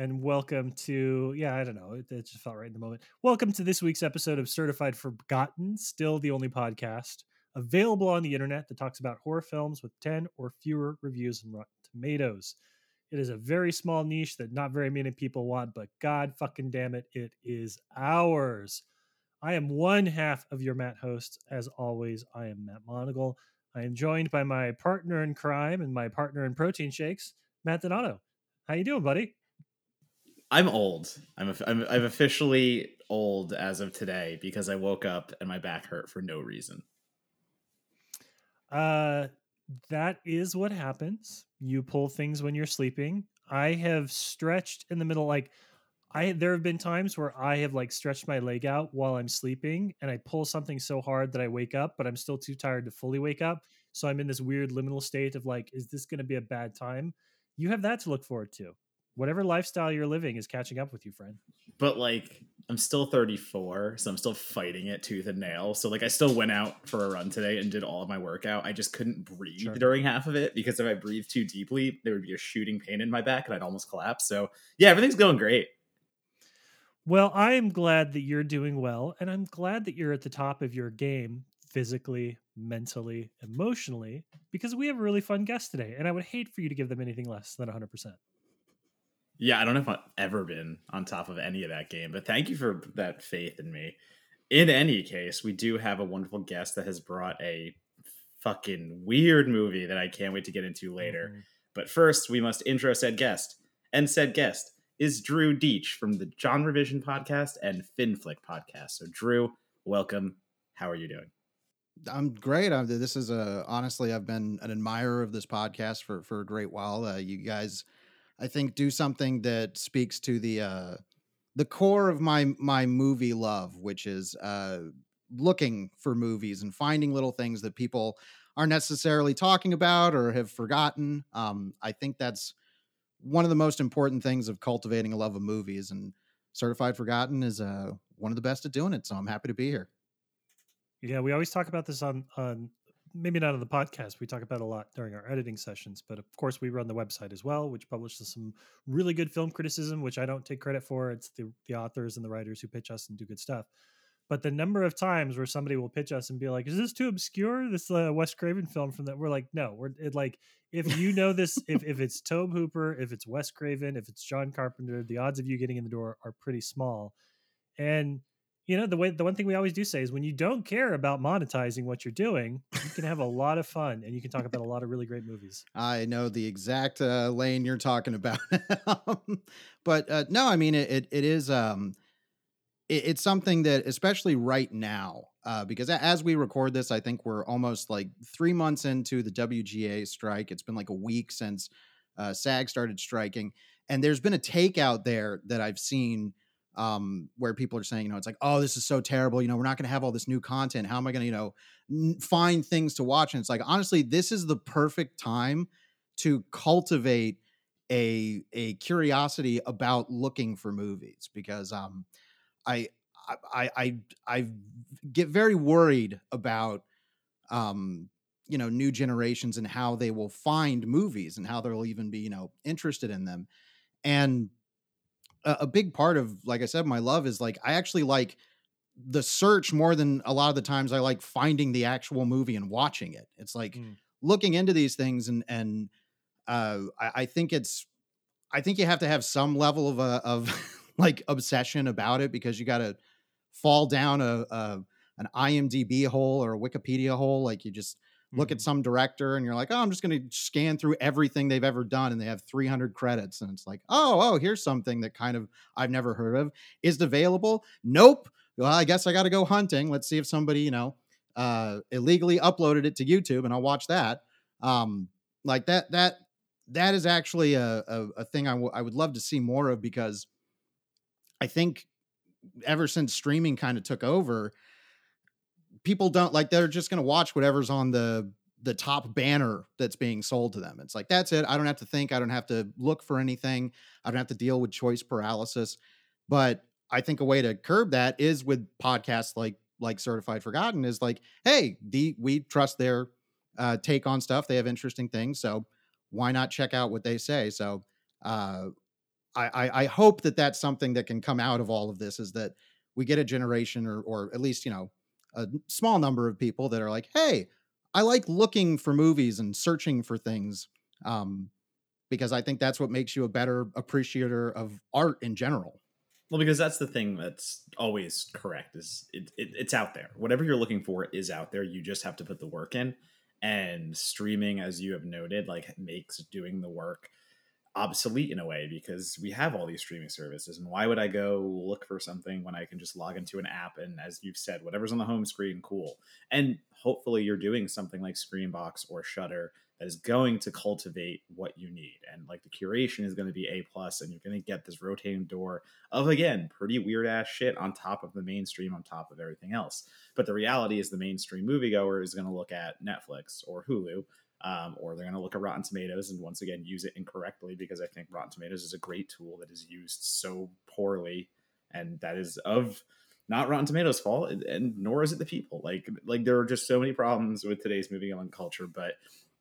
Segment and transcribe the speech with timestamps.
[0.00, 3.02] And welcome to, yeah, I don't know, it, it, just felt right in the moment.
[3.24, 7.24] Welcome to this week's episode of Certified Forgotten, still the only podcast
[7.56, 11.52] available on the internet that talks about horror films with 10 or fewer reviews and
[11.52, 12.54] Rotten Tomatoes.
[13.10, 16.70] It is a very small niche that not very many people want, but God fucking
[16.70, 18.84] damn it, it is ours.
[19.42, 21.42] I am one half of your Matt host.
[21.50, 23.34] As always, I am Matt Monagle.
[23.74, 27.82] I am joined by my partner in crime and my partner in protein shakes, Matt
[27.82, 28.20] Donato.
[28.68, 29.34] How you doing, buddy?
[30.50, 31.14] I'm old.
[31.36, 35.86] I'm, I'm I'm officially old as of today because I woke up and my back
[35.86, 36.82] hurt for no reason.
[38.70, 39.28] Uh,
[39.88, 41.44] that is what happens.
[41.58, 43.26] You pull things when you're sleeping.
[43.48, 45.50] I have stretched in the middle, like
[46.12, 49.28] I there have been times where I have like stretched my leg out while I'm
[49.28, 52.54] sleeping and I pull something so hard that I wake up, but I'm still too
[52.54, 53.64] tired to fully wake up.
[53.92, 56.40] So I'm in this weird liminal state of like, is this going to be a
[56.40, 57.14] bad time?
[57.56, 58.74] You have that to look forward to.
[59.18, 61.34] Whatever lifestyle you're living is catching up with you, friend.
[61.78, 65.74] But like, I'm still 34, so I'm still fighting it tooth and nail.
[65.74, 68.18] So like, I still went out for a run today and did all of my
[68.18, 68.64] workout.
[68.64, 69.74] I just couldn't breathe sure.
[69.74, 72.78] during half of it because if I breathed too deeply, there would be a shooting
[72.78, 74.28] pain in my back and I'd almost collapse.
[74.28, 75.66] So yeah, everything's going great.
[77.04, 80.30] Well, I am glad that you're doing well, and I'm glad that you're at the
[80.30, 85.96] top of your game physically, mentally, emotionally, because we have a really fun guest today,
[85.98, 87.88] and I would hate for you to give them anything less than 100%.
[89.38, 92.10] Yeah, I don't know if I've ever been on top of any of that game,
[92.12, 93.96] but thank you for that faith in me.
[94.50, 97.74] In any case, we do have a wonderful guest that has brought a
[98.40, 101.28] fucking weird movie that I can't wait to get into later.
[101.30, 101.40] Mm-hmm.
[101.74, 103.56] But first, we must intro said guest.
[103.92, 108.90] And said guest is Drew Dietsch from the Genre Vision podcast and FinFlick podcast.
[108.90, 109.52] So, Drew,
[109.84, 110.36] welcome.
[110.74, 111.30] How are you doing?
[112.10, 112.72] I'm great.
[112.72, 116.46] I'm, this is a honestly, I've been an admirer of this podcast for for a
[116.46, 117.04] great while.
[117.04, 117.84] Uh, you guys,
[118.38, 120.94] I think, do something that speaks to the uh,
[121.56, 124.80] the core of my my movie love, which is uh,
[125.30, 128.18] looking for movies and finding little things that people
[128.56, 131.24] aren't necessarily talking about or have forgotten.
[131.32, 132.54] Um, I think that's
[133.20, 136.12] one of the most important things of cultivating a love of movies and
[136.52, 139.54] certified forgotten is uh, one of the best at doing it so i'm happy to
[139.54, 139.90] be here
[141.02, 142.70] yeah we always talk about this on on
[143.20, 146.18] maybe not on the podcast we talk about a lot during our editing sessions but
[146.18, 148.52] of course we run the website as well which publishes some
[148.86, 152.24] really good film criticism which i don't take credit for it's the, the authors and
[152.24, 153.66] the writers who pitch us and do good stuff
[154.28, 156.92] but the number of times where somebody will pitch us and be like, "Is this
[156.92, 157.70] too obscure?
[157.70, 160.38] This uh, Wes Craven film from that?" We're like, "No, we're it, like
[160.70, 164.22] if you know this, if if it's Tobe Hooper, if it's Wes Craven, if it's
[164.22, 167.14] John Carpenter, the odds of you getting in the door are pretty small."
[167.78, 168.20] And
[168.68, 170.62] you know the way the one thing we always do say is when you don't
[170.62, 174.20] care about monetizing what you're doing, you can have a lot of fun and you
[174.20, 175.64] can talk about a lot of really great movies.
[175.74, 178.38] I know the exact uh, lane you're talking about,
[179.84, 180.90] but uh, no, I mean it.
[180.90, 181.48] It, it is.
[181.48, 181.94] Um,
[182.90, 187.24] it, it's something that, especially right now, uh, because as we record this, I think
[187.24, 190.50] we're almost like three months into the WGA strike.
[190.50, 191.70] It's been like a week since
[192.18, 193.52] uh, SAG started striking,
[193.88, 196.34] and there's been a take out there that I've seen
[196.78, 199.42] um, where people are saying, you know, it's like, oh, this is so terrible.
[199.42, 200.86] You know, we're not going to have all this new content.
[200.86, 201.54] How am I going to, you know,
[201.90, 203.34] n- find things to watch?
[203.34, 205.68] And it's like, honestly, this is the perfect time
[206.18, 207.40] to cultivate
[207.90, 212.04] a a curiosity about looking for movies because um
[212.66, 212.88] I
[213.52, 214.48] I I I
[215.12, 216.84] get very worried about
[217.50, 218.10] um
[218.48, 222.18] you know new generations and how they will find movies and how they'll even be
[222.20, 223.46] you know interested in them
[224.04, 224.50] and
[225.48, 228.36] a, a big part of like i said my love is like i actually like
[229.10, 232.56] the search more than a lot of the times i like finding the actual movie
[232.56, 233.96] and watching it it's like mm.
[234.22, 235.88] looking into these things and and
[236.46, 237.86] uh I, I think it's
[238.52, 240.52] i think you have to have some level of a of
[240.98, 242.96] like obsession about it because you got to
[243.62, 244.80] fall down a, a,
[245.18, 247.42] an IMDb hole or a Wikipedia hole.
[247.42, 247.96] Like you just
[248.32, 248.54] look mm-hmm.
[248.54, 251.64] at some director and you're like, oh, I'm just going to scan through everything they've
[251.64, 255.14] ever done, and they have 300 credits, and it's like, oh, oh, here's something that
[255.14, 256.52] kind of I've never heard of.
[256.82, 257.64] Is it available?
[257.82, 258.28] Nope.
[258.56, 259.90] Well, I guess I got to go hunting.
[259.90, 260.96] Let's see if somebody you know
[261.36, 264.22] uh, illegally uploaded it to YouTube, and I'll watch that.
[264.60, 265.08] Um,
[265.44, 266.18] like that that
[266.70, 269.70] that is actually a, a, a thing I, w- I would love to see more
[269.70, 270.26] of because
[271.40, 271.86] I think
[272.66, 274.52] ever since streaming kind of took over,
[275.88, 278.30] people don't like they're just going to watch whatever's on the
[278.62, 280.80] the top banner that's being sold to them.
[280.82, 281.46] It's like that's it.
[281.48, 282.12] I don't have to think.
[282.12, 283.72] I don't have to look for anything.
[284.04, 285.78] I don't have to deal with choice paralysis.
[286.28, 290.84] But I think a way to curb that is with podcasts like like Certified Forgotten
[290.84, 293.06] is like, hey, the we trust their
[293.56, 294.46] uh, take on stuff.
[294.46, 295.64] They have interesting things, so
[296.10, 297.48] why not check out what they say?
[297.48, 297.82] So
[298.22, 298.66] uh,
[299.34, 302.20] I, I I hope that that's something that can come out of all of this
[302.20, 302.52] is that
[302.94, 304.90] we get a generation or or at least you know
[305.34, 307.48] a small number of people that are like, hey,
[307.94, 310.68] I like looking for movies and searching for things.
[311.04, 311.50] Um,
[312.10, 315.80] because I think that's what makes you a better appreciator of art in general.
[316.30, 320.10] Well, because that's the thing that's always correct is it, it, it's out there.
[320.16, 321.62] Whatever you're looking for is out there.
[321.62, 322.94] You just have to put the work in.
[323.40, 327.08] And streaming, as you have noted, like makes doing the work
[327.78, 330.58] obsolete in a way because we have all these streaming services.
[330.58, 333.46] And why would I go look for something when I can just log into an
[333.46, 335.98] app and, as you've said, whatever's on the home screen, cool.
[336.30, 341.56] And hopefully, you're doing something like Screambox or Shudder that is going to cultivate what
[341.56, 344.40] you need and like the curation is going to be a plus and you're going
[344.40, 348.22] to get this rotating door of again pretty weird ass shit on top of the
[348.22, 349.84] mainstream on top of everything else
[350.16, 354.04] but the reality is the mainstream moviegoer is going to look at netflix or hulu
[354.42, 357.54] um, or they're going to look at rotten tomatoes and once again use it incorrectly
[357.54, 361.28] because i think rotten tomatoes is a great tool that is used so poorly
[361.72, 362.82] and that is of
[363.28, 365.60] not Rotten Tomatoes' fault, and nor is it the people.
[365.62, 368.66] Like, like there are just so many problems with today's movie going culture.
[368.66, 368.92] But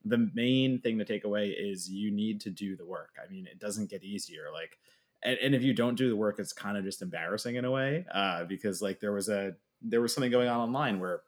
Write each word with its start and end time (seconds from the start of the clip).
the 0.04 0.30
main 0.34 0.80
thing 0.80 1.00
to 1.00 1.06
take 1.06 1.24
away 1.24 1.50
is 1.50 1.90
you 1.90 2.12
need 2.12 2.42
to 2.42 2.50
do 2.50 2.76
the 2.76 2.86
work. 2.86 3.12
I 3.24 3.32
mean, 3.32 3.48
it 3.48 3.60
doesn't 3.60 3.90
get 3.90 4.04
easier. 4.04 4.48
Like, 4.54 4.78
and, 5.24 5.38
and 5.40 5.56
if 5.56 5.64
you 5.64 5.74
don't 5.74 5.96
do 5.96 6.10
the 6.10 6.16
work, 6.16 6.38
it's 6.40 6.54
kind 6.54 6.78
of 6.78 6.84
just 6.84 7.02
embarrassing 7.02 7.56
in 7.56 7.66
a 7.66 7.72
way, 7.72 8.06
uh, 8.14 8.44
because 8.44 8.82
like 8.82 9.00
there 9.00 9.14
was 9.14 9.30
a 9.30 9.56
there 9.82 10.02
was 10.02 10.14
something 10.14 10.32
going 10.32 10.50
on 10.50 10.60
online 10.60 11.00
where 11.00 11.22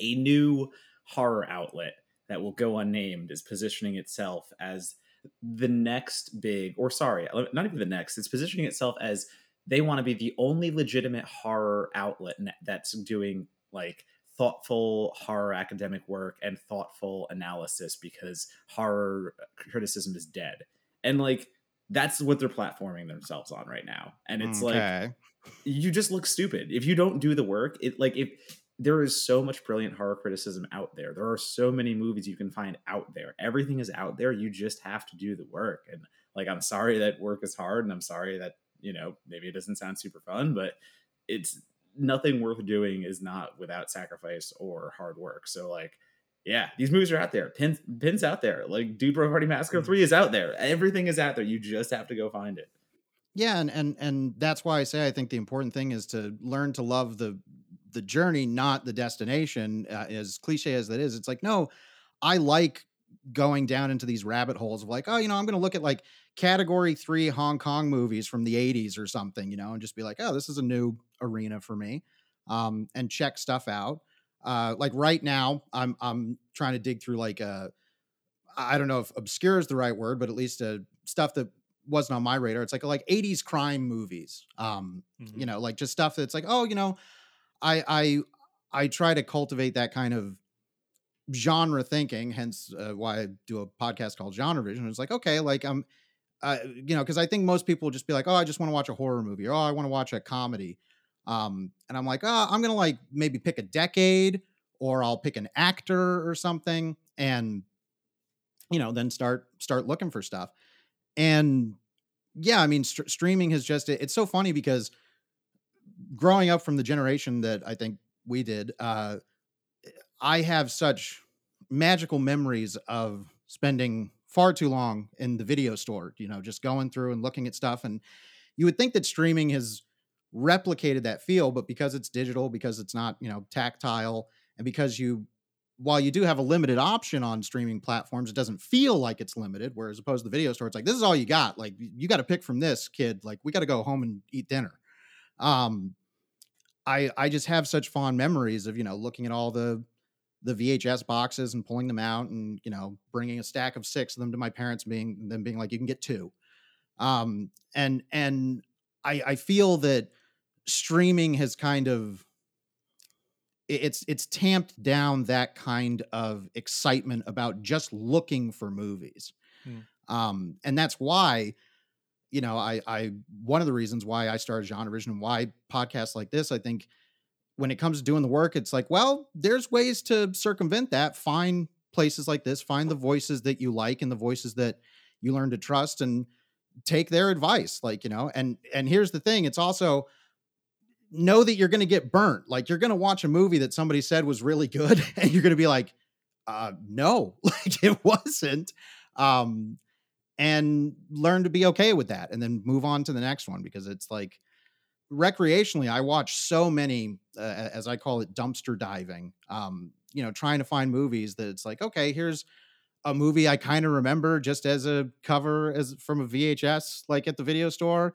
a 0.00 0.14
new 0.14 0.70
horror 1.04 1.48
outlet 1.48 1.94
that 2.28 2.42
will 2.42 2.52
go 2.52 2.78
unnamed 2.78 3.30
is 3.30 3.42
positioning 3.42 3.96
itself 3.96 4.50
as 4.60 4.94
the 5.42 5.68
next 5.68 6.40
big, 6.40 6.74
or 6.76 6.90
sorry, 6.90 7.28
not 7.52 7.64
even 7.64 7.78
the 7.78 7.84
next. 7.84 8.18
It's 8.18 8.28
positioning 8.28 8.66
itself 8.66 8.96
as 9.00 9.26
they 9.66 9.80
want 9.80 9.98
to 9.98 10.02
be 10.02 10.14
the 10.14 10.34
only 10.38 10.70
legitimate 10.70 11.24
horror 11.24 11.90
outlet 11.94 12.36
that's 12.64 12.92
doing 13.02 13.46
like 13.72 14.04
thoughtful 14.36 15.12
horror 15.16 15.52
academic 15.52 16.02
work 16.08 16.36
and 16.42 16.58
thoughtful 16.58 17.26
analysis 17.30 17.96
because 17.96 18.46
horror 18.68 19.34
criticism 19.56 20.14
is 20.16 20.24
dead. 20.24 20.64
And 21.02 21.20
like 21.20 21.48
that's 21.90 22.20
what 22.20 22.38
they're 22.38 22.48
platforming 22.48 23.08
themselves 23.08 23.50
on 23.50 23.66
right 23.66 23.84
now. 23.84 24.14
And 24.28 24.42
it's 24.42 24.62
okay. 24.62 25.00
like 25.00 25.12
you 25.64 25.90
just 25.90 26.10
look 26.10 26.26
stupid 26.26 26.68
if 26.70 26.84
you 26.84 26.94
don't 26.94 27.18
do 27.18 27.34
the 27.34 27.42
work. 27.42 27.76
It 27.80 27.98
like 27.98 28.16
if 28.16 28.30
there 28.78 29.02
is 29.02 29.24
so 29.24 29.42
much 29.42 29.64
brilliant 29.64 29.96
horror 29.96 30.16
criticism 30.16 30.66
out 30.70 30.94
there. 30.94 31.12
There 31.12 31.28
are 31.28 31.38
so 31.38 31.72
many 31.72 31.94
movies 31.94 32.28
you 32.28 32.36
can 32.36 32.50
find 32.50 32.78
out 32.86 33.12
there. 33.14 33.34
Everything 33.40 33.80
is 33.80 33.90
out 33.92 34.16
there. 34.16 34.30
You 34.30 34.50
just 34.50 34.80
have 34.82 35.04
to 35.06 35.16
do 35.16 35.34
the 35.34 35.46
work. 35.50 35.88
And 35.90 36.02
like 36.36 36.46
I'm 36.46 36.60
sorry 36.60 36.98
that 36.98 37.20
work 37.20 37.40
is 37.42 37.56
hard 37.56 37.84
and 37.84 37.92
I'm 37.92 38.00
sorry 38.00 38.38
that, 38.38 38.54
you 38.80 38.92
know, 38.92 39.16
maybe 39.26 39.48
it 39.48 39.54
doesn't 39.54 39.76
sound 39.76 39.98
super 39.98 40.20
fun, 40.20 40.54
but 40.54 40.74
it's 41.26 41.60
nothing 41.96 42.40
worth 42.40 42.64
doing 42.64 43.02
is 43.02 43.20
not 43.20 43.58
without 43.58 43.90
sacrifice 43.90 44.52
or 44.60 44.94
hard 44.96 45.18
work. 45.18 45.48
So 45.48 45.68
like, 45.68 45.98
yeah, 46.44 46.68
these 46.78 46.92
movies 46.92 47.10
are 47.10 47.18
out 47.18 47.32
there. 47.32 47.50
Pins, 47.50 47.80
pins 47.98 48.22
out 48.22 48.40
there. 48.42 48.64
Like 48.68 48.96
Dude 48.96 49.14
Bro 49.14 49.28
Party 49.30 49.46
Massacre 49.46 49.80
mm. 49.80 49.84
Three 49.84 50.02
is 50.02 50.12
out 50.12 50.30
there. 50.30 50.54
Everything 50.56 51.08
is 51.08 51.18
out 51.18 51.34
there. 51.34 51.44
You 51.44 51.58
just 51.58 51.90
have 51.90 52.06
to 52.08 52.14
go 52.14 52.30
find 52.30 52.58
it. 52.58 52.68
Yeah, 53.34 53.58
and 53.58 53.70
and 53.70 53.96
and 54.00 54.34
that's 54.38 54.64
why 54.64 54.80
I 54.80 54.84
say 54.84 55.06
I 55.06 55.10
think 55.10 55.30
the 55.30 55.36
important 55.36 55.74
thing 55.74 55.92
is 55.92 56.06
to 56.06 56.36
learn 56.40 56.72
to 56.72 56.82
love 56.82 57.18
the 57.18 57.38
the 57.92 58.02
journey, 58.02 58.46
not 58.46 58.84
the 58.84 58.92
destination. 58.92 59.86
Uh, 59.90 60.06
as 60.08 60.38
cliche 60.38 60.74
as 60.74 60.88
that 60.88 61.00
is, 61.00 61.14
it's 61.14 61.28
like 61.28 61.42
no, 61.42 61.68
I 62.22 62.36
like 62.36 62.84
going 63.32 63.66
down 63.66 63.90
into 63.90 64.06
these 64.06 64.24
rabbit 64.24 64.56
holes 64.56 64.82
of 64.82 64.88
like, 64.88 65.04
oh, 65.06 65.16
you 65.16 65.28
know, 65.28 65.34
I'm 65.34 65.44
going 65.44 65.54
to 65.54 65.60
look 65.60 65.74
at 65.74 65.82
like 65.82 66.02
category 66.36 66.94
three 66.94 67.28
Hong 67.28 67.58
Kong 67.58 67.88
movies 67.88 68.26
from 68.26 68.44
the 68.44 68.54
80s 68.54 68.98
or 68.98 69.06
something, 69.06 69.50
you 69.50 69.56
know, 69.56 69.72
and 69.72 69.80
just 69.80 69.96
be 69.96 70.02
like, 70.02 70.16
oh, 70.18 70.32
this 70.32 70.48
is 70.48 70.58
a 70.58 70.62
new 70.62 70.96
arena 71.20 71.60
for 71.60 71.76
me. 71.76 72.02
Um, 72.48 72.88
and 72.94 73.10
check 73.10 73.38
stuff 73.38 73.68
out. 73.68 74.00
Uh, 74.44 74.74
like 74.78 74.92
right 74.94 75.22
now, 75.22 75.62
I'm 75.72 75.96
I'm 76.00 76.38
trying 76.54 76.72
to 76.74 76.78
dig 76.78 77.02
through 77.02 77.16
like 77.16 77.40
a, 77.40 77.70
I 78.56 78.78
don't 78.78 78.88
know 78.88 79.00
if 79.00 79.12
obscure 79.16 79.58
is 79.58 79.66
the 79.66 79.76
right 79.76 79.94
word, 79.94 80.18
but 80.18 80.28
at 80.28 80.34
least 80.34 80.62
uh, 80.62 80.78
stuff 81.04 81.34
that 81.34 81.48
wasn't 81.86 82.16
on 82.16 82.22
my 82.22 82.36
radar. 82.36 82.62
It's 82.62 82.72
like 82.72 82.84
like 82.84 83.04
80s 83.10 83.44
crime 83.44 83.82
movies. 83.82 84.46
Um, 84.56 85.02
mm-hmm. 85.20 85.40
you 85.40 85.46
know, 85.46 85.58
like 85.58 85.76
just 85.76 85.92
stuff 85.92 86.16
that's 86.16 86.34
like, 86.34 86.44
oh, 86.46 86.64
you 86.64 86.74
know, 86.74 86.96
I 87.62 87.84
I 87.88 88.18
I 88.72 88.88
try 88.88 89.14
to 89.14 89.22
cultivate 89.22 89.74
that 89.74 89.92
kind 89.92 90.14
of 90.14 90.36
genre 91.34 91.82
thinking, 91.82 92.30
hence 92.30 92.72
uh, 92.78 92.92
why 92.92 93.20
I 93.22 93.26
do 93.46 93.60
a 93.60 93.66
podcast 93.66 94.16
called 94.16 94.34
Genre 94.34 94.62
Vision. 94.62 94.88
It's 94.88 94.98
like, 94.98 95.10
okay, 95.10 95.40
like 95.40 95.64
I'm, 95.64 95.84
uh, 96.42 96.58
you 96.64 96.96
know, 96.96 97.02
because 97.02 97.18
I 97.18 97.26
think 97.26 97.44
most 97.44 97.66
people 97.66 97.90
just 97.90 98.06
be 98.06 98.12
like, 98.12 98.26
oh, 98.28 98.34
I 98.34 98.44
just 98.44 98.60
want 98.60 98.70
to 98.70 98.74
watch 98.74 98.88
a 98.88 98.94
horror 98.94 99.22
movie, 99.22 99.46
or 99.46 99.52
oh, 99.52 99.58
I 99.58 99.72
want 99.72 99.86
to 99.86 99.90
watch 99.90 100.12
a 100.12 100.20
comedy. 100.20 100.78
Um, 101.26 101.72
and 101.88 101.98
I'm 101.98 102.06
like, 102.06 102.20
oh, 102.24 102.46
I'm 102.50 102.62
gonna 102.62 102.74
like 102.74 102.98
maybe 103.12 103.38
pick 103.38 103.58
a 103.58 103.62
decade, 103.62 104.42
or 104.80 105.02
I'll 105.04 105.18
pick 105.18 105.36
an 105.36 105.48
actor 105.56 106.28
or 106.28 106.34
something, 106.34 106.96
and 107.18 107.62
you 108.70 108.78
know, 108.78 108.92
then 108.92 109.10
start 109.10 109.48
start 109.58 109.86
looking 109.86 110.10
for 110.10 110.22
stuff. 110.22 110.50
And 111.16 111.74
yeah, 112.34 112.62
I 112.62 112.66
mean, 112.66 112.84
st- 112.84 113.10
streaming 113.10 113.50
has 113.50 113.64
just 113.64 113.88
it's 113.88 114.14
so 114.14 114.26
funny 114.26 114.52
because 114.52 114.90
growing 116.16 116.50
up 116.50 116.62
from 116.62 116.76
the 116.76 116.82
generation 116.82 117.40
that 117.42 117.62
I 117.66 117.74
think 117.74 117.98
we 118.26 118.42
did, 118.42 118.72
uh, 118.78 119.16
I 120.20 120.42
have 120.42 120.70
such 120.70 121.22
magical 121.70 122.18
memories 122.18 122.76
of 122.88 123.34
spending 123.46 124.10
far 124.26 124.52
too 124.52 124.68
long 124.68 125.08
in 125.18 125.36
the 125.36 125.44
video 125.44 125.74
store, 125.74 126.14
you 126.18 126.28
know, 126.28 126.40
just 126.40 126.62
going 126.62 126.90
through 126.90 127.12
and 127.12 127.22
looking 127.22 127.46
at 127.46 127.54
stuff. 127.54 127.84
And 127.84 128.00
you 128.56 128.66
would 128.66 128.76
think 128.76 128.92
that 128.94 129.06
streaming 129.06 129.50
has 129.50 129.82
replicated 130.34 131.04
that 131.04 131.22
feel, 131.22 131.50
but 131.50 131.66
because 131.66 131.94
it's 131.94 132.08
digital, 132.08 132.50
because 132.50 132.78
it's 132.78 132.94
not, 132.94 133.16
you 133.20 133.30
know, 133.30 133.46
tactile, 133.50 134.28
and 134.58 134.64
because 134.64 134.98
you, 134.98 135.26
while 135.78 136.00
you 136.00 136.10
do 136.10 136.22
have 136.22 136.38
a 136.38 136.42
limited 136.42 136.76
option 136.76 137.22
on 137.22 137.42
streaming 137.42 137.80
platforms, 137.80 138.28
it 138.28 138.36
doesn't 138.36 138.60
feel 138.60 138.98
like 138.98 139.20
it's 139.20 139.36
limited. 139.36 139.72
Whereas 139.74 139.98
opposed 139.98 140.24
to 140.24 140.28
the 140.28 140.36
video 140.36 140.52
store, 140.52 140.66
it's 140.66 140.74
like, 140.74 140.84
this 140.84 140.96
is 140.96 141.02
all 141.02 141.14
you 141.14 141.24
got. 141.24 141.56
Like, 141.56 141.74
you 141.78 142.08
got 142.08 142.16
to 142.16 142.24
pick 142.24 142.42
from 142.42 142.60
this, 142.60 142.88
kid. 142.88 143.20
Like, 143.24 143.38
we 143.44 143.52
got 143.52 143.60
to 143.60 143.66
go 143.66 143.82
home 143.82 144.02
and 144.02 144.20
eat 144.32 144.48
dinner. 144.48 144.77
Um, 145.40 145.94
I, 146.86 147.10
I 147.16 147.28
just 147.28 147.46
have 147.46 147.68
such 147.68 147.88
fond 147.88 148.16
memories 148.16 148.66
of, 148.66 148.76
you 148.76 148.84
know, 148.84 148.96
looking 148.96 149.26
at 149.26 149.32
all 149.32 149.50
the, 149.50 149.84
the 150.42 150.54
VHS 150.54 151.06
boxes 151.06 151.54
and 151.54 151.64
pulling 151.64 151.88
them 151.88 151.98
out 151.98 152.28
and 152.28 152.60
you 152.64 152.70
know 152.70 152.96
bringing 153.12 153.40
a 153.40 153.44
stack 153.44 153.76
of 153.76 153.84
six 153.84 154.16
of 154.16 154.20
them 154.20 154.32
to 154.32 154.38
my 154.38 154.50
parents 154.50 154.84
being 154.84 155.28
them 155.28 155.42
being 155.42 155.58
like 155.58 155.72
you 155.72 155.78
can 155.78 155.86
get 155.86 156.00
two 156.00 156.32
um 156.98 157.50
and 157.74 158.02
and 158.12 158.62
I 159.04 159.22
I 159.26 159.34
feel 159.34 159.78
that 159.78 160.08
streaming 160.66 161.34
has 161.34 161.56
kind 161.56 161.88
of 161.88 162.24
it's 163.68 164.04
it's 164.08 164.26
tamped 164.26 164.80
down 164.82 165.24
that 165.24 165.54
kind 165.54 166.02
of 166.12 166.48
excitement 166.54 167.24
about 167.26 167.60
just 167.62 167.92
looking 167.92 168.52
for 168.52 168.70
movies 168.70 169.32
hmm. 169.64 169.78
um 170.08 170.56
and 170.64 170.78
that's 170.78 170.94
why 170.94 171.54
you 172.30 172.40
know 172.40 172.56
I 172.56 172.80
I 172.86 173.12
one 173.44 173.60
of 173.60 173.66
the 173.66 173.72
reasons 173.72 174.04
why 174.04 174.28
I 174.28 174.36
started 174.36 174.66
genre 174.66 174.92
vision 174.92 175.12
and 175.12 175.20
why 175.20 175.52
podcasts 175.72 176.14
like 176.14 176.30
this 176.30 176.52
I 176.52 176.58
think 176.58 176.88
when 177.58 177.72
it 177.72 177.76
comes 177.76 177.98
to 177.98 178.04
doing 178.04 178.22
the 178.22 178.28
work, 178.28 178.54
it's 178.54 178.72
like, 178.72 178.88
well, 178.88 179.28
there's 179.34 179.68
ways 179.68 180.00
to 180.00 180.32
circumvent 180.32 180.92
that. 180.92 181.16
Find 181.16 181.66
places 181.92 182.28
like 182.28 182.44
this, 182.44 182.62
find 182.62 182.88
the 182.88 182.94
voices 182.94 183.42
that 183.42 183.60
you 183.60 183.72
like 183.72 184.00
and 184.00 184.12
the 184.12 184.16
voices 184.16 184.54
that 184.54 184.78
you 185.20 185.32
learn 185.32 185.50
to 185.50 185.58
trust 185.58 186.00
and 186.00 186.26
take 186.84 187.10
their 187.10 187.30
advice. 187.30 187.80
Like, 187.82 188.04
you 188.04 188.10
know, 188.10 188.30
and 188.32 188.58
and 188.72 188.88
here's 188.88 189.10
the 189.10 189.18
thing, 189.18 189.44
it's 189.44 189.58
also 189.58 190.06
know 191.10 191.42
that 191.42 191.56
you're 191.56 191.68
going 191.68 191.80
to 191.80 191.86
get 191.86 192.12
burnt. 192.12 192.44
Like 192.48 192.68
you're 192.68 192.78
going 192.78 192.90
to 192.90 192.96
watch 192.96 193.24
a 193.24 193.28
movie 193.28 193.58
that 193.58 193.74
somebody 193.74 194.02
said 194.02 194.24
was 194.24 194.40
really 194.40 194.68
good 194.68 195.02
and 195.16 195.30
you're 195.32 195.42
going 195.42 195.50
to 195.50 195.56
be 195.56 195.66
like, 195.66 195.92
uh 196.46 196.72
no, 196.88 197.34
like 197.42 197.82
it 197.82 197.98
wasn't. 198.04 198.72
Um 199.16 199.78
and 200.38 200.94
learn 201.10 201.44
to 201.44 201.50
be 201.50 201.66
okay 201.66 201.92
with 201.92 202.08
that 202.08 202.30
and 202.32 202.40
then 202.40 202.62
move 202.64 202.84
on 202.84 203.04
to 203.04 203.12
the 203.12 203.20
next 203.20 203.48
one 203.48 203.62
because 203.62 203.86
it's 203.86 204.10
like 204.10 204.38
recreationally, 205.12 205.90
I 205.90 206.00
watch 206.00 206.36
so 206.36 206.70
many, 206.70 207.18
uh, 207.36 207.40
as 207.72 207.88
I 207.88 207.96
call 207.96 208.20
it, 208.20 208.34
dumpster 208.34 208.78
diving. 208.78 209.32
Um, 209.48 209.92
you 210.12 210.22
know, 210.22 210.30
trying 210.30 210.58
to 210.58 210.64
find 210.64 210.90
movies 210.90 211.34
that 211.36 211.48
it's 211.48 211.64
like, 211.66 211.82
okay, 211.82 212.12
here's 212.12 212.44
a 213.04 213.14
movie 213.14 213.48
I 213.48 213.56
kind 213.56 213.84
of 213.84 213.92
remember 213.92 214.40
just 214.40 214.66
as 214.66 214.86
a 214.86 215.08
cover 215.22 215.72
as 215.72 215.94
from 215.98 216.20
a 216.20 216.26
VHS, 216.26 217.04
like 217.08 217.26
at 217.26 217.36
the 217.36 217.42
video 217.42 217.68
store. 217.68 218.14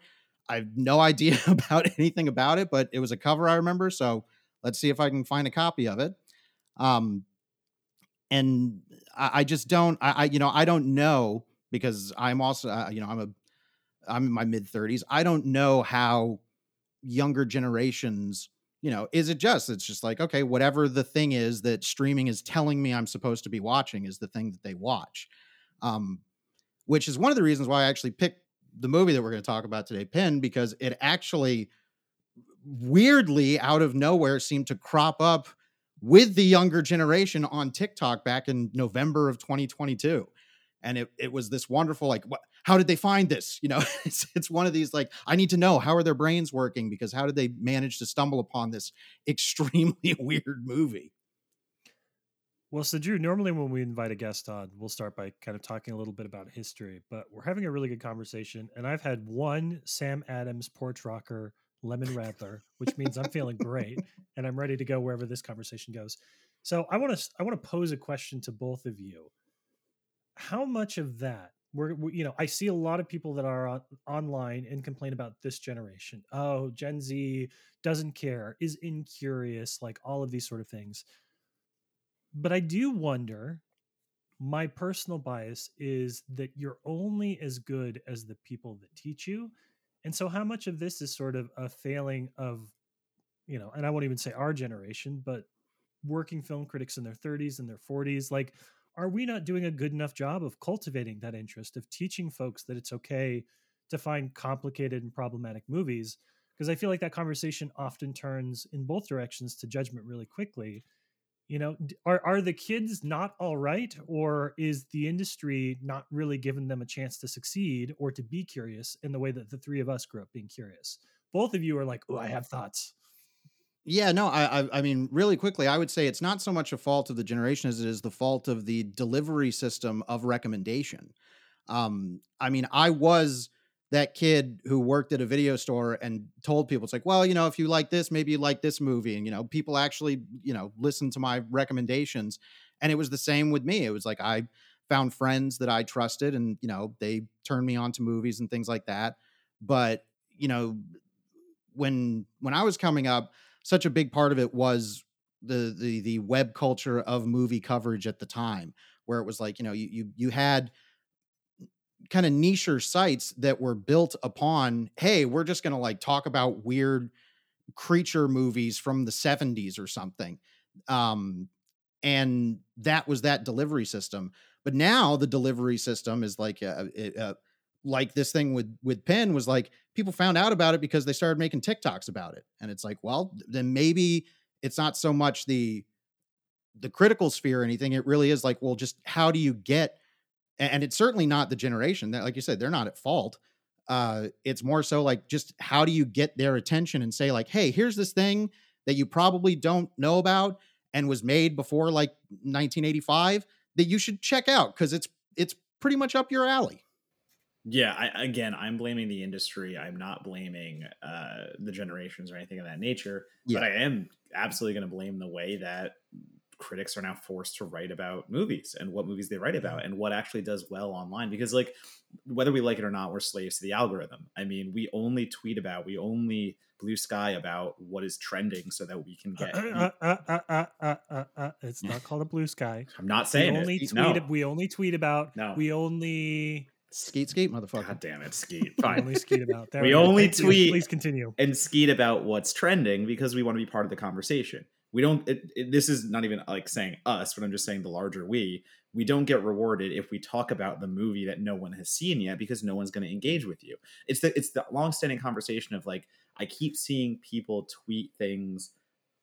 I 0.50 0.56
have 0.56 0.68
no 0.76 1.00
idea 1.02 1.38
about 1.48 1.88
anything 1.98 2.28
about 2.28 2.58
it, 2.58 2.70
but 2.72 2.90
it 2.94 3.00
was 3.00 3.12
a 3.12 3.18
cover 3.18 3.50
I 3.50 3.56
remember. 3.56 3.90
So 3.90 4.26
let's 4.64 4.80
see 4.80 4.90
if 4.90 5.00
I 5.00 5.10
can 5.10 5.24
find 5.24 5.48
a 5.48 5.52
copy 5.52 5.88
of 5.88 6.00
it. 6.00 6.14
Um, 6.78 7.26
and 8.32 8.82
I, 9.16 9.30
I 9.34 9.44
just 9.44 9.68
don't, 9.68 9.98
I, 10.02 10.12
I, 10.12 10.24
you 10.26 10.40
know, 10.40 10.50
I 10.50 10.66
don't 10.66 10.96
know 10.96 11.46
because 11.74 12.14
I'm 12.18 12.40
also, 12.40 12.70
uh, 12.70 12.90
you 12.90 13.02
know, 13.02 13.08
I'm 13.08 13.20
a, 13.20 13.28
I'm 14.08 14.28
in 14.28 14.32
my 14.32 14.46
mid 14.46 14.66
30s. 14.66 15.04
I 15.10 15.24
don't 15.24 15.48
know 15.48 15.82
how 15.82 16.40
younger 17.02 17.44
generations 17.44 18.48
you 18.84 18.92
know, 18.92 19.08
is 19.14 19.30
it 19.30 19.38
just? 19.38 19.70
It's 19.70 19.86
just 19.86 20.04
like, 20.04 20.20
okay, 20.20 20.44
whatever 20.44 20.90
the 20.90 21.06
thing 21.06 21.32
is 21.32 21.62
that 21.62 21.86
streaming 21.86 22.28
is 22.28 22.42
telling 22.42 22.82
me 22.82 22.94
I'm 22.94 23.08
supposed 23.08 23.46
to 23.46 23.50
be 23.50 23.62
watching 23.62 24.06
is 24.06 24.18
the 24.18 24.28
thing 24.28 24.52
that 24.52 24.62
they 24.62 24.74
watch. 24.74 25.30
Um, 25.82 26.20
which 26.86 27.08
is 27.08 27.18
one 27.18 27.32
of 27.32 27.38
the 27.38 27.44
reasons 27.44 27.70
why 27.70 27.84
I 27.84 27.86
actually 27.86 28.12
picked 28.12 28.42
the 28.78 28.90
movie 28.90 29.14
that 29.14 29.24
we're 29.24 29.32
going 29.32 29.42
to 29.42 29.46
talk 29.46 29.64
about 29.64 29.88
today, 29.88 30.04
Pin, 30.04 30.42
because 30.42 30.76
it 30.82 30.98
actually 31.00 31.70
weirdly 32.66 33.58
out 33.58 33.82
of 33.82 33.96
nowhere 33.96 34.38
seemed 34.38 34.68
to 34.68 34.76
crop 34.76 35.22
up 35.22 35.48
with 36.02 36.36
the 36.36 36.44
younger 36.44 36.82
generation 36.82 37.46
on 37.46 37.72
TikTok 37.72 38.26
back 38.26 38.50
in 38.50 38.70
November 38.74 39.30
of 39.30 39.38
2022 39.38 40.28
and 40.84 40.98
it, 40.98 41.12
it 41.18 41.32
was 41.32 41.50
this 41.50 41.70
wonderful 41.70 42.08
like 42.08 42.26
what 42.26 42.42
how 42.64 42.78
did 42.78 42.88
they 42.88 42.96
find 42.96 43.30
this? 43.30 43.60
You 43.62 43.70
know 43.70 43.82
it's, 44.06 44.28
it's 44.36 44.50
one 44.50 44.68
of 44.68 44.74
these 44.74 44.94
like 44.94 45.12
i 45.28 45.36
need 45.36 45.50
to 45.52 45.58
know 45.58 45.80
how 45.80 45.96
are 45.96 46.04
their 46.04 46.14
brains 46.14 46.54
working? 46.54 46.90
Because 46.90 47.12
how 47.12 47.26
did 47.26 47.36
they 47.36 47.50
manage 47.60 48.00
to 48.00 48.06
stumble 48.06 48.40
upon 48.40 48.72
this 48.72 48.92
extremely 49.28 50.16
weird 50.20 50.64
movie? 50.64 51.12
Well 52.72 52.84
so 52.84 52.98
drew 52.98 53.20
normally 53.20 53.52
when 53.52 53.70
we 53.70 53.82
invite 53.82 54.12
a 54.12 54.16
guest 54.16 54.50
on 54.50 54.72
we'll 54.78 54.90
start 54.90 55.16
by 55.16 55.32
kind 55.42 55.56
of 55.56 55.62
talking 55.62 55.94
a 55.94 55.98
little 55.98 56.14
bit 56.14 56.26
about 56.26 56.50
history 56.50 57.02
but 57.10 57.26
we're 57.32 57.44
having 57.44 57.66
a 57.66 57.72
really 57.72 57.88
good 57.88 58.02
conversation 58.02 58.68
and 58.76 58.88
i've 58.88 59.04
had 59.04 59.24
one 59.28 59.80
sam 59.86 60.24
adams 60.28 60.70
porch 60.70 61.06
rocker 61.06 61.54
lemon 61.84 62.08
radler 62.10 62.62
which 62.80 62.98
means 62.98 63.16
i'm 63.16 63.30
feeling 63.30 63.58
great 63.58 64.00
and 64.38 64.48
i'm 64.48 64.60
ready 64.60 64.76
to 64.76 64.86
go 64.86 65.00
wherever 65.00 65.28
this 65.28 65.42
conversation 65.42 65.94
goes. 65.94 66.18
So 66.64 66.86
i 66.90 66.98
want 66.98 67.16
to 67.16 67.30
i 67.40 67.44
want 67.44 67.62
to 67.62 67.70
pose 67.70 67.92
a 67.92 67.98
question 67.98 68.42
to 68.42 68.52
both 68.52 68.88
of 68.88 69.00
you 69.00 69.30
how 70.36 70.66
much 70.66 70.98
of 70.98 71.20
that 71.20 71.52
we're, 71.74 71.94
we, 71.96 72.14
you 72.14 72.24
know 72.24 72.34
i 72.40 72.46
see 72.46 72.68
a 72.68 72.74
lot 72.74 73.00
of 73.00 73.08
people 73.08 73.34
that 73.34 73.46
are 73.46 73.68
on, 73.68 73.82
online 74.08 74.66
and 74.70 74.84
complain 74.84 75.14
about 75.14 75.34
this 75.42 75.60
generation 75.60 76.24
oh 76.32 76.70
gen 76.72 77.02
z 77.02 77.50
doesn't 77.84 78.14
care 78.14 78.56
is 78.62 78.78
incurious 78.82 79.80
like 79.82 80.00
all 80.04 80.24
of 80.24 80.32
these 80.32 80.48
sort 80.48 80.62
of 80.62 80.68
things. 80.68 81.04
But 82.34 82.52
i 82.52 82.60
do 82.60 82.90
wonder 82.90 83.62
my 84.40 84.66
personal 84.66 85.20
bias 85.20 85.70
is 85.78 86.24
that 86.34 86.50
you're 86.56 86.80
only 86.86 87.40
as 87.42 87.60
good 87.60 88.02
as 88.08 88.26
the 88.26 88.38
people 88.44 88.78
that 88.82 88.96
teach 88.96 89.28
you 89.28 89.52
and 90.04 90.14
so 90.14 90.28
how 90.28 90.44
much 90.44 90.68
of 90.68 90.80
this 90.80 91.02
is 91.02 91.16
sort 91.16 91.36
of 91.36 91.50
a 91.58 91.70
failing 91.70 92.30
of 92.38 92.68
you 93.46 93.60
know 93.60 93.72
and 93.76 93.86
i 93.86 93.90
won't 93.90 94.04
even 94.04 94.18
say 94.18 94.32
our 94.32 94.52
generation 94.52 95.22
but 95.24 95.44
working 96.06 96.42
film 96.42 96.66
critics 96.66 96.98
in 96.98 97.04
their 97.04 97.14
30s 97.14 97.60
and 97.60 97.70
their 97.70 97.80
40s 97.90 98.32
like 98.32 98.54
are 98.96 99.10
we 99.10 99.26
not 99.26 99.46
doing 99.46 99.66
a 99.66 99.72
good 99.72 99.92
enough 99.94 100.14
job 100.14 100.44
of 100.44 100.60
cultivating 100.60 101.20
that 101.20 101.36
interest 101.36 101.78
of 101.78 101.90
teaching 101.90 102.30
folks 102.30 102.64
that 102.66 102.78
it's 102.78 102.94
okay 102.94 103.44
to 103.90 103.98
find 103.98 104.34
complicated 104.34 105.04
and 105.04 105.14
problematic 105.14 105.64
movies? 105.68 106.18
Because 106.58 106.70
i 106.70 106.76
feel 106.76 106.90
like 106.90 107.00
that 107.02 107.12
conversation 107.12 107.72
often 107.76 108.14
turns 108.14 108.68
in 108.72 108.86
both 108.86 109.08
directions 109.08 109.56
to 109.58 109.68
judgment 109.68 110.06
really 110.06 110.26
quickly. 110.26 110.84
You 111.50 111.60
know 111.60 111.78
are 112.06 112.22
are 112.26 112.42
the 112.42 112.54
kids 112.54 113.04
not 113.04 113.36
all 113.40 113.58
right 113.58 113.96
or 114.08 114.54
is 114.58 114.86
the 114.86 115.08
industry 115.08 115.78
not 115.82 116.06
really 116.12 116.38
giving 116.38 116.68
them 116.68 116.82
a 116.82 116.86
chance 116.86 117.18
to 117.20 117.28
succeed 117.28 117.94
or 118.00 118.12
to 118.12 118.24
be 118.24 118.44
curious 118.46 118.98
in 119.04 119.12
the 119.12 119.20
way 119.20 119.32
that 119.32 119.50
the 119.50 119.58
three 119.58 119.80
of 119.82 119.90
us 119.90 120.06
grew 120.06 120.22
up 120.22 120.32
being 120.34 120.48
curious? 120.48 121.00
Both 121.34 121.54
of 121.54 121.64
you 121.64 121.78
are 121.78 121.86
like 121.86 122.04
oh 122.10 122.18
i 122.18 122.28
have 122.28 122.48
thoughts 122.48 122.94
yeah, 123.86 124.12
no, 124.14 124.28
I, 124.28 124.62
I, 124.62 124.80
I 124.80 124.82
mean, 124.82 125.10
really 125.12 125.36
quickly, 125.36 125.68
I 125.68 125.78
would 125.78 125.92
say 125.92 126.08
it's 126.08 126.22
not 126.22 126.42
so 126.42 126.54
much 126.54 126.72
a 126.72 126.78
fault 126.78 127.10
of 127.10 127.18
the 127.18 127.24
generation 127.24 127.70
as 127.70 127.82
it 127.82 127.88
is 127.88 128.02
the 128.02 128.12
fault 128.12 128.48
of 128.48 128.66
the 128.66 128.84
delivery 128.84 129.52
system 129.52 130.04
of 130.08 130.24
recommendation. 130.24 131.14
Um, 131.68 132.22
I 132.40 132.50
mean, 132.50 132.68
I 132.72 132.92
was 132.92 133.50
that 133.92 134.14
kid 134.16 134.62
who 134.66 134.80
worked 134.80 135.12
at 135.12 135.22
a 135.22 135.26
video 135.26 135.56
store 135.56 135.98
and 136.02 136.28
told 136.44 136.68
people, 136.68 136.86
it's 136.86 136.94
like, 136.94 137.06
well, 137.06 137.26
you 137.26 137.34
know, 137.34 137.48
if 137.48 137.60
you 137.60 137.68
like 137.68 137.90
this, 137.90 138.10
maybe 138.10 138.32
you 138.32 138.38
like 138.38 138.62
this 138.62 138.80
movie, 138.82 139.18
and 139.18 139.26
you 139.26 139.32
know, 139.32 139.44
people 139.44 139.78
actually, 139.78 140.22
you 140.44 140.54
know, 140.54 140.72
listen 140.78 141.10
to 141.12 141.20
my 141.20 141.44
recommendations, 141.52 142.40
and 142.82 142.92
it 142.92 142.96
was 142.96 143.10
the 143.10 143.18
same 143.18 143.52
with 143.52 143.64
me. 143.66 143.86
It 143.86 143.92
was 143.92 144.06
like 144.06 144.22
I 144.22 144.48
found 144.90 145.14
friends 145.14 145.58
that 145.60 145.70
I 145.70 145.84
trusted, 145.84 146.36
and 146.36 146.58
you 146.62 146.68
know, 146.70 146.96
they 147.00 147.24
turned 147.46 147.66
me 147.66 147.76
on 147.76 147.92
to 147.94 148.02
movies 148.02 148.40
and 148.40 148.50
things 148.50 148.68
like 148.70 148.86
that. 148.86 149.18
But 149.62 150.06
you 150.38 150.48
know, 150.48 150.78
when 151.74 152.26
when 152.40 152.54
I 152.54 152.64
was 152.64 152.78
coming 152.78 153.08
up 153.08 153.32
such 153.64 153.86
a 153.86 153.90
big 153.90 154.12
part 154.12 154.32
of 154.32 154.40
it 154.40 154.54
was 154.54 155.04
the 155.42 155.76
the 155.78 156.02
the 156.02 156.20
web 156.20 156.54
culture 156.54 157.02
of 157.02 157.26
movie 157.26 157.60
coverage 157.60 158.08
at 158.08 158.20
the 158.20 158.26
time 158.26 158.74
where 159.06 159.20
it 159.20 159.26
was 159.26 159.40
like 159.40 159.60
you 159.60 159.64
know 159.66 159.74
you 159.74 159.88
you, 159.92 160.12
you 160.16 160.30
had 160.30 160.72
kind 162.10 162.26
of 162.26 162.34
niche 162.34 162.68
sites 162.80 163.32
that 163.34 163.62
were 163.62 163.76
built 163.76 164.16
upon 164.24 164.90
hey 164.98 165.26
we're 165.26 165.44
just 165.44 165.64
to 165.72 165.78
like 165.78 166.00
talk 166.00 166.26
about 166.26 166.64
weird 166.66 167.10
creature 167.76 168.28
movies 168.28 168.80
from 168.80 169.06
the 169.06 169.12
70s 169.12 169.80
or 169.80 169.88
something. 169.88 170.40
Um 170.90 171.50
and 172.04 172.60
that 172.78 173.08
was 173.08 173.24
that 173.24 173.46
delivery 173.46 173.86
system. 173.86 174.32
But 174.64 174.76
now 174.76 175.18
the 175.18 175.28
delivery 175.28 175.78
system 175.78 176.24
is 176.24 176.40
like 176.40 176.62
a, 176.62 176.90
a, 176.98 177.14
a 177.22 177.36
like 177.84 178.14
this 178.14 178.32
thing 178.32 178.54
with 178.54 178.76
with 178.84 179.06
Pin 179.06 179.34
was 179.34 179.48
like 179.48 179.72
people 179.96 180.14
found 180.14 180.38
out 180.38 180.52
about 180.52 180.74
it 180.74 180.82
because 180.82 181.06
they 181.06 181.14
started 181.14 181.40
making 181.40 181.62
TikToks 181.62 182.10
about 182.10 182.36
it. 182.36 182.46
And 182.62 182.72
it's 182.72 182.84
like, 182.84 182.98
well, 183.02 183.34
then 183.48 183.74
maybe 183.74 184.26
it's 184.62 184.78
not 184.78 184.98
so 184.98 185.14
much 185.14 185.46
the 185.46 185.84
the 186.80 186.90
critical 186.90 187.30
sphere 187.30 187.62
or 187.62 187.64
anything. 187.64 187.94
It 187.94 188.06
really 188.08 188.32
is 188.32 188.44
like, 188.44 188.58
well, 188.62 188.76
just 188.76 189.00
how 189.06 189.32
do 189.32 189.40
you 189.40 189.54
get 189.54 189.98
and 190.60 190.84
it's 190.84 190.96
certainly 190.96 191.26
not 191.26 191.50
the 191.50 191.56
generation 191.56 192.12
that 192.12 192.24
like 192.24 192.36
you 192.36 192.42
said, 192.42 192.60
they're 192.60 192.70
not 192.70 192.88
at 192.88 192.98
fault. 192.98 193.38
Uh 193.88 194.28
it's 194.46 194.64
more 194.64 194.84
so 194.84 195.04
like 195.04 195.28
just 195.28 195.54
how 195.60 195.84
do 195.84 195.92
you 195.92 196.06
get 196.06 196.38
their 196.38 196.56
attention 196.56 197.02
and 197.02 197.14
say 197.14 197.32
like, 197.32 197.50
"Hey, 197.50 197.70
here's 197.72 197.96
this 197.96 198.14
thing 198.14 198.50
that 198.86 198.94
you 198.96 199.06
probably 199.06 199.56
don't 199.56 199.90
know 199.98 200.20
about 200.20 200.60
and 200.94 201.10
was 201.10 201.24
made 201.24 201.56
before 201.56 201.92
like 201.92 202.12
1985 202.30 203.46
that 203.76 203.86
you 203.86 203.98
should 203.98 204.22
check 204.22 204.48
out 204.48 204.76
cuz 204.76 204.94
it's 204.94 205.08
it's 205.36 205.56
pretty 205.82 205.98
much 205.98 206.16
up 206.16 206.32
your 206.32 206.46
alley." 206.46 206.83
Yeah, 207.66 207.94
I, 207.94 208.24
again, 208.24 208.54
I'm 208.54 208.78
blaming 208.78 209.08
the 209.08 209.24
industry. 209.24 209.78
I'm 209.78 209.96
not 209.96 210.24
blaming 210.24 210.84
uh, 211.02 211.46
the 211.60 211.72
generations 211.72 212.32
or 212.32 212.36
anything 212.36 212.60
of 212.60 212.66
that 212.66 212.80
nature. 212.80 213.28
Yeah. 213.46 213.60
But 213.60 213.64
I 213.64 213.76
am 213.84 214.10
absolutely 214.36 214.74
going 214.80 214.90
to 214.90 214.94
blame 214.94 215.20
the 215.20 215.28
way 215.28 215.58
that 215.58 215.94
critics 216.58 216.98
are 216.98 217.02
now 217.02 217.14
forced 217.14 217.58
to 217.58 217.66
write 217.66 217.92
about 217.92 218.30
movies 218.30 218.76
and 218.80 218.92
what 218.92 219.08
movies 219.08 219.30
they 219.30 219.38
write 219.38 219.56
about 219.56 219.86
and 219.86 219.98
what 219.98 220.14
actually 220.14 220.42
does 220.42 220.66
well 220.70 220.92
online. 220.92 221.30
Because, 221.30 221.54
like, 221.54 221.74
whether 222.26 222.52
we 222.52 222.62
like 222.62 222.80
it 222.80 222.84
or 222.84 222.92
not, 222.92 223.12
we're 223.12 223.20
slaves 223.20 223.58
to 223.58 223.64
the 223.64 223.72
algorithm. 223.72 224.28
I 224.38 224.44
mean, 224.44 224.72
we 224.74 224.90
only 224.94 225.26
tweet 225.26 225.58
about, 225.58 225.86
we 225.86 225.98
only 225.98 226.58
blue 226.84 226.98
sky 226.98 227.32
about 227.32 227.76
what 227.80 228.04
is 228.04 228.18
trending 228.18 228.70
so 228.70 228.86
that 228.86 229.06
we 229.06 229.16
can 229.16 229.34
get. 229.36 229.56
Uh, 229.56 229.90
uh, 230.02 230.96
uh, 231.38 231.52
it's 231.62 231.82
not 231.84 232.04
called 232.04 232.22
a 232.22 232.26
blue 232.26 232.46
sky. 232.46 232.86
I'm 233.00 233.08
not 233.08 233.30
saying 233.30 233.54
we 233.54 233.60
only 233.60 233.76
it. 233.78 233.90
tweet. 233.90 233.94
No. 233.94 234.26
We 234.28 234.44
only 234.44 234.68
tweet 234.68 234.94
about. 234.94 235.36
No. 235.36 235.54
We 235.56 235.72
only 235.72 236.68
Skeet 236.94 237.30
skeet, 237.30 237.52
motherfucker. 237.52 237.88
God 237.88 238.00
damn 238.00 238.22
it, 238.22 238.36
skeet. 238.36 238.74
Fine. 238.82 239.00
only 239.00 239.16
skeet 239.16 239.42
about 239.42 239.72
that. 239.72 239.82
we, 239.82 239.90
we 239.90 239.96
only 239.96 240.28
Thank 240.28 240.46
tweet. 240.46 240.66
You. 240.68 240.72
Please 240.72 240.88
continue. 240.88 241.34
And 241.40 241.58
skeet 241.58 241.90
about 241.90 242.24
what's 242.24 242.54
trending 242.54 243.08
because 243.08 243.34
we 243.34 243.42
want 243.42 243.58
to 243.58 243.66
be 243.66 243.70
part 243.70 243.86
of 243.86 243.90
the 243.90 243.96
conversation. 243.96 244.64
We 244.92 245.02
don't. 245.02 245.28
It, 245.28 245.52
it, 245.56 245.72
this 245.72 245.90
is 245.90 246.10
not 246.10 246.24
even 246.24 246.44
like 246.48 246.70
saying 246.70 246.98
us, 247.08 247.34
but 247.34 247.44
I'm 247.44 247.52
just 247.52 247.66
saying 247.66 247.82
the 247.82 247.90
larger 247.90 248.28
we. 248.28 248.64
We 248.94 249.06
don't 249.06 249.26
get 249.26 249.42
rewarded 249.42 249.92
if 249.92 250.12
we 250.12 250.20
talk 250.20 250.52
about 250.52 250.80
the 250.80 250.88
movie 250.88 251.26
that 251.26 251.42
no 251.42 251.56
one 251.56 251.74
has 251.74 251.90
seen 251.90 252.22
yet 252.22 252.38
because 252.38 252.64
no 252.64 252.76
one's 252.76 252.92
going 252.92 253.04
to 253.04 253.12
engage 253.12 253.44
with 253.44 253.64
you. 253.64 253.76
It's 254.08 254.20
the 254.20 254.38
it's 254.38 254.52
the 254.52 254.64
long-standing 254.72 255.18
conversation 255.18 255.76
of 255.76 255.88
like 255.88 256.08
I 256.38 256.46
keep 256.46 256.76
seeing 256.76 257.20
people 257.28 257.68
tweet 257.86 258.12
things 258.20 258.70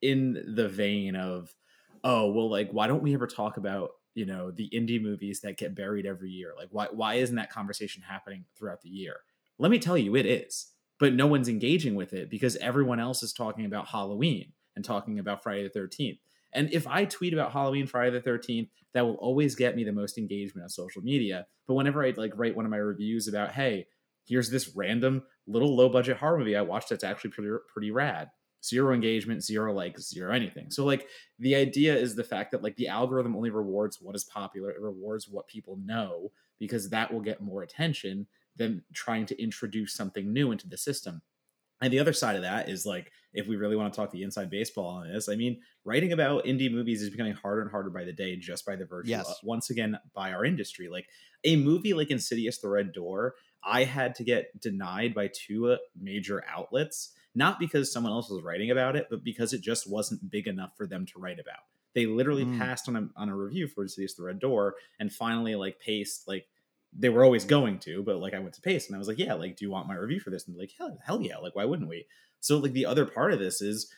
in 0.02 0.54
the 0.56 0.68
vein 0.68 1.14
of, 1.14 1.54
oh 2.02 2.32
well, 2.32 2.50
like 2.50 2.72
why 2.72 2.88
don't 2.88 3.02
we 3.02 3.14
ever 3.14 3.28
talk 3.28 3.58
about 3.58 3.90
you 4.14 4.26
know 4.26 4.50
the 4.50 4.68
indie 4.74 5.00
movies 5.00 5.40
that 5.40 5.56
get 5.56 5.74
buried 5.74 6.06
every 6.06 6.30
year 6.30 6.52
like 6.56 6.68
why 6.70 6.86
why 6.90 7.14
isn't 7.14 7.36
that 7.36 7.50
conversation 7.50 8.02
happening 8.02 8.44
throughout 8.56 8.82
the 8.82 8.88
year? 8.88 9.16
Let 9.58 9.70
me 9.70 9.78
tell 9.78 9.98
you 9.98 10.16
it 10.16 10.26
is 10.26 10.72
but 11.00 11.14
no 11.14 11.26
one's 11.26 11.48
engaging 11.48 11.96
with 11.96 12.12
it 12.12 12.30
because 12.30 12.56
everyone 12.56 13.00
else 13.00 13.22
is 13.22 13.32
talking 13.32 13.64
about 13.64 13.88
halloween 13.88 14.52
and 14.76 14.84
talking 14.84 15.18
about 15.18 15.42
friday 15.42 15.68
the 15.68 15.78
13th 15.78 16.18
and 16.52 16.72
if 16.72 16.86
i 16.86 17.04
tweet 17.04 17.32
about 17.32 17.52
halloween 17.52 17.86
friday 17.86 18.10
the 18.10 18.30
13th 18.30 18.68
that 18.94 19.04
will 19.04 19.14
always 19.14 19.54
get 19.54 19.76
me 19.76 19.84
the 19.84 19.92
most 19.92 20.18
engagement 20.18 20.64
on 20.64 20.68
social 20.68 21.02
media. 21.02 21.46
But 21.66 21.74
whenever 21.74 22.04
i 22.04 22.12
like 22.16 22.32
write 22.36 22.56
one 22.56 22.64
of 22.64 22.70
my 22.70 22.76
reviews 22.76 23.28
about 23.28 23.52
hey 23.52 23.86
here's 24.26 24.50
this 24.50 24.74
random 24.76 25.22
little 25.46 25.74
low 25.74 25.88
budget 25.88 26.18
horror 26.18 26.38
movie 26.38 26.56
i 26.56 26.62
watched 26.62 26.90
that's 26.90 27.04
actually 27.04 27.30
pretty 27.30 27.50
pretty 27.72 27.90
rad 27.90 28.28
zero 28.64 28.94
engagement, 28.94 29.42
zero 29.42 29.72
likes, 29.72 30.08
zero 30.10 30.32
anything. 30.32 30.70
So 30.70 30.84
like 30.84 31.06
the 31.38 31.54
idea 31.54 31.96
is 31.96 32.14
the 32.14 32.24
fact 32.24 32.52
that 32.52 32.62
like 32.62 32.76
the 32.76 32.88
algorithm 32.88 33.36
only 33.36 33.50
rewards 33.50 33.98
what 34.00 34.14
is 34.14 34.24
popular, 34.24 34.70
it 34.70 34.80
rewards 34.80 35.28
what 35.28 35.48
people 35.48 35.78
know 35.84 36.32
because 36.58 36.90
that 36.90 37.12
will 37.12 37.20
get 37.20 37.40
more 37.40 37.62
attention 37.62 38.26
than 38.56 38.82
trying 38.92 39.26
to 39.26 39.42
introduce 39.42 39.94
something 39.94 40.32
new 40.32 40.52
into 40.52 40.68
the 40.68 40.76
system. 40.76 41.22
And 41.82 41.90
the 41.90 41.98
other 41.98 42.12
side 42.12 42.36
of 42.36 42.42
that 42.42 42.68
is 42.68 42.84
like, 42.84 43.10
if 43.32 43.46
we 43.46 43.56
really 43.56 43.76
want 43.76 43.90
to 43.90 43.96
talk 43.96 44.10
the 44.10 44.22
inside 44.22 44.50
baseball 44.50 44.88
on 44.88 45.10
this, 45.10 45.30
I 45.30 45.36
mean, 45.36 45.62
writing 45.84 46.12
about 46.12 46.44
indie 46.44 46.70
movies 46.70 47.00
is 47.00 47.08
becoming 47.08 47.32
harder 47.32 47.62
and 47.62 47.70
harder 47.70 47.88
by 47.88 48.04
the 48.04 48.12
day, 48.12 48.36
just 48.36 48.66
by 48.66 48.76
the 48.76 48.84
virtue, 48.84 49.08
Yes. 49.10 49.26
of, 49.26 49.36
once 49.42 49.70
again, 49.70 49.98
by 50.14 50.34
our 50.34 50.44
industry. 50.44 50.90
Like 50.90 51.06
a 51.44 51.56
movie 51.56 51.94
like 51.94 52.10
Insidious: 52.10 52.58
The 52.58 52.68
Red 52.68 52.92
Door, 52.92 53.36
I 53.64 53.84
had 53.84 54.14
to 54.16 54.24
get 54.24 54.60
denied 54.60 55.14
by 55.14 55.30
two 55.32 55.70
uh, 55.70 55.76
major 55.98 56.44
outlets, 56.46 57.14
not 57.34 57.58
because 57.58 57.92
someone 57.92 58.12
else 58.12 58.28
was 58.30 58.42
writing 58.42 58.70
about 58.70 58.96
it, 58.96 59.06
but 59.10 59.22
because 59.24 59.52
it 59.52 59.60
just 59.60 59.88
wasn't 59.88 60.30
big 60.30 60.46
enough 60.48 60.76
for 60.76 60.86
them 60.86 61.06
to 61.06 61.18
write 61.18 61.38
about. 61.38 61.60
They 61.94 62.06
literally 62.06 62.44
Mm. 62.44 62.58
passed 62.58 62.88
on 62.88 62.96
a, 62.96 63.08
on 63.16 63.28
a 63.28 63.36
review 63.36 63.66
for 63.68 63.82
Insidious: 63.82 64.14
The 64.14 64.22
Red 64.24 64.38
Door, 64.40 64.76
and 64.98 65.12
finally 65.12 65.54
like 65.54 65.80
Paste 65.80 66.26
like 66.28 66.48
they 66.92 67.08
were 67.08 67.24
always 67.24 67.44
going 67.44 67.78
to, 67.78 68.02
but 68.02 68.16
like 68.16 68.34
I 68.34 68.40
went 68.40 68.54
to 68.54 68.60
Paste 68.60 68.88
and 68.88 68.96
I 68.96 68.98
was 68.98 69.06
like, 69.06 69.18
yeah, 69.18 69.34
like, 69.34 69.56
do 69.56 69.64
you 69.64 69.70
want 69.70 69.86
my 69.86 69.94
review 69.94 70.18
for 70.18 70.30
this? 70.30 70.48
And 70.48 70.56
like, 70.56 70.72
hell, 70.76 70.98
hell 71.04 71.22
yeah, 71.22 71.38
like, 71.38 71.54
why 71.54 71.64
wouldn't 71.64 71.88
we? 71.88 72.06
So 72.40 72.58
like 72.58 72.72
the 72.72 72.86
other 72.86 73.06
part 73.06 73.32
of 73.32 73.38
this 73.38 73.62
is 73.62 73.92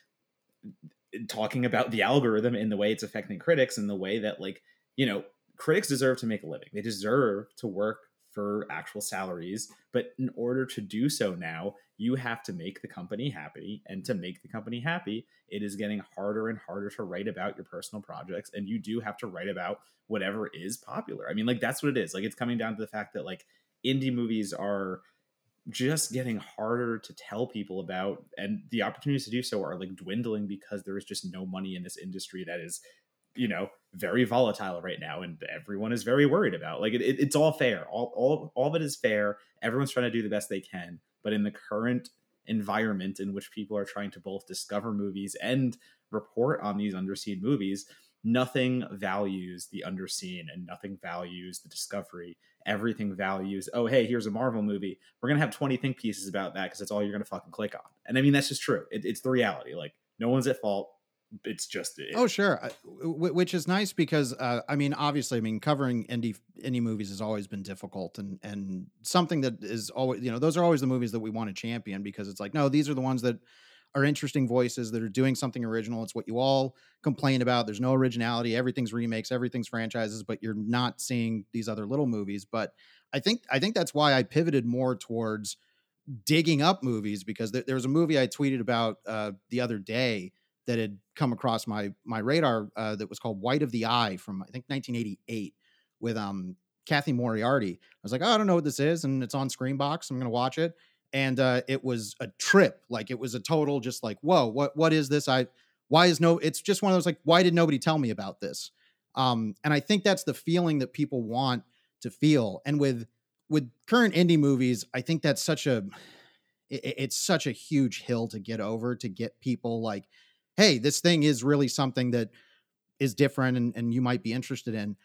talking 1.28 1.64
about 1.64 1.90
the 1.90 2.02
algorithm 2.02 2.54
and 2.54 2.72
the 2.72 2.76
way 2.76 2.90
it's 2.90 3.02
affecting 3.02 3.38
critics 3.38 3.76
and 3.76 3.88
the 3.88 3.94
way 3.94 4.18
that 4.18 4.40
like 4.40 4.62
you 4.96 5.04
know 5.04 5.22
critics 5.56 5.88
deserve 5.88 6.18
to 6.18 6.26
make 6.26 6.42
a 6.42 6.46
living 6.46 6.68
they 6.72 6.80
deserve 6.80 7.54
to 7.56 7.66
work 7.66 7.98
for 8.30 8.66
actual 8.70 9.02
salaries 9.02 9.70
but 9.92 10.14
in 10.18 10.30
order 10.36 10.64
to 10.64 10.80
do 10.80 11.10
so 11.10 11.34
now 11.34 11.74
you 11.98 12.14
have 12.14 12.42
to 12.42 12.52
make 12.52 12.80
the 12.82 12.88
company 12.88 13.28
happy 13.30 13.82
and 13.86 14.04
to 14.04 14.14
make 14.14 14.42
the 14.42 14.48
company 14.48 14.80
happy 14.80 15.26
it 15.48 15.62
is 15.62 15.76
getting 15.76 16.02
harder 16.14 16.48
and 16.48 16.58
harder 16.58 16.88
to 16.90 17.02
write 17.02 17.28
about 17.28 17.56
your 17.56 17.64
personal 17.64 18.02
projects 18.02 18.50
and 18.54 18.68
you 18.68 18.78
do 18.78 19.00
have 19.00 19.16
to 19.16 19.26
write 19.26 19.48
about 19.48 19.80
whatever 20.08 20.48
is 20.52 20.76
popular. 20.76 21.28
I 21.28 21.34
mean 21.34 21.46
like 21.46 21.60
that's 21.60 21.82
what 21.82 21.90
it 21.90 21.98
is. 21.98 22.14
Like 22.14 22.24
it's 22.24 22.34
coming 22.34 22.58
down 22.58 22.74
to 22.76 22.80
the 22.80 22.86
fact 22.88 23.14
that 23.14 23.24
like 23.24 23.44
indie 23.84 24.12
movies 24.12 24.52
are 24.52 25.00
just 25.68 26.12
getting 26.12 26.38
harder 26.38 26.98
to 26.98 27.14
tell 27.14 27.46
people 27.46 27.80
about 27.80 28.24
and 28.36 28.62
the 28.70 28.82
opportunities 28.82 29.24
to 29.24 29.30
do 29.30 29.42
so 29.42 29.62
are 29.62 29.78
like 29.78 29.94
dwindling 29.94 30.46
because 30.48 30.82
there 30.82 30.98
is 30.98 31.04
just 31.04 31.32
no 31.32 31.46
money 31.46 31.76
in 31.76 31.84
this 31.84 31.96
industry 31.96 32.44
that 32.44 32.58
is 32.58 32.80
you 33.36 33.46
know 33.48 33.68
very 33.94 34.24
volatile 34.24 34.82
right 34.82 34.98
now 35.00 35.22
and 35.22 35.40
everyone 35.54 35.92
is 35.92 36.02
very 36.02 36.26
worried 36.26 36.54
about. 36.54 36.80
Like 36.80 36.94
it, 36.94 37.00
it- 37.02 37.20
it's 37.20 37.36
all 37.36 37.52
fair. 37.52 37.86
All, 37.88 38.12
all 38.16 38.52
all 38.56 38.68
of 38.68 38.74
it 38.74 38.82
is 38.82 38.96
fair. 38.96 39.38
Everyone's 39.62 39.92
trying 39.92 40.04
to 40.04 40.10
do 40.10 40.22
the 40.22 40.28
best 40.28 40.48
they 40.48 40.60
can 40.60 41.00
but 41.22 41.32
in 41.32 41.42
the 41.42 41.50
current 41.50 42.10
environment 42.46 43.20
in 43.20 43.32
which 43.32 43.52
people 43.52 43.76
are 43.76 43.84
trying 43.84 44.10
to 44.10 44.20
both 44.20 44.46
discover 44.46 44.92
movies 44.92 45.36
and 45.42 45.76
report 46.10 46.60
on 46.60 46.76
these 46.76 46.94
underseen 46.94 47.40
movies 47.40 47.86
nothing 48.24 48.84
values 48.92 49.68
the 49.72 49.84
underseen 49.86 50.44
and 50.52 50.66
nothing 50.66 50.98
values 51.02 51.60
the 51.60 51.68
discovery. 51.68 52.36
Everything 52.66 53.14
values 53.14 53.68
oh 53.74 53.86
hey 53.86 54.06
here's 54.06 54.26
a 54.26 54.30
marvel 54.30 54.62
movie. 54.62 54.98
We're 55.20 55.28
gonna 55.28 55.40
have 55.40 55.50
20 55.50 55.76
think 55.76 55.96
pieces 55.96 56.28
about 56.28 56.54
that 56.54 56.64
because 56.64 56.78
that's 56.78 56.90
all 56.90 57.02
you're 57.02 57.12
gonna 57.12 57.24
fucking 57.24 57.50
click 57.50 57.74
on. 57.74 57.90
And 58.06 58.16
i 58.16 58.22
mean 58.22 58.32
that's 58.32 58.48
just 58.48 58.62
true. 58.62 58.84
It, 58.90 59.04
it's 59.04 59.20
the 59.20 59.30
reality. 59.30 59.74
Like 59.74 59.94
no 60.18 60.28
one's 60.28 60.46
at 60.46 60.60
fault 60.60 60.90
it's 61.44 61.66
just 61.66 61.98
it, 61.98 62.14
Oh, 62.14 62.26
sure. 62.26 62.60
Which 62.84 63.54
is 63.54 63.66
nice 63.66 63.92
because 63.92 64.32
uh, 64.34 64.60
I 64.68 64.76
mean, 64.76 64.92
obviously, 64.92 65.38
I 65.38 65.40
mean, 65.40 65.60
covering 65.60 66.06
indie 66.06 66.36
indie 66.62 66.82
movies 66.82 67.08
has 67.08 67.20
always 67.20 67.46
been 67.46 67.62
difficult, 67.62 68.18
and 68.18 68.38
and 68.42 68.86
something 69.02 69.40
that 69.42 69.62
is 69.62 69.90
always, 69.90 70.22
you 70.22 70.30
know, 70.30 70.38
those 70.38 70.56
are 70.56 70.64
always 70.64 70.80
the 70.80 70.86
movies 70.86 71.12
that 71.12 71.20
we 71.20 71.30
want 71.30 71.48
to 71.48 71.54
champion 71.54 72.02
because 72.02 72.28
it's 72.28 72.40
like, 72.40 72.54
no, 72.54 72.68
these 72.68 72.88
are 72.88 72.94
the 72.94 73.00
ones 73.00 73.22
that 73.22 73.38
are 73.94 74.04
interesting 74.04 74.48
voices 74.48 74.90
that 74.90 75.02
are 75.02 75.08
doing 75.08 75.34
something 75.34 75.64
original. 75.64 76.02
It's 76.02 76.14
what 76.14 76.26
you 76.26 76.38
all 76.38 76.76
complain 77.02 77.42
about. 77.42 77.66
There's 77.66 77.80
no 77.80 77.92
originality. 77.92 78.56
Everything's 78.56 78.92
remakes. 78.92 79.30
Everything's 79.30 79.68
franchises, 79.68 80.22
but 80.22 80.42
you're 80.42 80.54
not 80.54 81.00
seeing 81.00 81.44
these 81.52 81.68
other 81.68 81.86
little 81.86 82.06
movies. 82.06 82.44
But 82.44 82.72
I 83.12 83.20
think 83.20 83.42
I 83.50 83.58
think 83.58 83.74
that's 83.74 83.94
why 83.94 84.14
I 84.14 84.22
pivoted 84.22 84.64
more 84.64 84.96
towards 84.96 85.56
digging 86.24 86.62
up 86.62 86.82
movies 86.82 87.22
because 87.22 87.52
there, 87.52 87.62
there 87.62 87.74
was 87.74 87.84
a 87.84 87.88
movie 87.88 88.18
I 88.18 88.26
tweeted 88.26 88.60
about 88.60 88.98
uh, 89.06 89.32
the 89.50 89.60
other 89.60 89.78
day 89.78 90.32
that 90.66 90.78
had 90.78 90.98
come 91.16 91.32
across 91.32 91.66
my 91.66 91.92
my 92.04 92.18
radar 92.18 92.68
uh, 92.76 92.96
that 92.96 93.08
was 93.08 93.18
called 93.18 93.40
White 93.40 93.62
of 93.62 93.70
the 93.72 93.86
Eye 93.86 94.16
from 94.16 94.42
I 94.42 94.46
think 94.46 94.64
1988 94.68 95.54
with 96.00 96.16
um 96.16 96.56
Cathy 96.86 97.12
Moriarty. 97.12 97.78
I 97.82 97.98
was 98.02 98.12
like, 98.12 98.22
oh, 98.22 98.26
I 98.28 98.36
don't 98.36 98.46
know 98.46 98.56
what 98.56 98.64
this 98.64 98.80
is, 98.80 99.04
and 99.04 99.22
it's 99.22 99.34
on 99.34 99.48
Screambox. 99.48 100.10
I'm 100.10 100.18
gonna 100.18 100.30
watch 100.30 100.58
it, 100.58 100.74
and 101.12 101.38
uh, 101.38 101.62
it 101.68 101.82
was 101.84 102.14
a 102.20 102.28
trip. 102.38 102.82
Like 102.88 103.10
it 103.10 103.18
was 103.18 103.34
a 103.34 103.40
total 103.40 103.80
just 103.80 104.02
like, 104.02 104.18
whoa, 104.20 104.46
what 104.46 104.76
what 104.76 104.92
is 104.92 105.08
this? 105.08 105.28
I 105.28 105.46
why 105.88 106.06
is 106.06 106.20
no? 106.20 106.38
It's 106.38 106.60
just 106.60 106.82
one 106.82 106.92
of 106.92 106.96
those 106.96 107.06
like, 107.06 107.20
why 107.24 107.42
did 107.42 107.54
nobody 107.54 107.78
tell 107.78 107.98
me 107.98 108.10
about 108.10 108.40
this? 108.40 108.70
Um, 109.14 109.54
and 109.62 109.74
I 109.74 109.80
think 109.80 110.04
that's 110.04 110.24
the 110.24 110.32
feeling 110.34 110.78
that 110.78 110.92
people 110.92 111.22
want 111.22 111.64
to 112.00 112.10
feel. 112.10 112.62
And 112.64 112.80
with 112.80 113.06
with 113.48 113.70
current 113.86 114.14
indie 114.14 114.38
movies, 114.38 114.84
I 114.94 115.02
think 115.02 115.22
that's 115.22 115.42
such 115.42 115.66
a 115.66 115.84
it- 116.70 116.84
it- 116.84 116.94
it's 116.98 117.16
such 117.16 117.46
a 117.46 117.52
huge 117.52 118.02
hill 118.02 118.26
to 118.28 118.38
get 118.40 118.60
over 118.60 118.96
to 118.96 119.08
get 119.08 119.38
people 119.40 119.82
like 119.82 120.04
hey, 120.56 120.78
this 120.78 121.00
thing 121.00 121.22
is 121.22 121.44
really 121.44 121.68
something 121.68 122.10
that 122.12 122.30
is 123.00 123.14
different 123.14 123.56
and, 123.56 123.76
and 123.76 123.94
you 123.94 124.00
might 124.00 124.22
be 124.22 124.32
interested 124.32 124.74
in. 124.74 124.96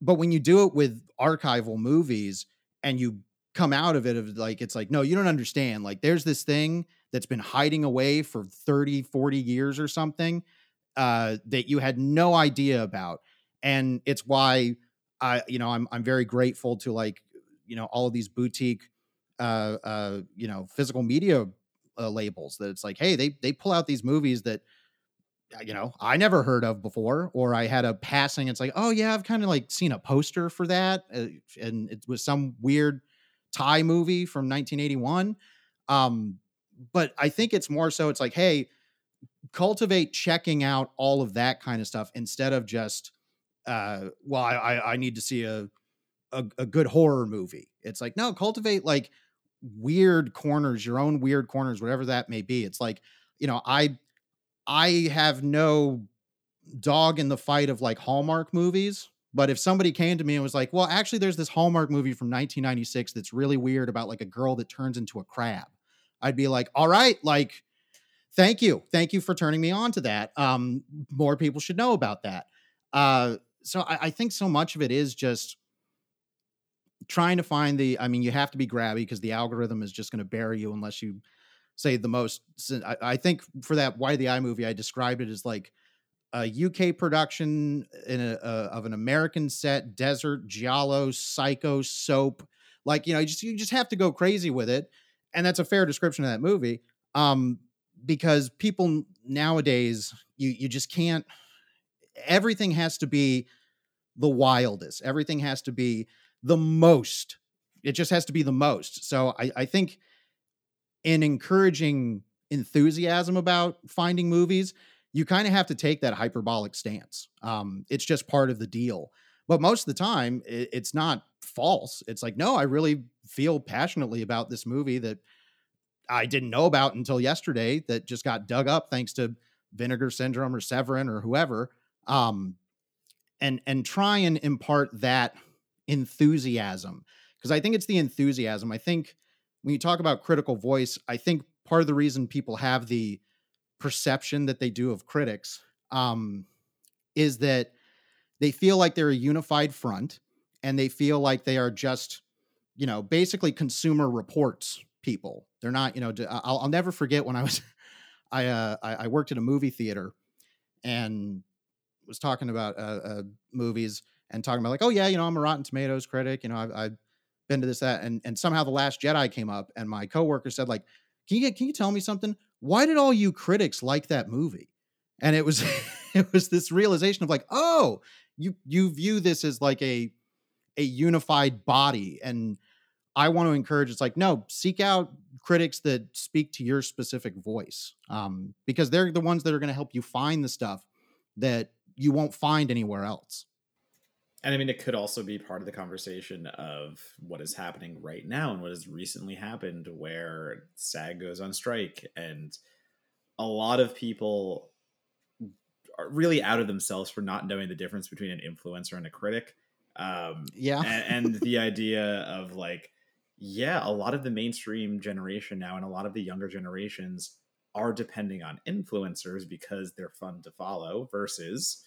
But 0.00 0.14
when 0.14 0.32
you 0.32 0.38
do 0.38 0.64
it 0.64 0.74
with 0.74 1.02
archival 1.20 1.76
movies 1.76 2.46
and 2.82 3.00
you 3.00 3.20
come 3.54 3.72
out 3.72 3.96
of 3.96 4.06
it 4.06 4.16
of 4.16 4.36
like 4.36 4.60
it's 4.60 4.76
like 4.76 4.90
no 4.90 5.02
you 5.02 5.16
don't 5.16 5.26
understand 5.26 5.82
like 5.82 6.00
there's 6.00 6.22
this 6.22 6.44
thing 6.44 6.86
that's 7.12 7.26
been 7.26 7.40
hiding 7.40 7.82
away 7.82 8.22
for 8.22 8.44
30 8.44 9.02
40 9.02 9.38
years 9.38 9.80
or 9.80 9.88
something 9.88 10.44
uh 10.96 11.38
that 11.46 11.68
you 11.68 11.78
had 11.80 11.98
no 11.98 12.34
idea 12.34 12.82
about 12.84 13.20
and 13.64 14.00
it's 14.06 14.24
why 14.24 14.76
i 15.20 15.42
you 15.48 15.58
know 15.58 15.70
i'm 15.70 15.88
i'm 15.90 16.04
very 16.04 16.24
grateful 16.24 16.76
to 16.76 16.92
like 16.92 17.20
you 17.66 17.74
know 17.74 17.86
all 17.86 18.06
of 18.06 18.12
these 18.12 18.28
boutique 18.28 18.90
uh 19.40 19.76
uh 19.82 20.20
you 20.36 20.46
know 20.46 20.66
physical 20.70 21.02
media 21.02 21.46
uh, 21.98 22.08
labels 22.08 22.56
that 22.58 22.68
it's 22.68 22.84
like 22.84 22.98
hey 22.98 23.16
they 23.16 23.36
they 23.42 23.52
pull 23.52 23.72
out 23.72 23.86
these 23.86 24.04
movies 24.04 24.42
that 24.42 24.62
uh, 25.54 25.62
you 25.62 25.74
know 25.74 25.92
i 26.00 26.16
never 26.16 26.42
heard 26.42 26.64
of 26.64 26.82
before 26.82 27.30
or 27.34 27.54
i 27.54 27.66
had 27.66 27.84
a 27.84 27.94
passing 27.94 28.48
it's 28.48 28.60
like 28.60 28.72
oh 28.74 28.90
yeah 28.90 29.14
i've 29.14 29.24
kind 29.24 29.42
of 29.42 29.48
like 29.48 29.70
seen 29.70 29.92
a 29.92 29.98
poster 29.98 30.50
for 30.50 30.66
that 30.66 31.04
uh, 31.14 31.26
and 31.60 31.90
it 31.90 32.04
was 32.06 32.22
some 32.24 32.54
weird 32.60 33.00
thai 33.52 33.82
movie 33.82 34.26
from 34.26 34.48
1981 34.48 35.36
um 35.88 36.36
but 36.92 37.14
i 37.18 37.28
think 37.28 37.52
it's 37.52 37.70
more 37.70 37.90
so 37.90 38.08
it's 38.08 38.20
like 38.20 38.34
hey 38.34 38.68
cultivate 39.52 40.12
checking 40.12 40.62
out 40.62 40.90
all 40.96 41.22
of 41.22 41.34
that 41.34 41.62
kind 41.62 41.80
of 41.80 41.86
stuff 41.86 42.10
instead 42.14 42.52
of 42.52 42.66
just 42.66 43.12
uh 43.66 44.06
well 44.24 44.42
i 44.42 44.80
i, 44.84 44.96
need 44.96 45.14
to 45.14 45.20
see 45.20 45.44
a, 45.44 45.68
a 46.32 46.44
a 46.58 46.66
good 46.66 46.86
horror 46.86 47.26
movie. 47.26 47.68
It's 47.82 48.00
like 48.00 48.16
no 48.16 48.32
cultivate 48.32 48.84
like 48.84 49.10
weird 49.62 50.32
corners 50.32 50.84
your 50.84 50.98
own 50.98 51.20
weird 51.20 51.48
corners 51.48 51.80
whatever 51.80 52.06
that 52.06 52.28
may 52.28 52.42
be 52.42 52.64
it's 52.64 52.80
like 52.80 53.00
you 53.38 53.46
know 53.46 53.60
i 53.66 53.96
i 54.66 54.88
have 55.12 55.42
no 55.42 56.02
dog 56.80 57.18
in 57.18 57.28
the 57.28 57.36
fight 57.36 57.70
of 57.70 57.80
like 57.80 57.98
hallmark 57.98 58.52
movies 58.54 59.10
but 59.34 59.50
if 59.50 59.58
somebody 59.58 59.92
came 59.92 60.18
to 60.18 60.24
me 60.24 60.34
and 60.34 60.42
was 60.42 60.54
like 60.54 60.72
well 60.72 60.86
actually 60.86 61.18
there's 61.18 61.36
this 61.36 61.48
hallmark 61.48 61.90
movie 61.90 62.12
from 62.12 62.28
1996 62.28 63.12
that's 63.12 63.32
really 63.32 63.56
weird 63.56 63.88
about 63.88 64.08
like 64.08 64.20
a 64.20 64.26
girl 64.26 64.54
that 64.54 64.68
turns 64.68 64.96
into 64.96 65.18
a 65.18 65.24
crab 65.24 65.66
i'd 66.22 66.36
be 66.36 66.48
like 66.48 66.68
all 66.74 66.88
right 66.88 67.18
like 67.24 67.62
thank 68.36 68.62
you 68.62 68.82
thank 68.92 69.12
you 69.12 69.20
for 69.20 69.34
turning 69.34 69.60
me 69.60 69.70
on 69.70 69.90
to 69.90 70.00
that 70.00 70.32
um 70.36 70.82
more 71.10 71.36
people 71.36 71.60
should 71.60 71.76
know 71.76 71.92
about 71.92 72.22
that. 72.22 72.46
Uh 72.92 73.36
so 73.64 73.80
I, 73.80 73.98
I 74.02 74.10
think 74.10 74.32
so 74.32 74.48
much 74.48 74.76
of 74.76 74.82
it 74.82 74.90
is 74.90 75.14
just 75.14 75.56
trying 77.08 77.36
to 77.36 77.42
find 77.42 77.78
the 77.78 77.98
i 78.00 78.08
mean 78.08 78.22
you 78.22 78.30
have 78.30 78.50
to 78.50 78.58
be 78.58 78.66
grabby 78.66 78.96
because 78.96 79.20
the 79.20 79.32
algorithm 79.32 79.82
is 79.82 79.92
just 79.92 80.10
going 80.10 80.18
to 80.18 80.24
bury 80.24 80.60
you 80.60 80.72
unless 80.72 81.02
you 81.02 81.20
say 81.76 81.96
the 81.96 82.08
most 82.08 82.42
I, 82.84 82.96
I 83.02 83.16
think 83.16 83.42
for 83.62 83.76
that 83.76 83.98
why 83.98 84.16
the 84.16 84.28
eye 84.28 84.40
movie 84.40 84.66
i 84.66 84.72
described 84.72 85.20
it 85.20 85.28
as 85.28 85.44
like 85.44 85.72
a 86.34 86.52
uk 86.66 86.98
production 86.98 87.86
in 88.06 88.20
a, 88.20 88.34
uh, 88.34 88.68
of 88.72 88.84
an 88.84 88.92
american 88.92 89.48
set 89.48 89.96
desert 89.96 90.46
giallo 90.46 91.10
psycho 91.10 91.82
soap 91.82 92.46
like 92.84 93.06
you 93.06 93.14
know 93.14 93.20
you 93.20 93.26
just 93.26 93.42
you 93.42 93.56
just 93.56 93.70
have 93.70 93.88
to 93.88 93.96
go 93.96 94.12
crazy 94.12 94.50
with 94.50 94.68
it 94.68 94.90
and 95.34 95.44
that's 95.44 95.58
a 95.58 95.64
fair 95.64 95.86
description 95.86 96.24
of 96.24 96.30
that 96.30 96.40
movie 96.40 96.82
um 97.14 97.58
because 98.04 98.50
people 98.50 99.02
nowadays 99.24 100.12
you 100.36 100.50
you 100.50 100.68
just 100.68 100.92
can't 100.92 101.24
everything 102.26 102.72
has 102.72 102.98
to 102.98 103.06
be 103.06 103.46
the 104.16 104.28
wildest. 104.28 105.02
Everything 105.02 105.38
has 105.40 105.62
to 105.62 105.72
be 105.72 106.06
the 106.42 106.56
most. 106.56 107.38
It 107.82 107.92
just 107.92 108.10
has 108.10 108.24
to 108.26 108.32
be 108.32 108.42
the 108.42 108.52
most. 108.52 109.08
So 109.08 109.34
i 109.38 109.50
i 109.56 109.64
think 109.64 109.98
in 111.04 111.22
encouraging 111.22 112.22
enthusiasm 112.50 113.36
about 113.36 113.78
finding 113.86 114.28
movies 114.28 114.74
you 115.12 115.24
kind 115.24 115.46
of 115.46 115.54
have 115.54 115.66
to 115.66 115.74
take 115.74 116.02
that 116.02 116.14
hyperbolic 116.14 116.74
stance. 116.74 117.28
Um 117.42 117.84
it's 117.88 118.04
just 118.04 118.28
part 118.28 118.50
of 118.50 118.58
the 118.58 118.66
deal. 118.66 119.10
But 119.46 119.60
most 119.60 119.88
of 119.88 119.94
the 119.94 119.98
time 119.98 120.42
it, 120.46 120.68
it's 120.72 120.94
not 120.94 121.24
false. 121.40 122.02
It's 122.06 122.22
like 122.22 122.36
no 122.36 122.56
i 122.56 122.62
really 122.62 123.04
feel 123.26 123.60
passionately 123.60 124.22
about 124.22 124.50
this 124.50 124.66
movie 124.66 124.98
that 124.98 125.18
I 126.08 126.26
didn't 126.26 126.50
know 126.50 126.64
about 126.64 126.94
until 126.94 127.20
yesterday 127.20 127.80
that 127.88 128.06
just 128.06 128.24
got 128.24 128.46
dug 128.46 128.66
up 128.66 128.88
thanks 128.90 129.12
to 129.14 129.34
Vinegar 129.74 130.10
Syndrome 130.10 130.54
or 130.54 130.60
Severin 130.60 131.08
or 131.08 131.20
whoever. 131.20 131.70
Um, 132.06 132.56
and 133.40 133.60
and 133.66 133.84
try 133.84 134.18
and 134.18 134.38
impart 134.38 134.88
that 135.00 135.36
enthusiasm 135.88 137.04
because 137.38 137.50
I 137.50 137.60
think 137.60 137.74
it's 137.74 137.86
the 137.86 137.98
enthusiasm. 137.98 138.70
I 138.70 138.78
think 138.78 139.16
when 139.62 139.72
you 139.72 139.78
talk 139.78 140.00
about 140.00 140.22
critical 140.22 140.56
voice, 140.56 140.98
I 141.08 141.16
think 141.16 141.42
part 141.64 141.80
of 141.80 141.86
the 141.86 141.94
reason 141.94 142.26
people 142.26 142.56
have 142.56 142.86
the 142.86 143.20
perception 143.78 144.46
that 144.46 144.58
they 144.58 144.70
do 144.70 144.90
of 144.90 145.06
critics 145.06 145.60
um, 145.90 146.44
is 147.14 147.38
that 147.38 147.72
they 148.40 148.50
feel 148.50 148.76
like 148.76 148.94
they're 148.94 149.10
a 149.10 149.14
unified 149.14 149.74
front 149.74 150.20
and 150.62 150.78
they 150.78 150.88
feel 150.88 151.20
like 151.20 151.44
they 151.44 151.58
are 151.58 151.70
just, 151.70 152.22
you 152.76 152.86
know, 152.86 153.02
basically 153.02 153.52
consumer 153.52 154.10
reports 154.10 154.82
people. 155.02 155.46
They're 155.60 155.72
not, 155.72 155.94
you 155.94 156.00
know, 156.00 156.12
I'll, 156.28 156.58
I'll 156.58 156.68
never 156.68 156.92
forget 156.92 157.24
when 157.24 157.36
I 157.36 157.42
was, 157.42 157.62
I, 158.32 158.46
uh, 158.46 158.76
I, 158.82 159.08
worked 159.08 159.32
at 159.32 159.38
a 159.38 159.40
movie 159.40 159.70
theater 159.70 160.12
and 160.84 161.42
was 162.06 162.18
talking 162.18 162.50
about 162.50 162.78
uh, 162.78 163.00
uh, 163.02 163.22
movies 163.52 164.02
and 164.30 164.44
talking 164.44 164.60
about 164.60 164.70
like, 164.70 164.82
oh 164.82 164.90
yeah, 164.90 165.06
you 165.06 165.16
know, 165.16 165.26
I'm 165.26 165.36
a 165.36 165.40
Rotten 165.40 165.62
Tomatoes 165.62 166.06
critic. 166.06 166.42
You 166.42 166.50
know, 166.50 166.56
I've, 166.56 166.72
I've 166.72 166.96
been 167.48 167.60
to 167.60 167.66
this 167.66 167.80
that, 167.80 168.02
and 168.02 168.20
and 168.24 168.38
somehow 168.38 168.64
the 168.64 168.70
Last 168.70 169.00
Jedi 169.00 169.30
came 169.30 169.50
up, 169.50 169.70
and 169.76 169.88
my 169.88 170.06
coworker 170.06 170.50
said 170.50 170.68
like, 170.68 170.82
can 171.28 171.38
you 171.38 171.52
can 171.52 171.66
you 171.66 171.72
tell 171.72 171.90
me 171.90 172.00
something? 172.00 172.36
Why 172.60 172.86
did 172.86 172.96
all 172.96 173.12
you 173.12 173.32
critics 173.32 173.82
like 173.82 174.08
that 174.08 174.28
movie? 174.28 174.68
And 175.20 175.34
it 175.34 175.44
was 175.44 175.62
it 176.14 176.32
was 176.32 176.48
this 176.48 176.72
realization 176.72 177.24
of 177.24 177.30
like, 177.30 177.46
oh, 177.50 178.00
you 178.38 178.54
you 178.64 178.90
view 178.90 179.20
this 179.20 179.44
as 179.44 179.60
like 179.60 179.82
a 179.82 180.10
a 180.76 180.82
unified 180.82 181.64
body 181.64 182.20
and 182.22 182.56
i 183.16 183.28
want 183.28 183.48
to 183.48 183.52
encourage 183.52 183.90
it's 183.90 184.00
like 184.00 184.16
no 184.16 184.44
seek 184.48 184.80
out 184.80 185.12
critics 185.40 185.80
that 185.80 186.04
speak 186.12 186.52
to 186.52 186.64
your 186.64 186.82
specific 186.82 187.34
voice 187.36 187.94
um, 188.10 188.54
because 188.66 188.90
they're 188.90 189.10
the 189.12 189.20
ones 189.20 189.42
that 189.42 189.54
are 189.54 189.58
going 189.58 189.68
to 189.68 189.74
help 189.74 189.94
you 189.94 190.02
find 190.02 190.44
the 190.44 190.48
stuff 190.48 190.84
that 191.36 191.70
you 191.96 192.12
won't 192.12 192.34
find 192.34 192.70
anywhere 192.70 193.04
else 193.04 193.46
and 194.44 194.54
i 194.54 194.58
mean 194.58 194.68
it 194.68 194.82
could 194.82 194.94
also 194.94 195.22
be 195.22 195.38
part 195.38 195.60
of 195.60 195.66
the 195.66 195.72
conversation 195.72 196.46
of 196.46 197.00
what 197.20 197.40
is 197.40 197.54
happening 197.54 198.00
right 198.00 198.26
now 198.26 198.52
and 198.52 198.60
what 198.60 198.70
has 198.70 198.88
recently 198.88 199.34
happened 199.34 199.88
where 199.90 200.64
sag 200.74 201.20
goes 201.20 201.40
on 201.40 201.52
strike 201.52 202.06
and 202.16 202.58
a 203.38 203.46
lot 203.46 203.80
of 203.80 203.94
people 203.94 204.70
are 205.98 206.08
really 206.08 206.42
out 206.42 206.60
of 206.60 206.66
themselves 206.66 207.10
for 207.10 207.20
not 207.20 207.46
knowing 207.46 207.68
the 207.68 207.74
difference 207.74 208.08
between 208.08 208.30
an 208.30 208.40
influencer 208.40 208.96
and 208.96 209.06
a 209.06 209.10
critic. 209.10 209.56
Um, 209.96 210.46
yeah, 210.54 210.80
and, 210.80 211.26
and 211.26 211.40
the 211.40 211.58
idea 211.58 212.20
of 212.22 212.54
like, 212.54 212.92
yeah, 213.36 213.80
a 213.82 213.90
lot 213.90 214.14
of 214.14 214.22
the 214.22 214.30
mainstream 214.30 215.00
generation 215.00 215.58
now 215.58 215.76
and 215.76 215.84
a 215.84 215.88
lot 215.88 216.06
of 216.06 216.14
the 216.14 216.22
younger 216.22 216.48
generations 216.48 217.36
are 217.74 217.92
depending 217.92 218.42
on 218.42 218.60
influencers 218.66 219.48
because 219.48 219.92
they're 219.92 220.08
fun 220.08 220.40
to 220.42 220.50
follow 220.52 221.08
versus 221.10 221.84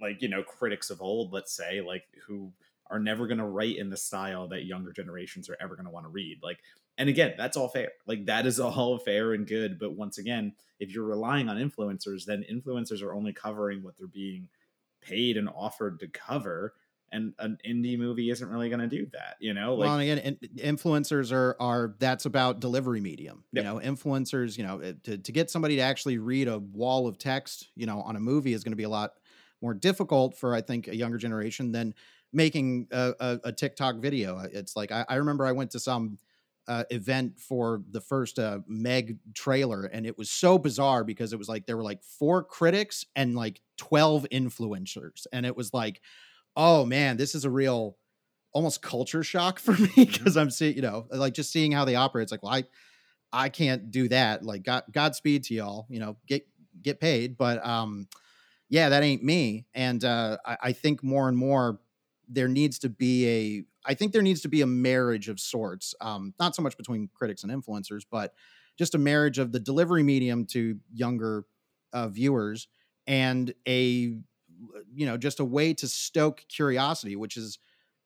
like 0.00 0.22
you 0.22 0.28
know 0.28 0.42
critics 0.42 0.90
of 0.90 1.00
old 1.00 1.32
let's 1.32 1.52
say 1.52 1.80
like 1.80 2.04
who 2.26 2.52
are 2.90 2.98
never 2.98 3.26
going 3.26 3.38
to 3.38 3.44
write 3.44 3.78
in 3.78 3.88
the 3.88 3.96
style 3.96 4.48
that 4.48 4.66
younger 4.66 4.92
generations 4.92 5.48
are 5.48 5.56
ever 5.60 5.74
going 5.74 5.86
to 5.86 5.92
want 5.92 6.04
to 6.04 6.10
read 6.10 6.38
like 6.42 6.60
and 6.98 7.08
again 7.08 7.34
that's 7.36 7.56
all 7.56 7.68
fair 7.68 7.90
like 8.06 8.26
that 8.26 8.46
is 8.46 8.60
all 8.60 8.98
fair 8.98 9.32
and 9.32 9.46
good 9.46 9.78
but 9.78 9.96
once 9.96 10.18
again 10.18 10.52
if 10.78 10.94
you're 10.94 11.04
relying 11.04 11.48
on 11.48 11.56
influencers 11.56 12.24
then 12.24 12.44
influencers 12.50 13.02
are 13.02 13.14
only 13.14 13.32
covering 13.32 13.82
what 13.82 13.96
they're 13.98 14.06
being 14.06 14.48
paid 15.00 15.36
and 15.36 15.48
offered 15.48 15.98
to 16.00 16.06
cover 16.08 16.74
and 17.12 17.34
an 17.38 17.58
indie 17.66 17.98
movie 17.98 18.30
isn't 18.30 18.48
really 18.48 18.68
going 18.68 18.80
to 18.80 18.88
do 18.88 19.06
that 19.12 19.36
you 19.40 19.54
know 19.54 19.74
like 19.74 19.88
well, 19.88 19.98
again 19.98 20.38
influencers 20.56 21.32
are 21.32 21.56
are 21.60 21.94
that's 21.98 22.24
about 22.24 22.60
delivery 22.60 23.00
medium 23.00 23.44
yep. 23.52 23.64
you 23.64 23.70
know 23.70 23.78
influencers 23.78 24.56
you 24.56 24.64
know 24.64 24.78
eh, 24.80 24.92
to, 25.02 25.18
to 25.18 25.32
get 25.32 25.50
somebody 25.50 25.76
to 25.76 25.82
actually 25.82 26.18
read 26.18 26.48
a 26.48 26.58
wall 26.58 27.06
of 27.06 27.18
text 27.18 27.70
you 27.76 27.86
know 27.86 28.00
on 28.02 28.16
a 28.16 28.20
movie 28.20 28.52
is 28.52 28.64
going 28.64 28.72
to 28.72 28.76
be 28.76 28.82
a 28.82 28.88
lot 28.88 29.14
more 29.62 29.74
difficult 29.74 30.36
for 30.36 30.54
i 30.54 30.60
think 30.60 30.88
a 30.88 30.96
younger 30.96 31.18
generation 31.18 31.72
than 31.72 31.94
making 32.32 32.88
a, 32.90 33.12
a, 33.20 33.40
a 33.44 33.52
tiktok 33.52 33.96
video 33.96 34.38
it's 34.52 34.76
like 34.76 34.90
I, 34.92 35.04
I 35.08 35.14
remember 35.16 35.46
i 35.46 35.52
went 35.52 35.70
to 35.72 35.80
some 35.80 36.18
uh, 36.68 36.84
event 36.90 37.38
for 37.38 37.82
the 37.90 38.00
first 38.00 38.38
uh, 38.38 38.60
Meg 38.68 39.18
trailer, 39.34 39.84
and 39.84 40.06
it 40.06 40.16
was 40.16 40.30
so 40.30 40.58
bizarre 40.58 41.04
because 41.04 41.32
it 41.32 41.38
was 41.38 41.48
like 41.48 41.66
there 41.66 41.76
were 41.76 41.82
like 41.82 42.02
four 42.02 42.44
critics 42.44 43.04
and 43.16 43.34
like 43.34 43.60
twelve 43.76 44.26
influencers, 44.30 45.26
and 45.32 45.44
it 45.44 45.56
was 45.56 45.74
like, 45.74 46.00
oh 46.56 46.84
man, 46.84 47.16
this 47.16 47.34
is 47.34 47.44
a 47.44 47.50
real 47.50 47.96
almost 48.52 48.82
culture 48.82 49.24
shock 49.24 49.58
for 49.58 49.72
me 49.72 49.90
because 49.96 50.32
mm-hmm. 50.32 50.38
I'm 50.38 50.50
seeing, 50.50 50.76
you 50.76 50.82
know, 50.82 51.06
like 51.10 51.34
just 51.34 51.52
seeing 51.52 51.72
how 51.72 51.84
they 51.84 51.96
operate. 51.96 52.24
It's 52.24 52.32
like, 52.32 52.42
well, 52.42 52.52
I 52.52 52.64
I 53.32 53.48
can't 53.48 53.90
do 53.90 54.08
that. 54.08 54.44
Like, 54.44 54.62
God, 54.62 54.84
Godspeed 54.92 55.44
to 55.44 55.54
y'all. 55.54 55.86
You 55.88 56.00
know, 56.00 56.16
get 56.26 56.46
get 56.80 57.00
paid, 57.00 57.36
but 57.36 57.64
um, 57.66 58.06
yeah, 58.72 58.88
that 58.88 59.02
ain't 59.02 59.22
me. 59.22 59.66
And 59.74 60.02
uh, 60.02 60.38
I, 60.46 60.56
I 60.62 60.72
think 60.72 61.04
more 61.04 61.28
and 61.28 61.36
more 61.36 61.78
there 62.26 62.48
needs 62.48 62.78
to 62.78 62.88
be 62.88 63.28
a 63.28 63.64
I 63.84 63.92
think 63.92 64.12
there 64.12 64.22
needs 64.22 64.40
to 64.42 64.48
be 64.48 64.62
a 64.62 64.66
marriage 64.66 65.28
of 65.28 65.38
sorts, 65.38 65.94
um, 66.00 66.32
not 66.40 66.56
so 66.56 66.62
much 66.62 66.78
between 66.78 67.10
critics 67.12 67.44
and 67.44 67.52
influencers, 67.52 68.06
but 68.10 68.32
just 68.78 68.94
a 68.94 68.98
marriage 68.98 69.38
of 69.38 69.52
the 69.52 69.60
delivery 69.60 70.02
medium 70.02 70.46
to 70.46 70.78
younger 70.90 71.44
uh, 71.92 72.08
viewers 72.08 72.68
and 73.06 73.52
a 73.68 74.16
you 74.94 75.04
know 75.04 75.18
just 75.18 75.40
a 75.40 75.44
way 75.44 75.74
to 75.74 75.86
stoke 75.86 76.42
curiosity, 76.48 77.14
which 77.14 77.36
is 77.36 77.58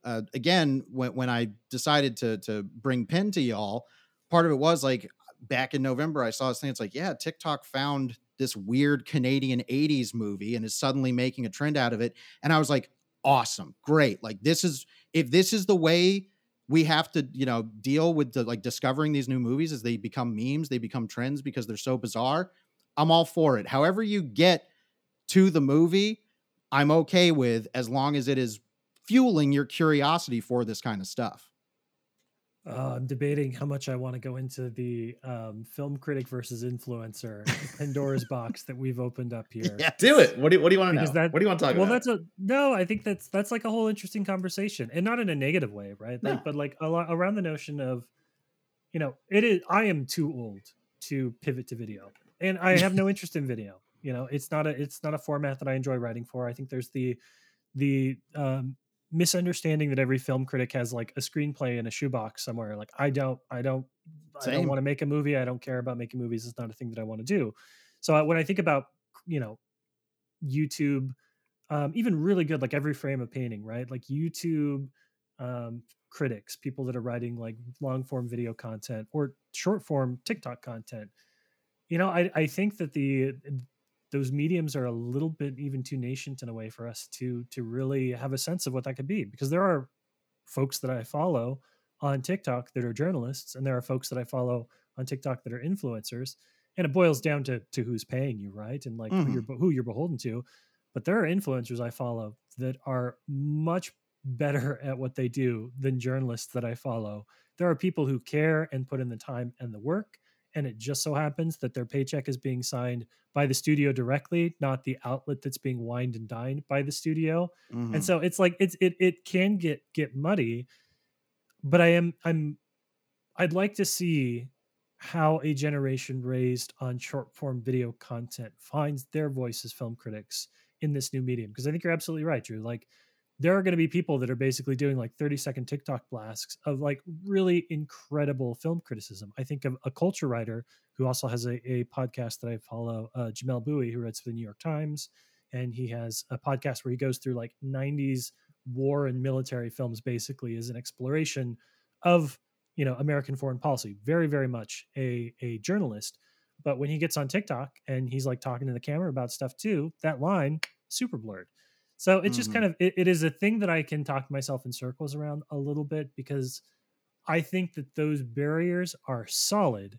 uh, 0.02 0.22
again 0.34 0.84
when 0.90 1.14
when 1.14 1.30
I 1.30 1.50
decided 1.70 2.16
to 2.16 2.38
to 2.38 2.64
bring 2.64 3.06
Pin 3.06 3.30
to 3.30 3.40
y'all, 3.40 3.86
part 4.32 4.46
of 4.46 4.50
it 4.50 4.56
was 4.56 4.82
like 4.82 5.08
back 5.40 5.74
in 5.74 5.82
November 5.82 6.24
I 6.24 6.30
saw 6.30 6.48
this 6.48 6.60
thing. 6.60 6.70
It's 6.70 6.80
like 6.80 6.96
yeah, 6.96 7.14
TikTok 7.14 7.64
found 7.64 8.16
this 8.38 8.56
weird 8.56 9.06
Canadian 9.06 9.62
80s 9.70 10.14
movie 10.14 10.56
and 10.56 10.64
is 10.64 10.74
suddenly 10.74 11.12
making 11.12 11.46
a 11.46 11.50
trend 11.50 11.76
out 11.76 11.92
of 11.92 12.00
it. 12.00 12.14
And 12.42 12.52
I 12.52 12.58
was 12.58 12.70
like, 12.70 12.90
awesome, 13.24 13.74
great. 13.82 14.22
Like 14.22 14.40
this 14.42 14.64
is 14.64 14.86
if 15.12 15.30
this 15.30 15.52
is 15.52 15.66
the 15.66 15.76
way 15.76 16.28
we 16.68 16.84
have 16.84 17.10
to, 17.12 17.26
you 17.32 17.46
know, 17.46 17.62
deal 17.62 18.14
with 18.14 18.32
the 18.32 18.44
like 18.44 18.62
discovering 18.62 19.12
these 19.12 19.28
new 19.28 19.38
movies 19.38 19.72
as 19.72 19.82
they 19.82 19.96
become 19.96 20.34
memes, 20.34 20.68
they 20.68 20.78
become 20.78 21.06
trends 21.06 21.42
because 21.42 21.66
they're 21.66 21.76
so 21.76 21.96
bizarre. 21.96 22.50
I'm 22.96 23.10
all 23.10 23.24
for 23.24 23.58
it. 23.58 23.66
However 23.66 24.02
you 24.02 24.22
get 24.22 24.68
to 25.28 25.50
the 25.50 25.60
movie, 25.60 26.22
I'm 26.72 26.90
okay 26.90 27.30
with 27.30 27.68
as 27.74 27.88
long 27.88 28.16
as 28.16 28.28
it 28.28 28.38
is 28.38 28.60
fueling 29.06 29.52
your 29.52 29.64
curiosity 29.64 30.40
for 30.40 30.64
this 30.64 30.80
kind 30.80 31.00
of 31.00 31.06
stuff. 31.06 31.50
Uh, 32.68 32.94
I'm 32.96 33.06
debating 33.06 33.52
how 33.52 33.64
much 33.64 33.88
I 33.88 33.94
want 33.94 34.14
to 34.14 34.18
go 34.18 34.36
into 34.36 34.70
the 34.70 35.16
um, 35.22 35.64
film 35.70 35.96
critic 35.96 36.26
versus 36.26 36.64
influencer 36.64 37.46
Pandora's 37.78 38.24
box 38.30 38.64
that 38.64 38.76
we've 38.76 38.98
opened 38.98 39.32
up 39.32 39.46
here. 39.52 39.76
Yeah, 39.78 39.90
do 39.98 40.18
it. 40.18 40.36
What 40.36 40.50
do 40.50 40.56
you, 40.56 40.62
what 40.62 40.70
do 40.70 40.74
you 40.74 40.80
want 40.80 40.98
to 40.98 41.04
know? 41.04 41.12
That, 41.12 41.32
what 41.32 41.38
do 41.38 41.44
you 41.44 41.48
want 41.48 41.60
to 41.60 41.66
talk 41.66 41.76
well, 41.76 41.84
about? 41.84 42.06
Well, 42.06 42.16
that's 42.16 42.22
a 42.22 42.24
no. 42.38 42.72
I 42.72 42.84
think 42.84 43.04
that's 43.04 43.28
that's 43.28 43.52
like 43.52 43.64
a 43.64 43.70
whole 43.70 43.86
interesting 43.86 44.24
conversation, 44.24 44.90
and 44.92 45.04
not 45.04 45.20
in 45.20 45.28
a 45.28 45.34
negative 45.34 45.72
way, 45.72 45.94
right? 45.96 46.22
Like, 46.22 46.34
no. 46.34 46.40
but 46.44 46.56
like 46.56 46.76
a 46.80 46.88
lot 46.88 47.06
around 47.08 47.36
the 47.36 47.42
notion 47.42 47.80
of, 47.80 48.04
you 48.92 48.98
know, 48.98 49.14
it 49.30 49.44
is. 49.44 49.60
I 49.70 49.84
am 49.84 50.04
too 50.04 50.32
old 50.32 50.62
to 51.02 51.34
pivot 51.42 51.68
to 51.68 51.76
video, 51.76 52.10
and 52.40 52.58
I 52.58 52.78
have 52.78 52.94
no 52.94 53.08
interest 53.08 53.36
in 53.36 53.46
video. 53.46 53.80
You 54.02 54.12
know, 54.12 54.26
it's 54.28 54.50
not 54.50 54.66
a 54.66 54.70
it's 54.70 55.04
not 55.04 55.14
a 55.14 55.18
format 55.18 55.60
that 55.60 55.68
I 55.68 55.74
enjoy 55.74 55.96
writing 55.96 56.24
for. 56.24 56.48
I 56.48 56.52
think 56.52 56.68
there's 56.68 56.88
the 56.88 57.16
the 57.76 58.16
um, 58.34 58.74
misunderstanding 59.16 59.88
that 59.90 59.98
every 59.98 60.18
film 60.18 60.44
critic 60.44 60.72
has 60.72 60.92
like 60.92 61.12
a 61.16 61.20
screenplay 61.20 61.78
in 61.78 61.86
a 61.86 61.90
shoebox 61.90 62.44
somewhere. 62.44 62.76
Like 62.76 62.90
I 62.98 63.10
don't, 63.10 63.38
I 63.50 63.62
don't, 63.62 63.86
Same. 64.40 64.52
I 64.52 64.56
don't 64.58 64.68
want 64.68 64.78
to 64.78 64.82
make 64.82 65.02
a 65.02 65.06
movie. 65.06 65.36
I 65.36 65.44
don't 65.44 65.60
care 65.60 65.78
about 65.78 65.96
making 65.96 66.20
movies. 66.20 66.46
It's 66.46 66.58
not 66.58 66.70
a 66.70 66.74
thing 66.74 66.90
that 66.90 67.00
I 67.00 67.04
want 67.04 67.20
to 67.20 67.24
do. 67.24 67.54
So 68.00 68.22
when 68.24 68.36
I 68.36 68.42
think 68.42 68.58
about 68.58 68.84
you 69.26 69.40
know 69.40 69.58
YouTube, 70.44 71.10
um, 71.70 71.92
even 71.94 72.20
really 72.20 72.44
good 72.44 72.60
like 72.60 72.74
Every 72.74 72.94
Frame 72.94 73.20
a 73.22 73.26
Painting, 73.26 73.64
right? 73.64 73.90
Like 73.90 74.02
YouTube 74.02 74.88
um, 75.38 75.82
critics, 76.10 76.56
people 76.56 76.84
that 76.84 76.96
are 76.96 77.00
writing 77.00 77.36
like 77.36 77.56
long 77.80 78.04
form 78.04 78.28
video 78.28 78.52
content 78.52 79.08
or 79.12 79.32
short 79.52 79.84
form 79.84 80.18
TikTok 80.24 80.62
content. 80.62 81.10
You 81.88 81.98
know, 81.98 82.08
I 82.08 82.30
I 82.34 82.46
think 82.46 82.76
that 82.78 82.92
the 82.92 83.32
those 84.12 84.32
mediums 84.32 84.76
are 84.76 84.86
a 84.86 84.92
little 84.92 85.30
bit 85.30 85.58
even 85.58 85.82
too 85.82 85.96
nascent 85.96 86.42
in 86.42 86.48
a 86.48 86.54
way 86.54 86.68
for 86.70 86.86
us 86.86 87.08
to 87.12 87.44
to 87.50 87.62
really 87.62 88.12
have 88.12 88.32
a 88.32 88.38
sense 88.38 88.66
of 88.66 88.72
what 88.72 88.84
that 88.84 88.94
could 88.94 89.06
be 89.06 89.24
because 89.24 89.50
there 89.50 89.62
are 89.62 89.88
folks 90.46 90.78
that 90.78 90.90
I 90.90 91.02
follow 91.02 91.60
on 92.00 92.22
TikTok 92.22 92.72
that 92.72 92.84
are 92.84 92.92
journalists 92.92 93.54
and 93.54 93.66
there 93.66 93.76
are 93.76 93.82
folks 93.82 94.08
that 94.08 94.18
I 94.18 94.24
follow 94.24 94.68
on 94.96 95.06
TikTok 95.06 95.42
that 95.42 95.52
are 95.52 95.60
influencers 95.60 96.36
and 96.76 96.84
it 96.84 96.92
boils 96.92 97.20
down 97.20 97.42
to 97.44 97.60
to 97.72 97.82
who's 97.82 98.04
paying 98.04 98.38
you 98.38 98.52
right 98.52 98.84
and 98.86 98.96
like 98.96 99.12
mm-hmm. 99.12 99.24
who 99.24 99.32
you're 99.32 99.58
who 99.58 99.70
you're 99.70 99.82
beholden 99.82 100.18
to 100.18 100.44
but 100.94 101.04
there 101.04 101.18
are 101.18 101.28
influencers 101.28 101.80
I 101.80 101.90
follow 101.90 102.36
that 102.58 102.76
are 102.86 103.16
much 103.28 103.92
better 104.24 104.80
at 104.84 104.98
what 104.98 105.14
they 105.14 105.28
do 105.28 105.72
than 105.78 105.98
journalists 105.98 106.52
that 106.52 106.64
I 106.64 106.74
follow 106.74 107.26
there 107.58 107.68
are 107.68 107.76
people 107.76 108.06
who 108.06 108.20
care 108.20 108.68
and 108.72 108.86
put 108.86 109.00
in 109.00 109.08
the 109.08 109.16
time 109.16 109.52
and 109.60 109.72
the 109.72 109.80
work 109.80 110.18
and 110.56 110.66
it 110.66 110.78
just 110.78 111.02
so 111.02 111.14
happens 111.14 111.58
that 111.58 111.74
their 111.74 111.84
paycheck 111.84 112.28
is 112.28 112.36
being 112.36 112.62
signed 112.62 113.06
by 113.34 113.46
the 113.46 113.54
studio 113.54 113.92
directly, 113.92 114.56
not 114.58 114.82
the 114.82 114.98
outlet 115.04 115.42
that's 115.42 115.58
being 115.58 115.80
wined 115.80 116.16
and 116.16 116.26
dined 116.26 116.66
by 116.66 116.82
the 116.82 116.90
studio. 116.90 117.48
Mm-hmm. 117.72 117.94
And 117.94 118.04
so 118.04 118.18
it's 118.18 118.38
like 118.38 118.56
it's 118.58 118.74
it 118.80 118.94
it 118.98 119.24
can 119.24 119.58
get 119.58 119.82
get 119.94 120.16
muddy. 120.16 120.66
But 121.62 121.80
I 121.80 121.88
am 121.88 122.14
I'm 122.24 122.58
I'd 123.36 123.52
like 123.52 123.74
to 123.74 123.84
see 123.84 124.48
how 124.96 125.40
a 125.44 125.52
generation 125.52 126.22
raised 126.22 126.72
on 126.80 126.98
short 126.98 127.34
form 127.34 127.60
video 127.62 127.92
content 127.92 128.52
finds 128.58 129.04
their 129.12 129.28
voice 129.28 129.64
as 129.64 129.72
film 129.72 129.94
critics 129.94 130.48
in 130.80 130.92
this 130.92 131.12
new 131.12 131.22
medium. 131.22 131.50
Because 131.50 131.66
I 131.66 131.70
think 131.70 131.84
you're 131.84 131.92
absolutely 131.92 132.24
right, 132.24 132.42
Drew. 132.42 132.62
Like, 132.62 132.86
there 133.38 133.56
are 133.56 133.62
going 133.62 133.72
to 133.72 133.76
be 133.76 133.88
people 133.88 134.18
that 134.18 134.30
are 134.30 134.36
basically 134.36 134.76
doing 134.76 134.96
like 134.96 135.14
30 135.14 135.36
second 135.36 135.66
TikTok 135.66 136.02
blasts 136.10 136.56
of 136.64 136.80
like 136.80 137.00
really 137.26 137.66
incredible 137.70 138.54
film 138.54 138.80
criticism. 138.84 139.32
I 139.38 139.44
think 139.44 139.64
of 139.64 139.76
a 139.84 139.90
culture 139.90 140.28
writer 140.28 140.64
who 140.96 141.06
also 141.06 141.28
has 141.28 141.44
a, 141.44 141.60
a 141.70 141.84
podcast 141.84 142.40
that 142.40 142.50
I 142.50 142.56
follow, 142.58 143.10
uh, 143.14 143.30
Jamelle 143.34 143.64
Bouie, 143.64 143.92
who 143.92 144.00
writes 144.00 144.20
for 144.20 144.30
the 144.30 144.34
New 144.34 144.42
York 144.42 144.58
Times. 144.58 145.10
And 145.52 145.74
he 145.74 145.86
has 145.88 146.24
a 146.30 146.38
podcast 146.38 146.84
where 146.84 146.90
he 146.90 146.96
goes 146.96 147.18
through 147.18 147.34
like 147.34 147.54
90s 147.62 148.32
war 148.72 149.06
and 149.06 149.22
military 149.22 149.70
films 149.70 150.00
basically 150.00 150.56
as 150.56 150.70
an 150.70 150.76
exploration 150.76 151.56
of 152.02 152.38
you 152.74 152.84
know 152.84 152.94
American 152.94 153.36
foreign 153.36 153.58
policy. 153.58 153.96
Very, 154.04 154.26
very 154.26 154.48
much 154.48 154.86
a 154.96 155.32
a 155.40 155.58
journalist. 155.58 156.18
But 156.64 156.78
when 156.78 156.88
he 156.90 156.98
gets 156.98 157.16
on 157.16 157.28
TikTok 157.28 157.70
and 157.86 158.08
he's 158.08 158.26
like 158.26 158.40
talking 158.40 158.66
to 158.66 158.72
the 158.72 158.80
camera 158.80 159.10
about 159.10 159.30
stuff 159.30 159.56
too, 159.56 159.92
that 160.02 160.20
line 160.20 160.60
super 160.88 161.18
blurred. 161.18 161.48
So 161.96 162.18
it's 162.18 162.24
mm-hmm. 162.24 162.36
just 162.36 162.52
kind 162.52 162.64
of 162.64 162.76
it, 162.78 162.94
it 162.96 163.08
is 163.08 163.22
a 163.22 163.30
thing 163.30 163.58
that 163.60 163.70
I 163.70 163.82
can 163.82 164.04
talk 164.04 164.30
myself 164.30 164.66
in 164.66 164.72
circles 164.72 165.14
around 165.14 165.42
a 165.50 165.56
little 165.56 165.84
bit 165.84 166.10
because 166.14 166.62
I 167.26 167.40
think 167.40 167.74
that 167.74 167.94
those 167.94 168.22
barriers 168.22 168.94
are 169.08 169.26
solid, 169.26 169.98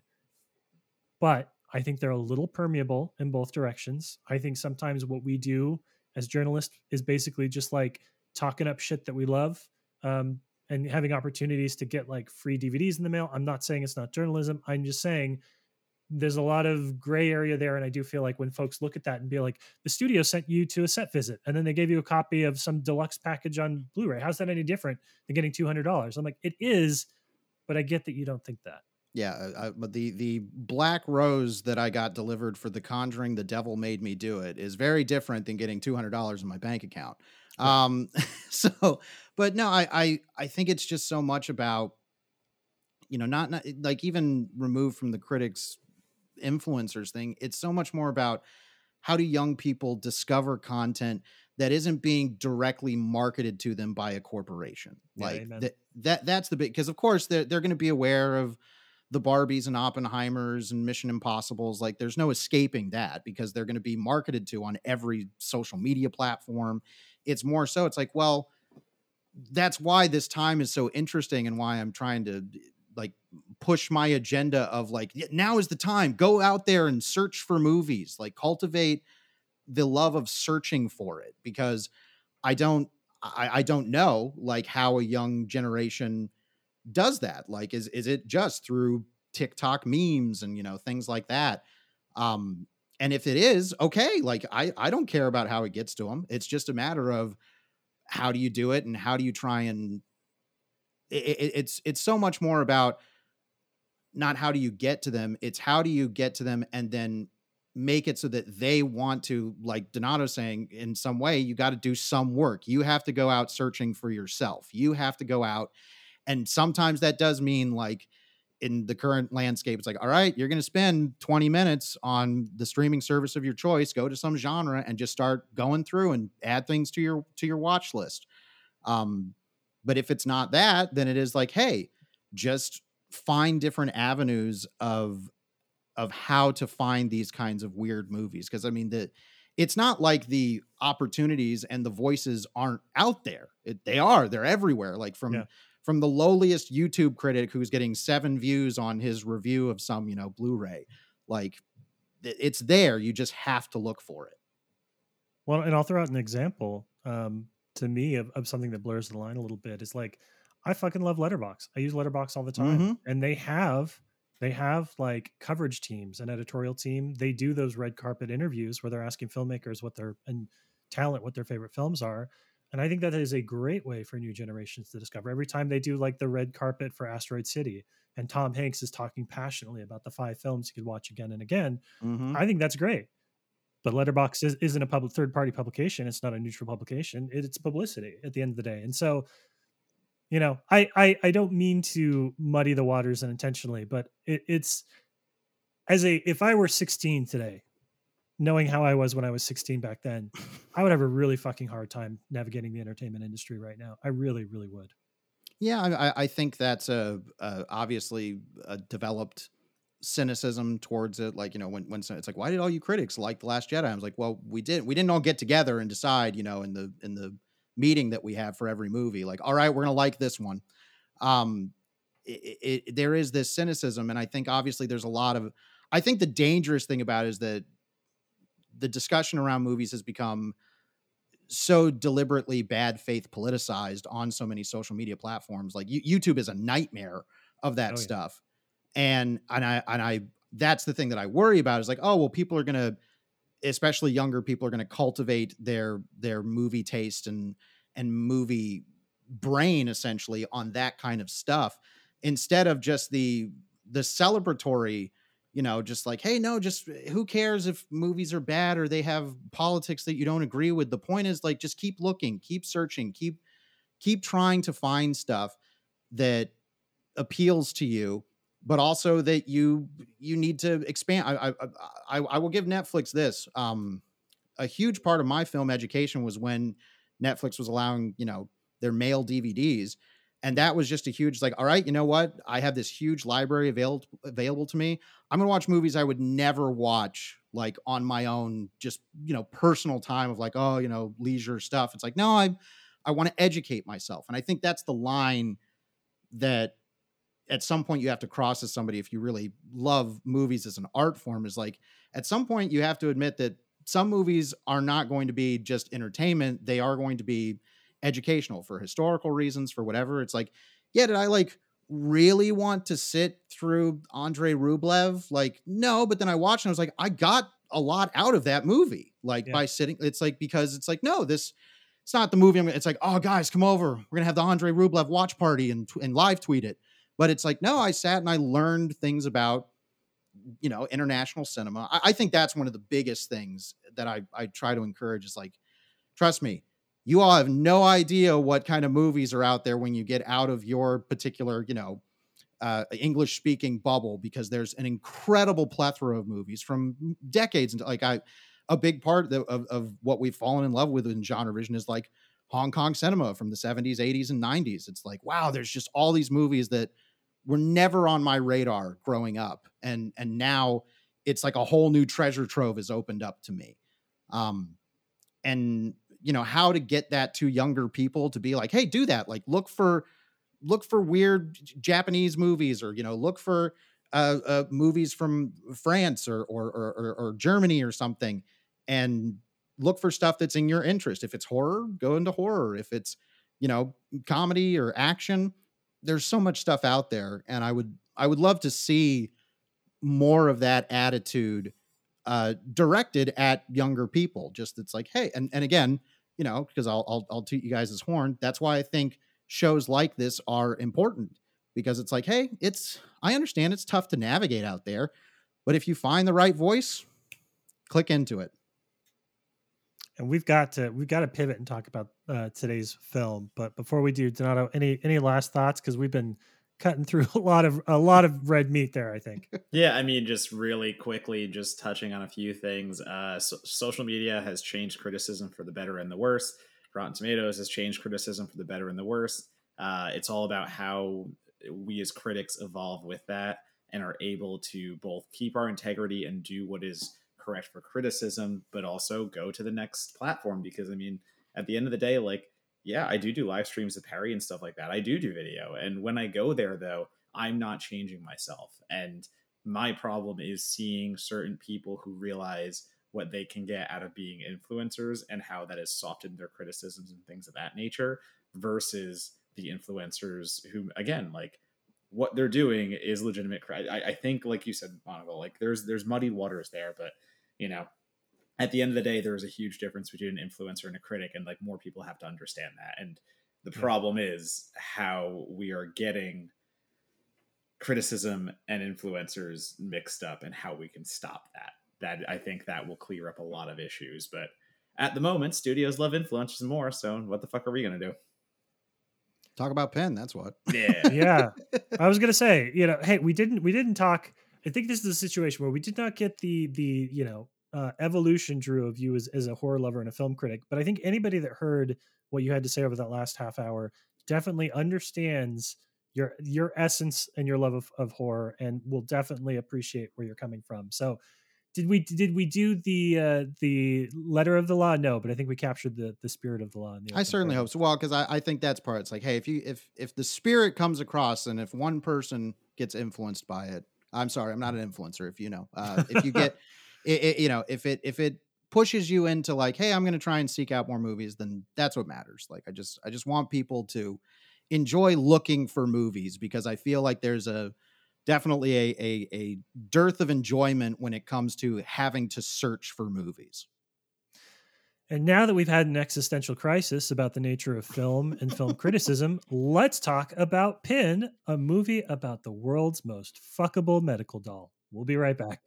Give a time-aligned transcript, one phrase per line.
[1.20, 4.18] but I think they're a little permeable in both directions.
[4.28, 5.80] I think sometimes what we do
[6.16, 8.00] as journalists is basically just like
[8.34, 9.62] talking up shit that we love
[10.02, 13.30] um, and having opportunities to get like free DVDs in the mail.
[13.32, 14.62] I'm not saying it's not journalism.
[14.66, 15.40] I'm just saying
[16.10, 17.76] there's a lot of gray area there.
[17.76, 20.22] And I do feel like when folks look at that and be like, the studio
[20.22, 22.80] sent you to a set visit and then they gave you a copy of some
[22.80, 24.20] deluxe package on Blu ray.
[24.20, 26.16] How's that any different than getting $200?
[26.16, 27.06] I'm like, it is,
[27.66, 28.80] but I get that you don't think that.
[29.14, 33.74] Yeah, but the the black rose that I got delivered for The Conjuring, The Devil
[33.74, 36.84] Made Me Do It, is very different than getting two hundred dollars in my bank
[36.84, 37.16] account.
[37.58, 38.08] Um,
[38.50, 39.00] so,
[39.36, 41.92] but no, I, I, I think it's just so much about,
[43.08, 45.78] you know, not, not like even removed from the critics
[46.42, 47.36] influencers thing.
[47.40, 48.42] It's so much more about
[49.00, 51.22] how do young people discover content
[51.56, 54.96] that isn't being directly marketed to them by a corporation.
[55.16, 57.88] Yeah, like that, that, that's the big, cause of course they're, they're going to be
[57.88, 58.56] aware of,
[59.10, 61.80] the Barbies and Oppenheimers and Mission Impossibles.
[61.80, 65.78] Like there's no escaping that because they're going to be marketed to on every social
[65.78, 66.82] media platform.
[67.24, 68.48] It's more so, it's like, well,
[69.52, 72.44] that's why this time is so interesting and why I'm trying to
[73.60, 76.12] push my agenda of like now is the time.
[76.14, 78.16] Go out there and search for movies.
[78.18, 79.02] Like cultivate
[79.66, 81.90] the love of searching for it because
[82.42, 82.88] i don't
[83.22, 86.30] I, I don't know like how a young generation
[86.90, 87.50] does that.
[87.50, 91.64] Like is is it just through tiktok memes and you know things like that?
[92.16, 92.66] Um
[93.00, 96.08] and if it is okay like i i don't care about how it gets to
[96.08, 97.36] them it's just a matter of
[98.06, 100.02] how do you do it and how do you try and
[101.10, 102.98] it, it, it's it's so much more about
[104.18, 106.90] not how do you get to them it's how do you get to them and
[106.90, 107.28] then
[107.74, 111.70] make it so that they want to like donato saying in some way you got
[111.70, 115.24] to do some work you have to go out searching for yourself you have to
[115.24, 115.70] go out
[116.26, 118.08] and sometimes that does mean like
[118.60, 122.50] in the current landscape, it's like, all right, you're going to spend 20 minutes on
[122.56, 123.92] the streaming service of your choice.
[123.92, 127.46] Go to some genre and just start going through and add things to your to
[127.46, 128.26] your watch list.
[128.84, 129.34] Um,
[129.84, 131.90] but if it's not that, then it is like, hey,
[132.34, 135.30] just find different avenues of
[135.96, 138.48] of how to find these kinds of weird movies.
[138.48, 139.10] Because I mean, the
[139.56, 143.48] it's not like the opportunities and the voices aren't out there.
[143.64, 144.28] It, they are.
[144.28, 144.96] They're everywhere.
[144.96, 145.44] Like from yeah
[145.88, 150.14] from the lowliest YouTube critic who's getting seven views on his review of some, you
[150.14, 150.86] know, Blu-ray.
[151.28, 151.54] Like
[152.22, 152.98] it's there.
[152.98, 154.34] You just have to look for it.
[155.46, 159.08] Well, and I'll throw out an example um, to me of, of something that blurs
[159.08, 159.80] the line a little bit.
[159.80, 160.18] Is like
[160.64, 161.68] I fucking love Letterboxd.
[161.76, 162.92] I use Letterboxd all the time, mm-hmm.
[163.10, 163.98] and they have
[164.40, 167.14] they have like coverage teams, an editorial team.
[167.14, 170.48] They do those red carpet interviews where they're asking filmmakers what their and
[170.90, 172.28] talent what their favorite films are
[172.72, 175.30] and I think that is a great way for new generations to discover.
[175.30, 177.84] Every time they do like the red carpet for Asteroid City,
[178.16, 181.40] and Tom Hanks is talking passionately about the five films you could watch again and
[181.40, 182.36] again, mm-hmm.
[182.36, 183.06] I think that's great.
[183.84, 186.08] But Letterboxd is, isn't a public third party publication.
[186.08, 187.28] It's not a neutral publication.
[187.32, 188.80] It, it's publicity at the end of the day.
[188.82, 189.24] And so,
[190.30, 194.84] you know, I I, I don't mean to muddy the waters unintentionally, but it, it's
[195.88, 197.62] as a if I were 16 today
[198.38, 200.30] knowing how I was when I was 16 back then,
[200.74, 203.96] I would have a really fucking hard time navigating the entertainment industry right now.
[204.04, 204.92] I really, really would.
[205.60, 209.50] Yeah, I, I think that's a, a, obviously a developed
[210.00, 211.34] cynicism towards it.
[211.34, 213.70] Like you know, when when it's like, why did all you critics like the Last
[213.70, 213.84] Jedi?
[213.84, 216.62] I was like, well, we didn't We didn't all get together and decide, you know,
[216.62, 217.36] in the in the
[217.78, 220.60] meeting that we have for every movie, like, all right, we're gonna like this one.
[221.20, 221.72] Um,
[222.24, 225.52] it, it, there is this cynicism, and I think obviously there's a lot of.
[225.90, 227.64] I think the dangerous thing about it is that
[228.78, 230.54] the discussion around movies has become
[231.48, 235.74] so deliberately bad faith politicized on so many social media platforms.
[235.74, 237.22] Like YouTube is a nightmare
[237.62, 238.02] of that oh, yeah.
[238.02, 238.42] stuff.
[238.94, 240.20] And and I and I
[240.52, 242.96] that's the thing that I worry about is like, oh well, people are gonna,
[243.64, 247.56] especially younger people, are gonna cultivate their their movie taste and
[247.96, 248.84] and movie
[249.28, 251.78] brain essentially on that kind of stuff
[252.22, 253.50] instead of just the
[253.90, 255.10] the celebratory
[255.52, 258.88] you know just like hey no just eh, who cares if movies are bad or
[258.88, 260.90] they have politics that you don't agree with?
[260.90, 263.40] The point is like just keep looking keep searching keep
[264.00, 265.56] keep trying to find stuff
[266.12, 266.50] that
[267.16, 268.24] appeals to you
[268.64, 271.52] but also that you you need to expand i i
[272.10, 274.02] i, I will give netflix this um
[274.58, 276.74] a huge part of my film education was when
[277.22, 278.48] netflix was allowing you know
[278.80, 279.96] their mail dvds
[280.42, 282.34] and that was just a huge like all right you know what?
[282.46, 285.00] I have this huge library available available to me.
[285.30, 289.44] I'm gonna watch movies i would never watch like on my own just you know
[289.44, 291.94] personal time of like oh you know leisure stuff.
[291.94, 292.54] It's like no i
[293.04, 294.26] i want to educate myself.
[294.28, 295.56] And i think that's the line
[296.32, 296.76] that
[297.50, 300.78] at some point you have to cross as somebody if you really love movies as
[300.78, 301.78] an art form is like
[302.14, 305.58] at some point you have to admit that some movies are not going to be
[305.58, 307.58] just entertainment they are going to be
[308.02, 310.22] educational for historical reasons, for whatever.
[310.22, 310.52] It's like,
[310.92, 311.58] yeah, did I like
[311.88, 315.30] really want to sit through Andrei Rublev?
[315.30, 318.34] Like, no, but then I watched and I was like, I got a lot out
[318.34, 319.52] of that movie, like yeah.
[319.52, 319.96] by sitting.
[320.00, 321.52] It's like, because it's like, no, this,
[322.02, 322.58] it's not the movie.
[322.58, 323.98] I'm, it's like, oh, guys, come over.
[324.10, 326.78] We're to have the Andrei Rublev watch party and, and live tweet it.
[327.18, 329.68] But it's like, no, I sat and I learned things about,
[330.60, 331.88] you know, international cinema.
[331.90, 335.26] I, I think that's one of the biggest things that I, I try to encourage
[335.26, 335.54] is like,
[336.16, 336.62] trust me,
[337.04, 340.22] you all have no idea what kind of movies are out there when you get
[340.26, 342.02] out of your particular, you know,
[342.60, 348.02] uh, English speaking bubble because there's an incredible plethora of movies from decades into like
[348.02, 348.20] I
[348.68, 351.74] a big part of, of, of what we've fallen in love with in genre vision
[351.74, 352.10] is like
[352.48, 354.88] Hong Kong cinema from the 70s, 80s, and 90s.
[354.88, 356.90] It's like, wow, there's just all these movies that
[357.48, 359.68] were never on my radar growing up.
[359.82, 360.84] And and now
[361.24, 363.76] it's like a whole new treasure trove is opened up to me.
[364.30, 364.76] Um
[365.44, 369.06] and you know how to get that to younger people to be like hey do
[369.06, 370.04] that like look for
[370.62, 373.74] look for weird japanese movies or you know look for
[374.12, 378.42] uh, uh movies from france or, or or or germany or something
[378.88, 379.36] and
[379.78, 383.16] look for stuff that's in your interest if it's horror go into horror if it's
[383.60, 383.94] you know
[384.26, 385.52] comedy or action
[386.02, 389.30] there's so much stuff out there and i would i would love to see
[390.02, 391.72] more of that attitude
[392.28, 394.50] uh, directed at younger people.
[394.50, 395.98] Just it's like, hey, and and again,
[396.36, 398.36] you know, because I'll I'll I'll toot you guys' as horn.
[398.40, 401.38] That's why I think shows like this are important
[401.74, 405.10] because it's like, hey, it's I understand it's tough to navigate out there,
[405.64, 407.06] but if you find the right voice,
[407.88, 408.52] click into it.
[410.18, 413.50] And we've got to we've got to pivot and talk about uh, today's film.
[413.54, 415.80] But before we do, Donato, any any last thoughts?
[415.80, 416.36] Because we've been
[416.78, 420.02] cutting through a lot of a lot of red meat there i think yeah i
[420.02, 424.62] mean just really quickly just touching on a few things uh so, social media has
[424.62, 426.56] changed criticism for the better and the worse
[426.94, 430.68] rotten tomatoes has changed criticism for the better and the worse uh it's all about
[430.68, 431.26] how
[431.72, 433.58] we as critics evolve with that
[433.92, 437.16] and are able to both keep our integrity and do what is
[437.48, 441.18] correct for criticism but also go to the next platform because i mean
[441.56, 442.44] at the end of the day like
[442.88, 444.90] yeah, I do do live streams of Perry and stuff like that.
[444.90, 445.74] I do do video.
[445.74, 448.72] And when I go there, though, I'm not changing myself.
[448.88, 449.28] And
[449.64, 454.40] my problem is seeing certain people who realize what they can get out of being
[454.40, 458.20] influencers and how that has softened their criticisms and things of that nature
[458.54, 461.58] versus the influencers who, again, like
[462.08, 463.60] what they're doing is legitimate.
[463.70, 467.12] I, I think, like you said, Monaco, like there's there's muddy waters there, but
[467.58, 467.86] you know,
[468.58, 470.96] at the end of the day, there is a huge difference between an influencer and
[470.96, 473.02] a critic, and like more people have to understand that.
[473.02, 473.18] And
[473.64, 476.50] the problem is how we are getting
[477.80, 481.72] criticism and influencers mixed up, and how we can stop that.
[482.00, 484.28] That I think that will clear up a lot of issues.
[484.30, 484.48] But
[484.98, 486.90] at the moment, studios love influencers more.
[486.90, 488.12] So what the fuck are we gonna do?
[489.56, 490.14] Talk about Pin.
[490.14, 490.54] That's what.
[490.72, 491.50] Yeah, yeah.
[492.00, 494.32] I was gonna say, you know, hey, we didn't we didn't talk.
[494.68, 497.48] I think this is a situation where we did not get the the you know
[497.72, 500.62] uh, evolution, Drew, of you as, as a horror lover and a film critic.
[500.68, 501.96] But I think anybody that heard
[502.30, 503.92] what you had to say over that last half hour
[504.26, 505.76] definitely understands
[506.12, 510.36] your your essence and your love of, of horror and will definitely appreciate where you're
[510.36, 510.88] coming from.
[510.90, 511.18] So
[511.74, 515.34] did we did we do the uh the letter of the law no but i
[515.34, 517.94] think we captured the the spirit of the law the i certainly hope so well
[517.94, 520.76] because I, I think that's part it's like hey if you if if the spirit
[520.76, 524.90] comes across and if one person gets influenced by it i'm sorry i'm not an
[524.90, 526.56] influencer if you know uh if you get
[527.04, 528.36] it, it, you know, if it if it
[528.70, 531.64] pushes you into like, hey, I'm going to try and seek out more movies, then
[531.74, 532.46] that's what matters.
[532.50, 534.20] Like, I just I just want people to
[534.70, 537.72] enjoy looking for movies because I feel like there's a
[538.26, 543.08] definitely a, a, a dearth of enjoyment when it comes to having to search for
[543.08, 543.66] movies.
[545.10, 548.74] And now that we've had an existential crisis about the nature of film and film
[548.76, 554.70] criticism, let's talk about Pin, a movie about the world's most fuckable medical doll.
[554.92, 555.60] We'll be right back.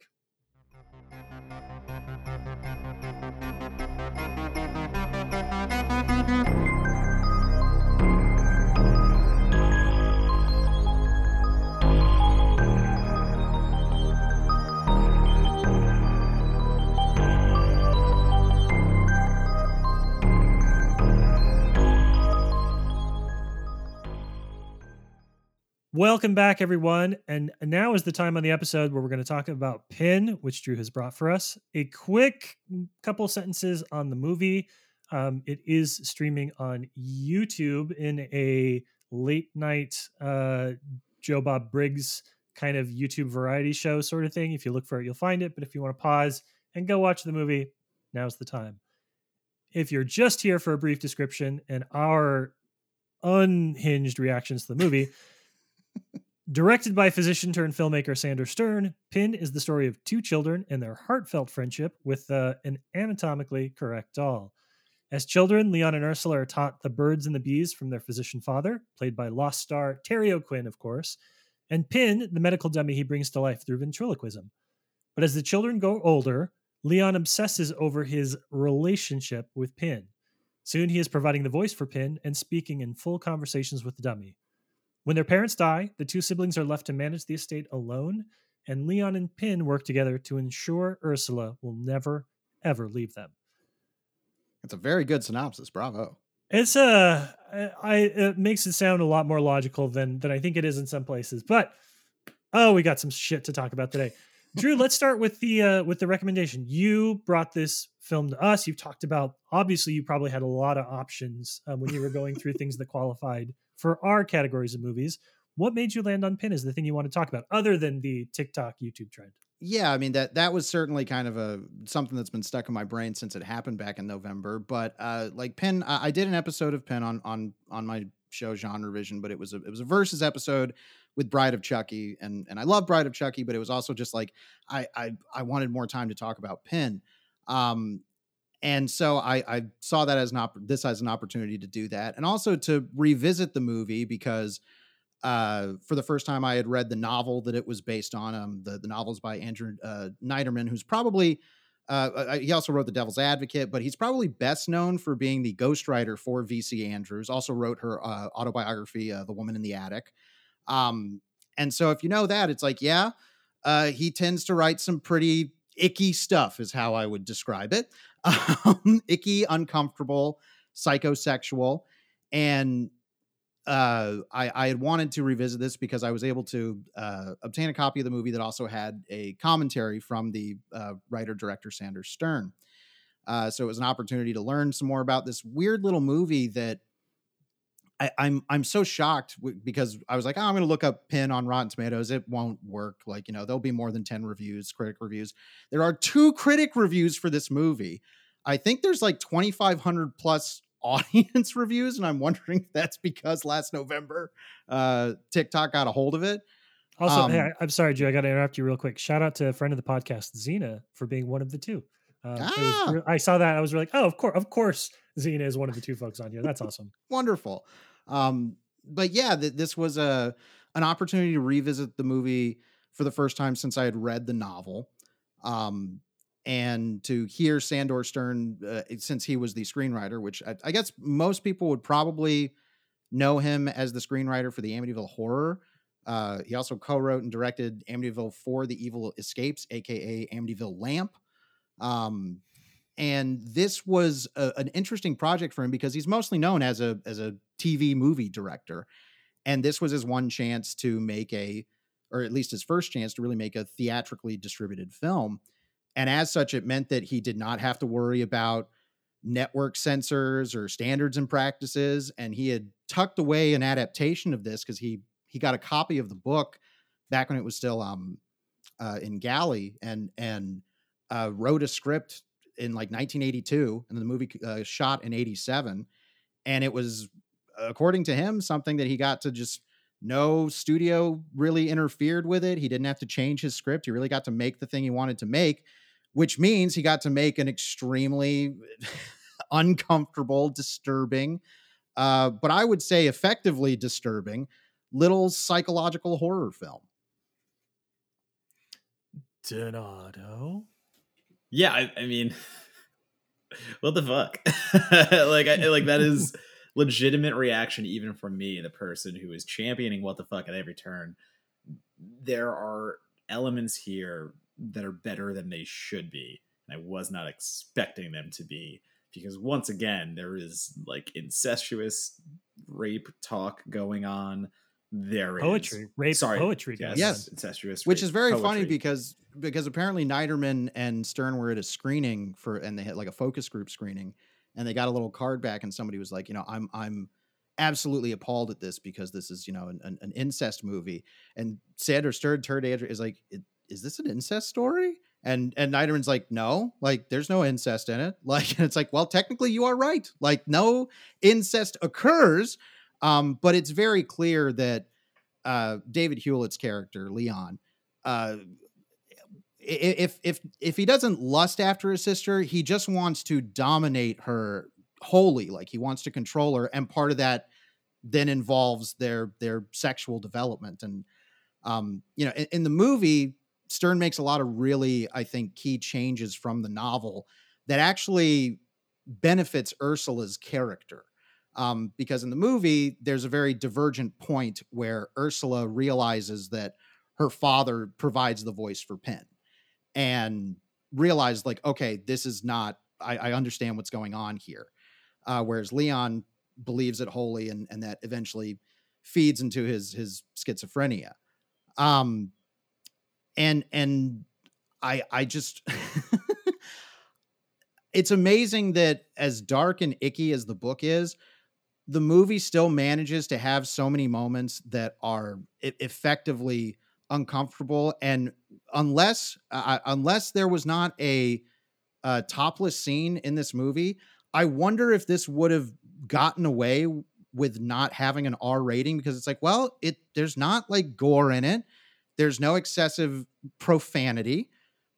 [25.94, 27.18] Welcome back, everyone.
[27.28, 30.38] And now is the time on the episode where we're going to talk about Pin,
[30.40, 31.58] which Drew has brought for us.
[31.74, 32.56] A quick
[33.02, 34.70] couple sentences on the movie.
[35.10, 40.70] Um, it is streaming on YouTube in a late night uh,
[41.20, 42.22] Joe Bob Briggs
[42.54, 44.54] kind of YouTube variety show sort of thing.
[44.54, 45.54] If you look for it, you'll find it.
[45.54, 46.42] But if you want to pause
[46.74, 47.70] and go watch the movie,
[48.14, 48.80] now's the time.
[49.72, 52.54] If you're just here for a brief description and our
[53.22, 55.10] unhinged reactions to the movie,
[56.50, 60.82] Directed by physician turned filmmaker Sandor Stern, Pin is the story of two children and
[60.82, 64.52] their heartfelt friendship with uh, an anatomically correct doll.
[65.12, 68.40] As children, Leon and Ursula are taught the birds and the bees from their physician
[68.40, 71.16] father, played by Lost star Terry O'Quinn, of course,
[71.70, 74.50] and Pin, the medical dummy he brings to life through ventriloquism.
[75.14, 80.08] But as the children grow older, Leon obsesses over his relationship with Pin.
[80.64, 84.02] Soon he is providing the voice for Pin and speaking in full conversations with the
[84.02, 84.36] dummy.
[85.04, 88.26] When their parents die, the two siblings are left to manage the estate alone,
[88.68, 92.26] and Leon and Pin work together to ensure Ursula will never,
[92.64, 93.30] ever leave them.
[94.62, 95.70] It's a very good synopsis.
[95.70, 96.18] Bravo.
[96.50, 100.38] It's a, uh, I, it makes it sound a lot more logical than than I
[100.38, 101.42] think it is in some places.
[101.42, 101.72] But
[102.52, 104.12] oh, we got some shit to talk about today.
[104.54, 106.66] Drew, let's start with the uh, with the recommendation.
[106.68, 108.66] You brought this film to us.
[108.66, 112.10] You've talked about obviously you probably had a lot of options um, when you were
[112.10, 115.18] going through things that qualified for our categories of movies.
[115.56, 117.76] What made you land on Pin as the thing you want to talk about, other
[117.76, 119.32] than the TikTok YouTube trend?
[119.60, 122.74] Yeah, I mean that that was certainly kind of a something that's been stuck in
[122.74, 124.58] my brain since it happened back in November.
[124.58, 128.06] But uh, like Pin, I, I did an episode of Pin on on on my
[128.30, 130.74] show Genre Vision, but it was a it was a versus episode
[131.16, 133.92] with Bride of Chucky, and and I love Bride of Chucky, but it was also
[133.92, 134.32] just like
[134.68, 137.02] I I I wanted more time to talk about Pin.
[137.46, 138.00] Um,
[138.62, 141.88] and so I, I saw that as an op- this as an opportunity to do
[141.88, 144.60] that, and also to revisit the movie because
[145.24, 148.34] uh, for the first time I had read the novel that it was based on.
[148.34, 151.40] Um, the the novels by Andrew uh, Neiderman, who's probably
[151.88, 155.42] uh, uh he also wrote The Devil's Advocate, but he's probably best known for being
[155.42, 157.28] the ghostwriter for VC Andrews.
[157.28, 160.12] Also wrote her uh, autobiography, uh, The Woman in the Attic.
[160.68, 161.20] Um,
[161.58, 163.10] and so if you know that, it's like, yeah,
[163.64, 167.92] uh, he tends to write some pretty icky stuff, is how I would describe it
[168.24, 170.38] um, icky, uncomfortable,
[170.74, 171.80] psychosexual,
[172.30, 172.90] and
[173.66, 177.68] uh, I, I had wanted to revisit this because I was able to uh, obtain
[177.68, 181.70] a copy of the movie that also had a commentary from the uh, writer director
[181.70, 182.52] Sandor Stern.
[183.26, 186.48] Uh, so it was an opportunity to learn some more about this weird little movie
[186.48, 186.80] that
[188.02, 190.68] I, am I'm, I'm so shocked w- because I was like, oh, I'm going to
[190.68, 192.10] look up Pin on Rotten Tomatoes.
[192.10, 193.00] It won't work.
[193.06, 195.34] Like you know, there'll be more than ten reviews, critic reviews.
[195.70, 198.02] There are two critic reviews for this movie.
[198.44, 203.72] I think there's like 2,500 plus audience reviews, and I'm wondering if that's because last
[203.72, 204.32] November
[204.68, 206.40] uh, TikTok got a hold of it.
[206.98, 208.08] Also, um, hey, I'm sorry, Joe.
[208.08, 208.98] I got to interrupt you real quick.
[208.98, 211.82] Shout out to a friend of the podcast, Xena, for being one of the two.
[212.24, 212.94] Uh, ah.
[213.06, 213.56] I saw that.
[213.56, 216.20] I was like, oh, of course, of course, Xena is one of the two folks
[216.20, 216.42] on here.
[216.42, 216.92] That's awesome.
[217.10, 217.64] Wonderful.
[218.08, 220.34] Um, but yeah, th- this was a
[220.74, 222.58] an opportunity to revisit the movie
[222.94, 224.88] for the first time since I had read the novel.
[225.44, 226.00] Um,
[226.44, 230.92] and to hear Sandor Stern, uh, since he was the screenwriter, which I, I, guess
[230.98, 232.54] most people would probably
[233.12, 235.60] know him as the screenwriter for the Amityville Horror.
[236.04, 241.16] Uh, he also co-wrote and directed Amityville 4: The Evil Escapes, aka Amityville Lamp.
[241.80, 242.40] Um,
[242.98, 246.98] and this was a, an interesting project for him because he's mostly known as a
[247.06, 248.86] as a TV movie director,
[249.44, 251.64] and this was his one chance to make a,
[252.10, 255.40] or at least his first chance to really make a theatrically distributed film
[255.96, 258.68] and as such, it meant that he did not have to worry about
[259.22, 262.10] network censors or standards and practices.
[262.18, 265.98] And he had tucked away an adaptation of this because he he got a copy
[265.98, 266.58] of the book
[267.10, 268.18] back when it was still um
[268.80, 270.62] uh, in Galley and and
[271.10, 272.22] uh, wrote a script
[272.56, 275.86] in like 1982, and the movie uh, shot in 87.
[276.44, 277.08] And it was,
[277.58, 279.62] according to him, something that he got to just
[280.00, 282.58] no studio really interfered with it.
[282.58, 283.86] He didn't have to change his script.
[283.86, 285.62] He really got to make the thing he wanted to make
[286.12, 288.54] which means he got to make an extremely
[289.50, 291.40] uncomfortable, disturbing,
[291.96, 294.48] uh, but I would say effectively disturbing
[294.92, 296.80] little psychological horror film.
[299.48, 300.64] Donato.
[301.50, 302.34] Yeah, I, I mean,
[303.80, 304.38] what the fuck?
[305.10, 306.34] like, I, like that is
[306.74, 310.74] legitimate reaction even from me, the person who is championing what the fuck at every
[310.74, 311.16] turn.
[312.22, 312.98] There are
[313.28, 316.40] elements here that are better than they should be.
[316.68, 318.80] And I was not expecting them to be
[319.12, 322.20] because once again, there is like incestuous
[322.66, 324.48] rape talk going on.
[324.94, 326.76] There poetry, is, rape, sorry, poetry.
[326.78, 327.28] Yes, yes.
[327.28, 328.48] incestuous, which rape, is very poetry.
[328.48, 332.96] funny because because apparently Neiderman and Stern were at a screening for and they had
[332.96, 334.12] like a focus group screening
[334.56, 337.08] and they got a little card back and somebody was like, you know, I'm I'm
[337.58, 341.04] absolutely appalled at this because this is you know an, an, incest movie
[341.36, 343.18] and Sandor Stern Andrew is like,
[343.68, 344.96] is this an incest story?
[345.24, 348.14] And and Neiderman's like, no, like there's no incest in it.
[348.24, 350.10] Like and it's like, well, technically you are right.
[350.20, 350.88] Like no
[351.20, 352.58] incest occurs,
[353.00, 354.86] um, but it's very clear that
[355.44, 357.58] uh, David Hewlett's character Leon,
[358.04, 358.36] uh,
[359.62, 364.68] if if if he doesn't lust after his sister, he just wants to dominate her
[365.00, 365.50] wholly.
[365.50, 367.46] Like he wants to control her, and part of that
[368.02, 370.82] then involves their their sexual development.
[370.82, 371.04] And
[371.62, 373.34] um, you know, in, in the movie,
[373.68, 377.26] Stern makes a lot of really, I think, key changes from the novel
[377.68, 378.58] that actually
[379.06, 381.04] benefits Ursula's character.
[381.54, 386.76] Um, because in the movie, there's a very divergent point where Ursula realizes that
[387.16, 389.22] her father provides the voice for Pin
[389.94, 390.56] and
[390.94, 394.66] realized, like, okay, this is not, I, I understand what's going on here.
[395.26, 396.24] Uh, whereas Leon
[396.62, 398.58] believes it wholly and, and that eventually
[399.02, 401.12] feeds into his his schizophrenia.
[401.76, 402.32] Um,
[403.36, 404.24] and and
[404.80, 405.62] I I just
[407.92, 411.16] it's amazing that as dark and icky as the book is,
[411.88, 416.76] the movie still manages to have so many moments that are effectively
[417.10, 418.32] uncomfortable and
[418.74, 421.42] unless uh, unless there was not a,
[422.04, 423.98] a topless scene in this movie
[424.34, 425.70] i wonder if this would have
[426.06, 426.86] gotten away
[427.34, 431.32] with not having an r rating because it's like well it there's not like gore
[431.32, 431.62] in it.
[432.18, 433.24] There's no excessive
[433.58, 434.48] profanity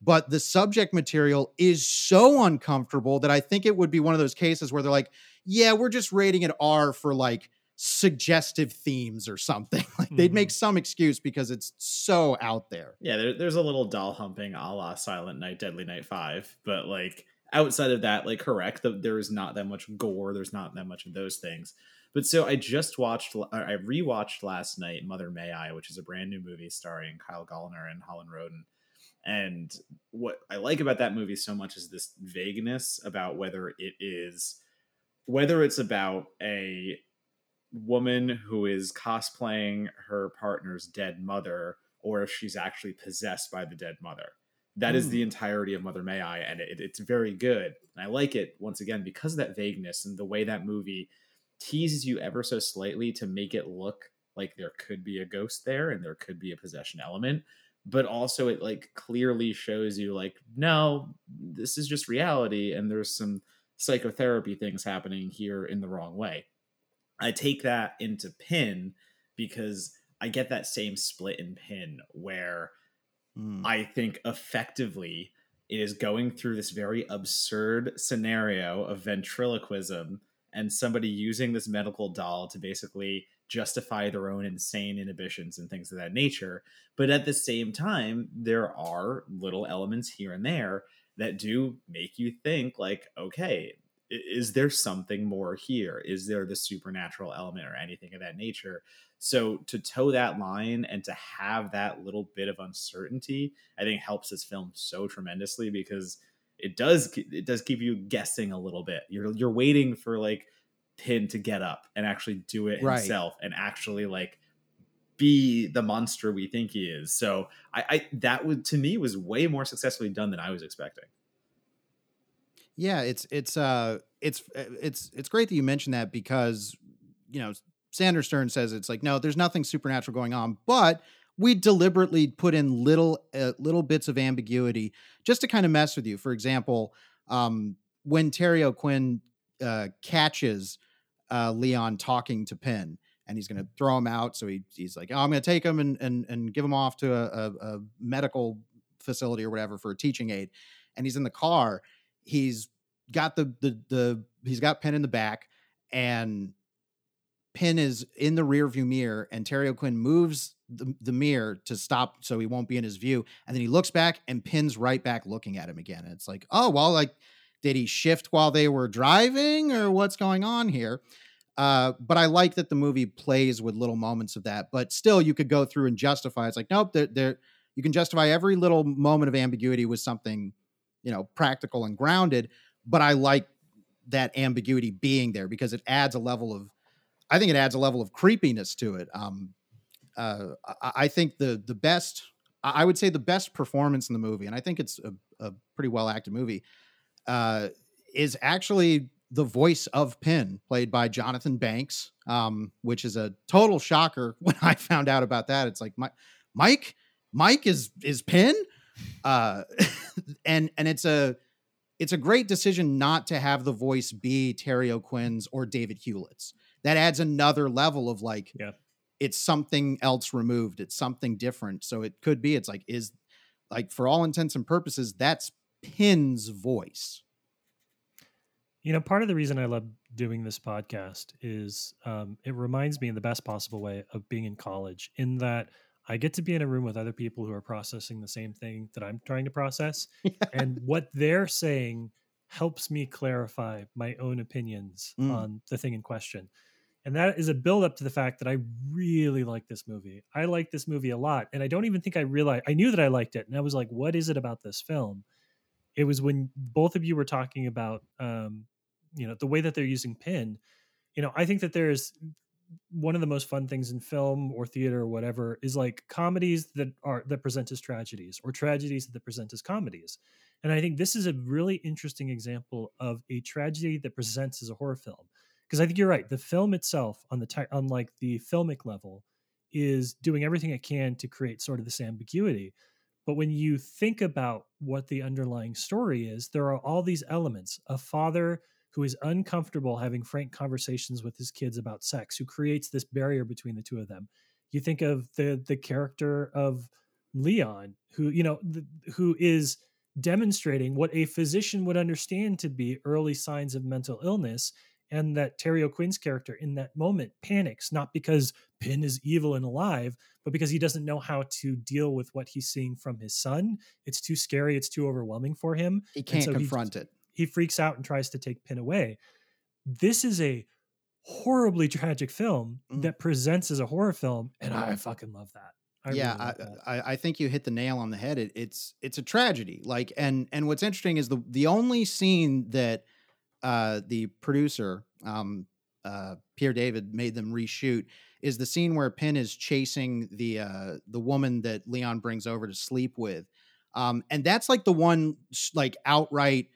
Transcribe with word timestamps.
but 0.03 0.29
the 0.29 0.41
subject 0.41 0.93
material 0.93 1.55
is 1.57 1.87
so 1.87 2.43
uncomfortable 2.45 3.21
that 3.21 3.31
i 3.31 3.39
think 3.41 3.65
it 3.65 3.77
would 3.77 3.91
be 3.91 4.01
one 4.01 4.15
of 4.15 4.21
those 4.21 4.35
cases 4.35 4.73
where 4.73 4.83
they're 4.83 4.91
like 4.91 5.11
yeah, 5.45 5.73
we're 5.75 5.89
just 5.89 6.13
rating 6.13 6.43
it 6.43 6.51
R 6.61 6.93
for 6.93 7.15
like 7.15 7.51
suggestive 7.77 8.73
themes 8.73 9.29
or 9.29 9.37
something. 9.37 9.85
like 9.99 10.11
they'd 10.11 10.33
make 10.33 10.49
mm-hmm. 10.49 10.53
some 10.53 10.77
excuse 10.77 11.21
because 11.21 11.51
it's 11.51 11.73
so 11.79 12.37
out 12.41 12.71
there. 12.71 12.95
Yeah, 13.01 13.17
there, 13.17 13.39
there's 13.39 13.57
a 13.57 13.63
little 13.63 13.87
doll 13.87 14.13
humping 14.13 14.55
a 14.55 14.75
la 14.75 14.95
Silent 14.95 15.39
Night, 15.39 15.59
Deadly 15.59 15.85
Night 15.85 16.05
5. 16.05 16.57
But 16.65 16.87
like 16.87 17.27
outside 17.53 17.91
of 17.91 18.03
that, 18.03 18.27
like 18.27 18.41
correct, 18.41 18.83
the, 18.83 18.91
there 18.91 19.19
is 19.19 19.31
not 19.31 19.55
that 19.55 19.67
much 19.67 19.89
gore. 19.97 20.35
There's 20.35 20.53
not 20.53 20.75
that 20.75 20.87
much 20.87 21.07
of 21.07 21.15
those 21.15 21.37
things. 21.37 21.75
But 22.15 22.27
so 22.27 22.47
I 22.47 22.55
just 22.55 22.97
watched, 22.97 23.35
I 23.53 23.75
rewatched 23.85 24.45
last 24.45 24.79
night 24.79 25.05
Mother 25.05 25.31
May 25.31 25.51
I, 25.51 25.73
which 25.73 25.91
is 25.91 25.99
a 25.99 26.03
brand 26.03 26.31
new 26.31 26.41
movie 26.41 26.71
starring 26.71 27.19
Kyle 27.19 27.45
Gallner 27.45 27.91
and 27.91 28.01
Holland 28.03 28.31
Roden. 28.33 28.65
And 29.27 29.73
what 30.11 30.37
I 30.49 30.57
like 30.57 30.79
about 30.79 30.99
that 30.99 31.15
movie 31.15 31.35
so 31.35 31.55
much 31.55 31.77
is 31.77 31.89
this 31.89 32.13
vagueness 32.23 33.01
about 33.05 33.37
whether 33.37 33.75
it 33.79 33.95
is 33.99 34.61
whether 35.27 35.63
it's 35.63 35.79
about 35.79 36.27
a 36.43 36.99
woman 37.75 38.29
who 38.29 38.67
is 38.67 38.93
cosplaying 38.93 39.89
her 40.09 40.31
partner's 40.39 40.87
dead 40.87 41.23
mother 41.23 41.77
or 42.01 42.23
if 42.23 42.31
she's 42.31 42.57
actually 42.57 42.93
possessed 42.93 43.51
by 43.51 43.65
the 43.65 43.75
dead 43.75 43.97
mother. 44.03 44.29
That 44.77 44.95
mm. 44.95 44.99
is 44.99 45.09
the 45.09 45.23
entirety 45.23 45.75
of 45.75 45.83
Mother 45.83 46.03
May 46.03 46.21
I, 46.21 46.39
and 46.39 46.61
it, 46.61 46.81
it's 46.81 46.99
very 46.99 47.33
good. 47.33 47.75
And 47.97 48.05
I 48.05 48.07
like 48.07 48.35
it 48.35 48.57
once 48.59 48.81
again 48.81 49.03
because 49.05 49.33
of 49.33 49.39
that 49.39 49.57
vagueness 49.57 50.05
and 50.05 50.19
the 50.19 50.25
way 50.25 50.45
that 50.45 50.67
movie 50.67 51.09
teases 51.61 52.05
you 52.05 52.19
ever 52.19 52.43
so 52.43 52.59
slightly 52.59 53.13
to 53.13 53.27
make 53.27 53.55
it 53.55 53.69
look 53.69 54.05
like 54.37 54.55
there 54.57 54.73
could 54.79 55.05
be 55.05 55.21
a 55.21 55.25
ghost 55.27 55.65
there 55.65 55.91
and 55.91 56.05
there 56.05 56.17
could 56.17 56.39
be 56.41 56.53
a 56.53 56.57
possession 56.57 57.01
element 57.03 57.43
but 57.87 58.05
also 58.05 58.49
it 58.49 58.61
like 58.61 58.89
clearly 58.95 59.53
shows 59.53 59.97
you 59.97 60.13
like 60.13 60.35
no 60.57 61.15
this 61.29 61.79
is 61.79 61.87
just 61.87 62.09
reality 62.09 62.73
and 62.73 62.91
there's 62.91 63.17
some 63.17 63.41
psychotherapy 63.77 64.55
things 64.55 64.85
happening 64.85 65.31
here 65.31 65.65
in 65.65 65.81
the 65.81 65.89
wrong 65.89 66.17
way. 66.17 66.45
I 67.25 67.33
take 67.33 67.63
that 67.63 67.95
into 68.01 68.31
Pin 68.31 68.93
because 69.35 69.93
I 70.21 70.29
get 70.29 70.51
that 70.51 70.67
same 70.67 70.95
split 70.97 71.41
in 71.41 71.55
Pin 71.55 72.01
where 72.13 72.73
mm. 73.39 73.63
I 73.65 73.85
think 73.85 74.21
effectively 74.27 75.33
it 75.71 75.81
is 75.81 75.95
going 75.95 76.33
through 76.33 76.57
this 76.57 76.71
very 76.71 77.07
absurd 77.09 77.93
scenario 77.97 78.85
of 78.85 78.99
ventriloquism 78.99 80.21
and 80.53 80.71
somebody 80.71 81.09
using 81.09 81.55
this 81.55 81.67
medical 81.67 82.11
doll 82.11 82.47
to 82.49 82.59
basically 82.59 83.27
justify 83.49 84.11
their 84.11 84.29
own 84.29 84.45
insane 84.45 84.99
inhibitions 84.99 85.59
and 85.59 85.71
things 85.71 85.91
of 85.91 85.99
that 85.99 86.13
nature. 86.13 86.63
But 86.95 87.09
at 87.09 87.25
the 87.25 87.33
same 87.33 87.73
time, 87.73 88.29
there 88.37 88.77
are 88.77 89.25
little 89.29 89.65
elements 89.67 90.11
here 90.11 90.33
and 90.35 90.45
there 90.45 90.85
that 91.17 91.39
do 91.39 91.79
make 91.89 92.19
you 92.19 92.33
think 92.43 92.79
like 92.79 93.07
okay 93.17 93.75
is 94.11 94.53
there 94.53 94.71
something 94.71 95.25
more 95.25 95.55
here? 95.55 95.99
Is 96.05 96.27
there 96.27 96.47
the 96.47 96.57
supernatural 96.57 97.33
element 97.33 97.67
or 97.67 97.75
anything 97.75 98.15
of 98.15 98.21
that 98.21 98.37
nature? 98.37 98.83
So 99.19 99.59
to 99.67 99.79
toe 99.79 100.11
that 100.13 100.39
line 100.39 100.85
and 100.85 101.03
to 101.05 101.13
have 101.15 101.73
that 101.73 102.05
little 102.05 102.31
bit 102.37 102.49
of 102.49 102.57
uncertainty 102.59 103.55
i 103.79 103.83
think 103.83 104.01
helps 104.03 104.29
this 104.29 104.45
film 104.45 104.71
so 104.75 105.07
tremendously 105.09 105.71
because 105.71 106.19
it 106.59 106.77
does 106.77 107.17
it 107.17 107.47
does 107.47 107.63
keep 107.63 107.81
you 107.81 107.97
guessing 107.97 108.53
a 108.53 108.59
little 108.61 108.85
bit. 108.85 109.03
You're 109.09 109.33
you're 109.33 109.51
waiting 109.51 109.97
for 109.97 110.19
like 110.19 110.47
pin 110.97 111.27
to 111.29 111.39
get 111.39 111.63
up 111.63 111.87
and 111.97 112.07
actually 112.07 112.37
do 112.47 112.69
it 112.69 112.83
Right. 112.83 112.99
himself 112.99 113.35
and 113.43 113.53
actually 113.57 114.07
like 114.07 114.39
be 115.17 115.67
the 115.69 115.83
monster 115.83 116.33
we 116.33 116.47
think 116.49 116.73
he 116.73 116.87
is. 116.87 117.13
So 117.13 117.49
i 117.73 117.85
i 117.91 118.09
that 118.15 118.45
would 118.45 118.65
to 118.67 118.79
me 118.79 118.97
was 118.99 119.17
way 119.17 119.47
more 119.47 119.65
successfully 119.65 120.11
done 120.11 120.31
than 120.31 120.41
i 120.41 120.51
was 120.51 120.63
expecting 120.63 121.05
Yeah, 122.77 123.03
it's 123.03 123.27
it's 123.31 123.57
uh 123.57 123.99
it's 124.21 124.43
it's 124.57 125.11
it's 125.15 125.29
great 125.29 125.49
that 125.49 125.55
you 125.55 125.63
mentioned 125.63 125.95
that 125.95 126.11
because 126.13 126.77
you 127.31 127.41
know 127.41 127.53
Sandor 127.91 128.23
Stern 128.23 128.49
says 128.49 128.73
it's 128.73 128.89
like 128.89 129.03
no, 129.03 129.19
there's 129.19 129.37
nothing 129.37 129.65
supernatural 129.65 130.15
going 130.15 130.35
on, 130.35 130.59
but 130.67 131.03
we 131.37 131.55
deliberately 131.55 132.29
put 132.29 132.55
in 132.55 132.85
little 132.85 133.25
uh, 133.35 133.53
little 133.59 133.83
bits 133.83 134.09
of 134.09 134.19
ambiguity 134.19 134.93
just 135.25 135.41
to 135.41 135.47
kind 135.49 135.67
of 135.67 135.73
mess 135.73 135.97
with 135.97 136.07
you. 136.07 136.17
For 136.19 136.33
example, 136.33 136.95
um, 137.29 137.77
when 138.05 138.31
Terry 138.31 138.65
O'Quinn 138.65 139.21
uh, 139.63 139.89
catches 140.03 140.79
uh, 141.31 141.53
Leon 141.53 141.97
talking 141.99 142.45
to 142.47 142.57
Pin, 142.57 142.99
and 143.27 143.39
he's 143.39 143.49
going 143.49 143.63
to 143.63 143.69
throw 143.77 143.97
him 143.97 144.07
out, 144.07 144.37
so 144.37 144.47
he, 144.47 144.63
he's 144.75 144.97
like, 144.97 145.11
"Oh, 145.13 145.19
I'm 145.19 145.31
going 145.31 145.43
to 145.43 145.51
take 145.51 145.65
him 145.65 145.81
and, 145.81 145.97
and 146.01 146.27
and 146.29 146.53
give 146.53 146.65
him 146.65 146.75
off 146.75 146.97
to 146.99 147.13
a, 147.13 147.25
a, 147.25 147.75
a 147.75 147.81
medical 148.01 148.59
facility 149.01 149.45
or 149.45 149.51
whatever 149.51 149.79
for 149.79 149.91
a 149.91 149.97
teaching 149.97 150.31
aid," 150.31 150.51
and 150.97 151.07
he's 151.07 151.17
in 151.17 151.25
the 151.25 151.31
car. 151.31 151.83
He's 152.25 152.69
got 153.11 153.37
the 153.37 153.55
the 153.61 153.79
the 153.89 154.25
he's 154.45 154.61
got 154.61 154.81
Pin 154.81 154.95
in 154.95 155.03
the 155.03 155.09
back, 155.09 155.49
and 155.93 156.53
Pin 157.55 157.79
is 157.79 158.07
in 158.17 158.35
the 158.35 158.45
rear 158.45 158.67
view 158.69 158.85
mirror, 158.85 159.29
and 159.31 159.47
Terry 159.47 159.69
O'Quinn 159.69 159.97
moves 159.97 160.55
the, 160.69 160.95
the 161.01 161.13
mirror 161.13 161.61
to 161.67 161.77
stop 161.77 162.25
so 162.25 162.39
he 162.39 162.47
won't 162.47 162.69
be 162.69 162.77
in 162.77 162.85
his 162.85 162.97
view, 162.97 163.25
and 163.47 163.55
then 163.55 163.61
he 163.61 163.69
looks 163.69 163.91
back, 163.91 164.21
and 164.27 164.45
Pin's 164.45 164.77
right 164.77 165.03
back 165.03 165.27
looking 165.27 165.59
at 165.59 165.69
him 165.69 165.79
again. 165.79 166.05
And 166.05 166.13
it's 166.13 166.27
like, 166.29 166.47
oh 166.51 166.71
well, 166.71 166.93
like 166.93 167.15
did 167.63 167.77
he 167.77 167.87
shift 167.87 168.27
while 168.31 168.51
they 168.51 168.69
were 168.69 168.89
driving, 168.89 169.73
or 169.73 169.91
what's 169.91 170.17
going 170.17 170.45
on 170.45 170.69
here? 170.69 171.01
Uh, 171.57 171.93
but 172.01 172.19
I 172.19 172.27
like 172.27 172.57
that 172.57 172.69
the 172.69 172.75
movie 172.75 173.07
plays 173.07 173.63
with 173.63 173.75
little 173.75 173.97
moments 173.97 174.37
of 174.37 174.45
that. 174.45 174.69
But 174.73 174.93
still, 174.93 175.23
you 175.23 175.35
could 175.35 175.49
go 175.49 175.65
through 175.65 175.87
and 175.87 175.97
justify. 175.97 176.49
It's 176.49 176.57
like, 176.57 176.71
nope, 176.71 176.93
there, 176.93 177.07
there. 177.07 177.39
You 177.77 177.83
can 177.83 177.93
justify 177.93 178.29
every 178.29 178.57
little 178.57 178.85
moment 178.85 179.29
of 179.29 179.35
ambiguity 179.35 179.87
with 179.87 180.01
something, 180.01 180.53
you 181.05 181.13
know, 181.13 181.29
practical 181.35 181.85
and 181.85 181.97
grounded. 181.97 182.49
But 182.85 183.03
I 183.03 183.13
like 183.13 183.47
that 184.09 184.37
ambiguity 184.37 184.91
being 184.91 185.33
there 185.33 185.47
because 185.47 185.73
it 185.73 185.83
adds 185.87 186.15
a 186.15 186.19
level 186.19 186.53
of, 186.53 186.69
I 187.31 187.39
think 187.39 187.51
it 187.51 187.57
adds 187.57 187.75
a 187.75 187.79
level 187.79 188.03
of 188.03 188.13
creepiness 188.13 188.75
to 188.77 188.97
it. 188.97 189.09
Um, 189.15 189.51
uh, 190.17 190.55
I, 190.81 191.09
think 191.09 191.39
the 191.39 191.63
the 191.67 191.75
best, 191.75 192.23
I 192.63 192.85
would 192.85 192.97
say 192.97 193.09
the 193.09 193.19
best 193.19 193.53
performance 193.53 194.09
in 194.09 194.13
the 194.13 194.19
movie, 194.19 194.47
and 194.47 194.55
I 194.55 194.61
think 194.61 194.79
it's 194.79 195.01
a, 195.01 195.13
a 195.45 195.53
pretty 195.75 195.89
well 195.89 196.09
acted 196.09 196.33
movie, 196.33 196.63
uh, 197.27 197.69
is 198.15 198.37
actually 198.41 199.09
the 199.33 199.45
voice 199.45 199.89
of 199.89 200.21
Pin, 200.21 200.61
played 200.69 200.93
by 200.93 201.09
Jonathan 201.09 201.57
Banks, 201.57 202.13
um, 202.29 202.71
which 202.83 203.05
is 203.05 203.17
a 203.17 203.35
total 203.49 203.81
shocker 203.81 204.37
when 204.41 204.55
I 204.63 204.75
found 204.75 205.09
out 205.09 205.23
about 205.23 205.49
that. 205.49 205.67
It's 205.67 205.81
like 205.81 205.95
Mike, 206.55 206.95
Mike 207.33 207.67
is 207.67 207.91
is 208.03 208.23
Pin, 208.23 208.55
uh, 209.25 209.63
and 210.45 210.71
and 210.77 210.89
it's 210.89 211.05
a 211.05 211.37
it's 211.99 212.13
a 212.13 212.17
great 212.17 212.49
decision 212.49 212.99
not 212.99 213.27
to 213.29 213.39
have 213.39 213.65
the 213.65 213.73
voice 213.73 214.13
be 214.13 214.53
Terry 214.53 214.91
O'Quinn's 214.91 215.49
or 215.53 215.65
David 215.65 215.99
Hewlett's. 215.99 216.55
That 216.83 216.97
adds 216.97 217.21
another 217.21 217.69
level 217.69 218.11
of 218.11 218.21
like, 218.21 218.53
yeah. 218.59 218.73
it's 219.21 219.39
something 219.39 219.99
else 220.03 220.35
removed. 220.35 220.81
It's 220.81 220.95
something 220.95 221.37
different. 221.37 221.85
So 221.85 222.03
it 222.03 222.15
could 222.21 222.43
be. 222.43 222.57
It's 222.57 222.69
like 222.69 222.83
is 222.87 223.13
like 223.71 223.91
for 223.91 224.07
all 224.07 224.25
intents 224.25 224.55
and 224.55 224.67
purposes, 224.67 225.13
that's 225.15 225.53
Pin's 225.83 226.49
voice. 226.49 227.23
You 228.83 228.93
know, 228.93 229.01
part 229.01 229.23
of 229.23 229.29
the 229.29 229.35
reason 229.35 229.59
I 229.59 229.65
love 229.65 229.85
doing 230.15 230.45
this 230.45 230.59
podcast 230.59 231.33
is 231.41 231.95
um, 232.05 232.37
it 232.45 232.55
reminds 232.55 233.01
me 233.01 233.09
in 233.09 233.15
the 233.15 233.21
best 233.21 233.45
possible 233.45 233.81
way 233.81 234.05
of 234.13 234.29
being 234.29 234.45
in 234.45 234.57
college, 234.57 235.11
in 235.17 235.39
that 235.39 235.71
I 236.09 236.17
get 236.17 236.35
to 236.35 236.43
be 236.43 236.55
in 236.55 236.63
a 236.63 236.67
room 236.67 236.85
with 236.85 236.97
other 236.97 237.13
people 237.13 237.45
who 237.45 237.53
are 237.53 237.61
processing 237.61 238.21
the 238.21 238.29
same 238.29 238.53
thing 238.53 238.89
that 238.95 239.03
I'm 239.03 239.21
trying 239.25 239.45
to 239.47 239.51
process. 239.51 240.09
and 240.53 240.79
what 240.85 241.09
they're 241.15 241.47
saying 241.47 242.11
helps 242.49 242.91
me 242.91 243.07
clarify 243.07 243.85
my 243.97 244.15
own 244.21 244.41
opinions 244.41 245.15
mm. 245.19 245.35
on 245.35 245.61
the 245.71 245.79
thing 245.79 245.95
in 245.95 246.03
question. 246.03 246.49
And 247.07 247.17
that 247.17 247.39
is 247.39 247.49
a 247.49 247.55
build 247.55 247.85
up 247.85 247.97
to 247.97 248.05
the 248.05 248.11
fact 248.11 248.39
that 248.39 248.49
I 248.49 248.59
really 248.91 249.45
like 249.45 249.67
this 249.67 249.87
movie. 249.87 250.23
I 250.35 250.47
like 250.47 250.71
this 250.71 250.89
movie 250.89 251.11
a 251.11 251.19
lot. 251.19 251.49
And 251.53 251.63
I 251.63 251.69
don't 251.69 251.85
even 251.85 252.01
think 252.01 252.17
I 252.17 252.21
realized, 252.21 252.65
I 252.67 252.75
knew 252.75 252.91
that 252.91 253.01
I 253.01 253.09
liked 253.09 253.37
it. 253.37 253.47
And 253.47 253.57
I 253.57 253.61
was 253.61 253.75
like, 253.75 253.89
what 253.89 254.15
is 254.15 254.29
it 254.29 254.37
about 254.37 254.63
this 254.63 254.81
film? 254.81 255.25
It 255.97 256.05
was 256.05 256.23
when 256.23 256.51
both 256.57 256.97
of 256.97 257.05
you 257.05 257.15
were 257.15 257.25
talking 257.25 257.67
about 257.67 258.03
um, 258.19 258.65
you 259.17 259.27
know 259.27 259.35
the 259.39 259.47
way 259.47 259.61
that 259.61 259.75
they're 259.75 259.85
using 259.85 260.15
pin 260.15 260.59
you 261.15 261.23
know 261.23 261.33
i 261.37 261.45
think 261.45 261.61
that 261.61 261.73
there's 261.73 262.13
one 262.91 263.15
of 263.15 263.21
the 263.21 263.27
most 263.27 263.49
fun 263.49 263.67
things 263.69 263.91
in 263.91 264.01
film 264.01 264.53
or 264.53 264.67
theater 264.67 265.01
or 265.01 265.07
whatever 265.07 265.59
is 265.63 265.77
like 265.77 266.05
comedies 266.09 266.67
that 266.75 266.93
are 267.03 267.25
that 267.27 267.43
present 267.43 267.73
as 267.73 267.81
tragedies 267.81 268.41
or 268.45 268.53
tragedies 268.53 269.07
that 269.09 269.25
present 269.25 269.53
as 269.53 269.63
comedies. 269.63 270.19
And 270.63 270.73
i 270.73 270.81
think 270.81 270.97
this 270.97 271.17
is 271.17 271.27
a 271.27 271.33
really 271.33 271.77
interesting 271.77 272.31
example 272.31 272.93
of 273.01 273.23
a 273.31 273.41
tragedy 273.41 273.99
that 273.99 274.15
presents 274.15 274.63
as 274.63 274.71
a 274.71 274.75
horror 274.75 274.97
film. 274.97 275.29
Because 275.67 275.81
i 275.81 275.87
think 275.87 275.99
you're 275.99 276.09
right 276.09 276.29
the 276.29 276.39
film 276.39 276.75
itself 276.75 277.25
on 277.31 277.39
the 277.41 277.47
te- 277.47 277.67
on 277.73 277.89
like 277.89 278.11
the 278.21 278.39
filmic 278.41 278.85
level 278.85 279.25
is 279.73 280.15
doing 280.15 280.45
everything 280.45 280.71
it 280.71 280.83
can 280.83 281.17
to 281.17 281.27
create 281.29 281.61
sort 281.61 281.81
of 281.81 281.85
this 281.85 282.01
ambiguity. 282.01 282.73
But 283.27 283.35
when 283.35 283.51
you 283.51 283.79
think 283.79 284.21
about 284.21 284.67
what 284.81 285.09
the 285.09 285.23
underlying 285.23 285.75
story 285.75 286.29
is 286.29 286.49
there 286.49 286.67
are 286.67 286.79
all 286.79 287.03
these 287.03 287.25
elements 287.29 287.81
a 287.89 287.99
father 287.99 288.63
who 288.95 289.03
is 289.03 289.17
uncomfortable 289.23 289.97
having 289.97 290.23
frank 290.23 290.53
conversations 290.53 291.23
with 291.23 291.37
his 291.37 291.51
kids 291.51 291.79
about 291.79 292.05
sex, 292.05 292.37
who 292.37 292.45
creates 292.45 292.89
this 292.89 293.05
barrier 293.05 293.45
between 293.45 293.75
the 293.75 293.83
two 293.83 293.99
of 293.99 294.09
them. 294.09 294.29
You 294.71 294.81
think 294.81 295.03
of 295.03 295.29
the 295.37 295.63
the 295.67 295.77
character 295.77 296.51
of 296.55 296.89
Leon, 297.35 297.95
who 298.13 298.29
you 298.29 298.43
know, 298.43 298.59
the, 298.63 298.85
who 299.15 299.37
is 299.39 299.79
demonstrating 300.21 300.95
what 300.95 301.11
a 301.13 301.25
physician 301.25 301.85
would 301.85 301.97
understand 301.97 302.59
to 302.61 302.69
be 302.69 302.99
early 303.05 303.35
signs 303.35 303.75
of 303.75 303.85
mental 303.85 304.21
illness 304.23 304.73
and 305.11 305.37
that 305.37 305.59
Terry 305.59 305.83
O'Quinn's 305.83 306.19
character 306.19 306.55
in 306.55 306.75
that 306.77 306.97
moment 306.97 307.33
panics, 307.43 307.93
not 307.93 308.13
because 308.13 308.53
Pin 308.81 309.05
is 309.05 309.21
evil 309.23 309.55
and 309.55 309.65
alive, 309.65 310.17
but 310.45 310.53
because 310.53 310.71
he 310.71 310.79
doesn't 310.79 311.05
know 311.05 311.19
how 311.19 311.45
to 311.61 311.77
deal 311.77 312.15
with 312.15 312.31
what 312.33 312.49
he's 312.49 312.69
seeing 312.69 312.97
from 312.97 313.19
his 313.19 313.37
son. 313.37 313.77
It's 314.07 314.21
too 314.21 314.37
scary, 314.37 314.77
it's 314.77 314.89
too 314.89 315.07
overwhelming 315.07 315.55
for 315.55 315.75
him. 315.75 316.03
He 316.15 316.23
can't 316.23 316.45
so 316.45 316.53
confront 316.53 316.95
he, 316.95 317.01
it 317.01 317.09
he 317.35 317.47
freaks 317.47 317.79
out 317.79 317.97
and 317.97 318.05
tries 318.05 318.31
to 318.31 318.39
take 318.39 318.65
Pin 318.65 318.79
away. 318.79 319.19
This 319.85 320.25
is 320.25 320.41
a 320.41 320.67
horribly 321.23 321.89
tragic 321.89 322.31
film 322.31 322.81
mm. 322.91 323.03
that 323.03 323.19
presents 323.19 323.71
as 323.71 323.81
a 323.81 323.87
horror 323.87 324.13
film, 324.13 324.51
and 324.61 324.73
I 324.73 324.97
fucking 324.97 325.33
love 325.33 325.53
that. 325.55 325.73
I 326.05 326.13
yeah, 326.13 326.33
really 326.33 326.55
that. 326.59 326.79
I, 326.87 327.13
I, 327.13 327.17
think 327.17 327.41
you 327.41 327.49
hit 327.49 327.65
the 327.65 327.71
nail 327.71 327.99
on 327.99 328.11
the 328.11 328.17
head. 328.17 328.39
It, 328.39 328.53
it's 328.55 328.95
it's 329.01 329.17
a 329.17 329.23
tragedy. 329.23 329.81
Like, 329.85 330.13
and 330.17 330.49
and 330.53 330.67
what's 330.67 330.83
interesting 330.83 331.17
is 331.17 331.29
the 331.29 331.43
the 331.49 331.67
only 331.67 332.05
scene 332.05 332.71
that 332.71 333.05
uh, 333.63 334.03
the 334.07 334.27
producer 334.27 335.05
um, 335.25 335.67
uh, 336.05 336.37
Peter 336.57 336.75
David 336.75 337.15
made 337.15 337.35
them 337.35 337.53
reshoot 337.53 338.05
is 338.43 338.59
the 338.59 338.67
scene 338.67 338.95
where 338.95 339.09
Pin 339.09 339.37
is 339.37 339.57
chasing 339.57 340.29
the 340.31 340.61
uh, 340.61 340.95
the 341.07 341.21
woman 341.21 341.63
that 341.63 341.89
Leon 341.89 342.19
brings 342.19 342.47
over 342.47 342.67
to 342.67 342.75
sleep 342.75 343.17
with, 343.17 343.47
um, 343.95 344.23
and 344.29 344.45
that's 344.45 344.69
like 344.69 344.85
the 344.85 344.93
one 344.93 345.39
like 345.75 345.97
outright 346.05 346.69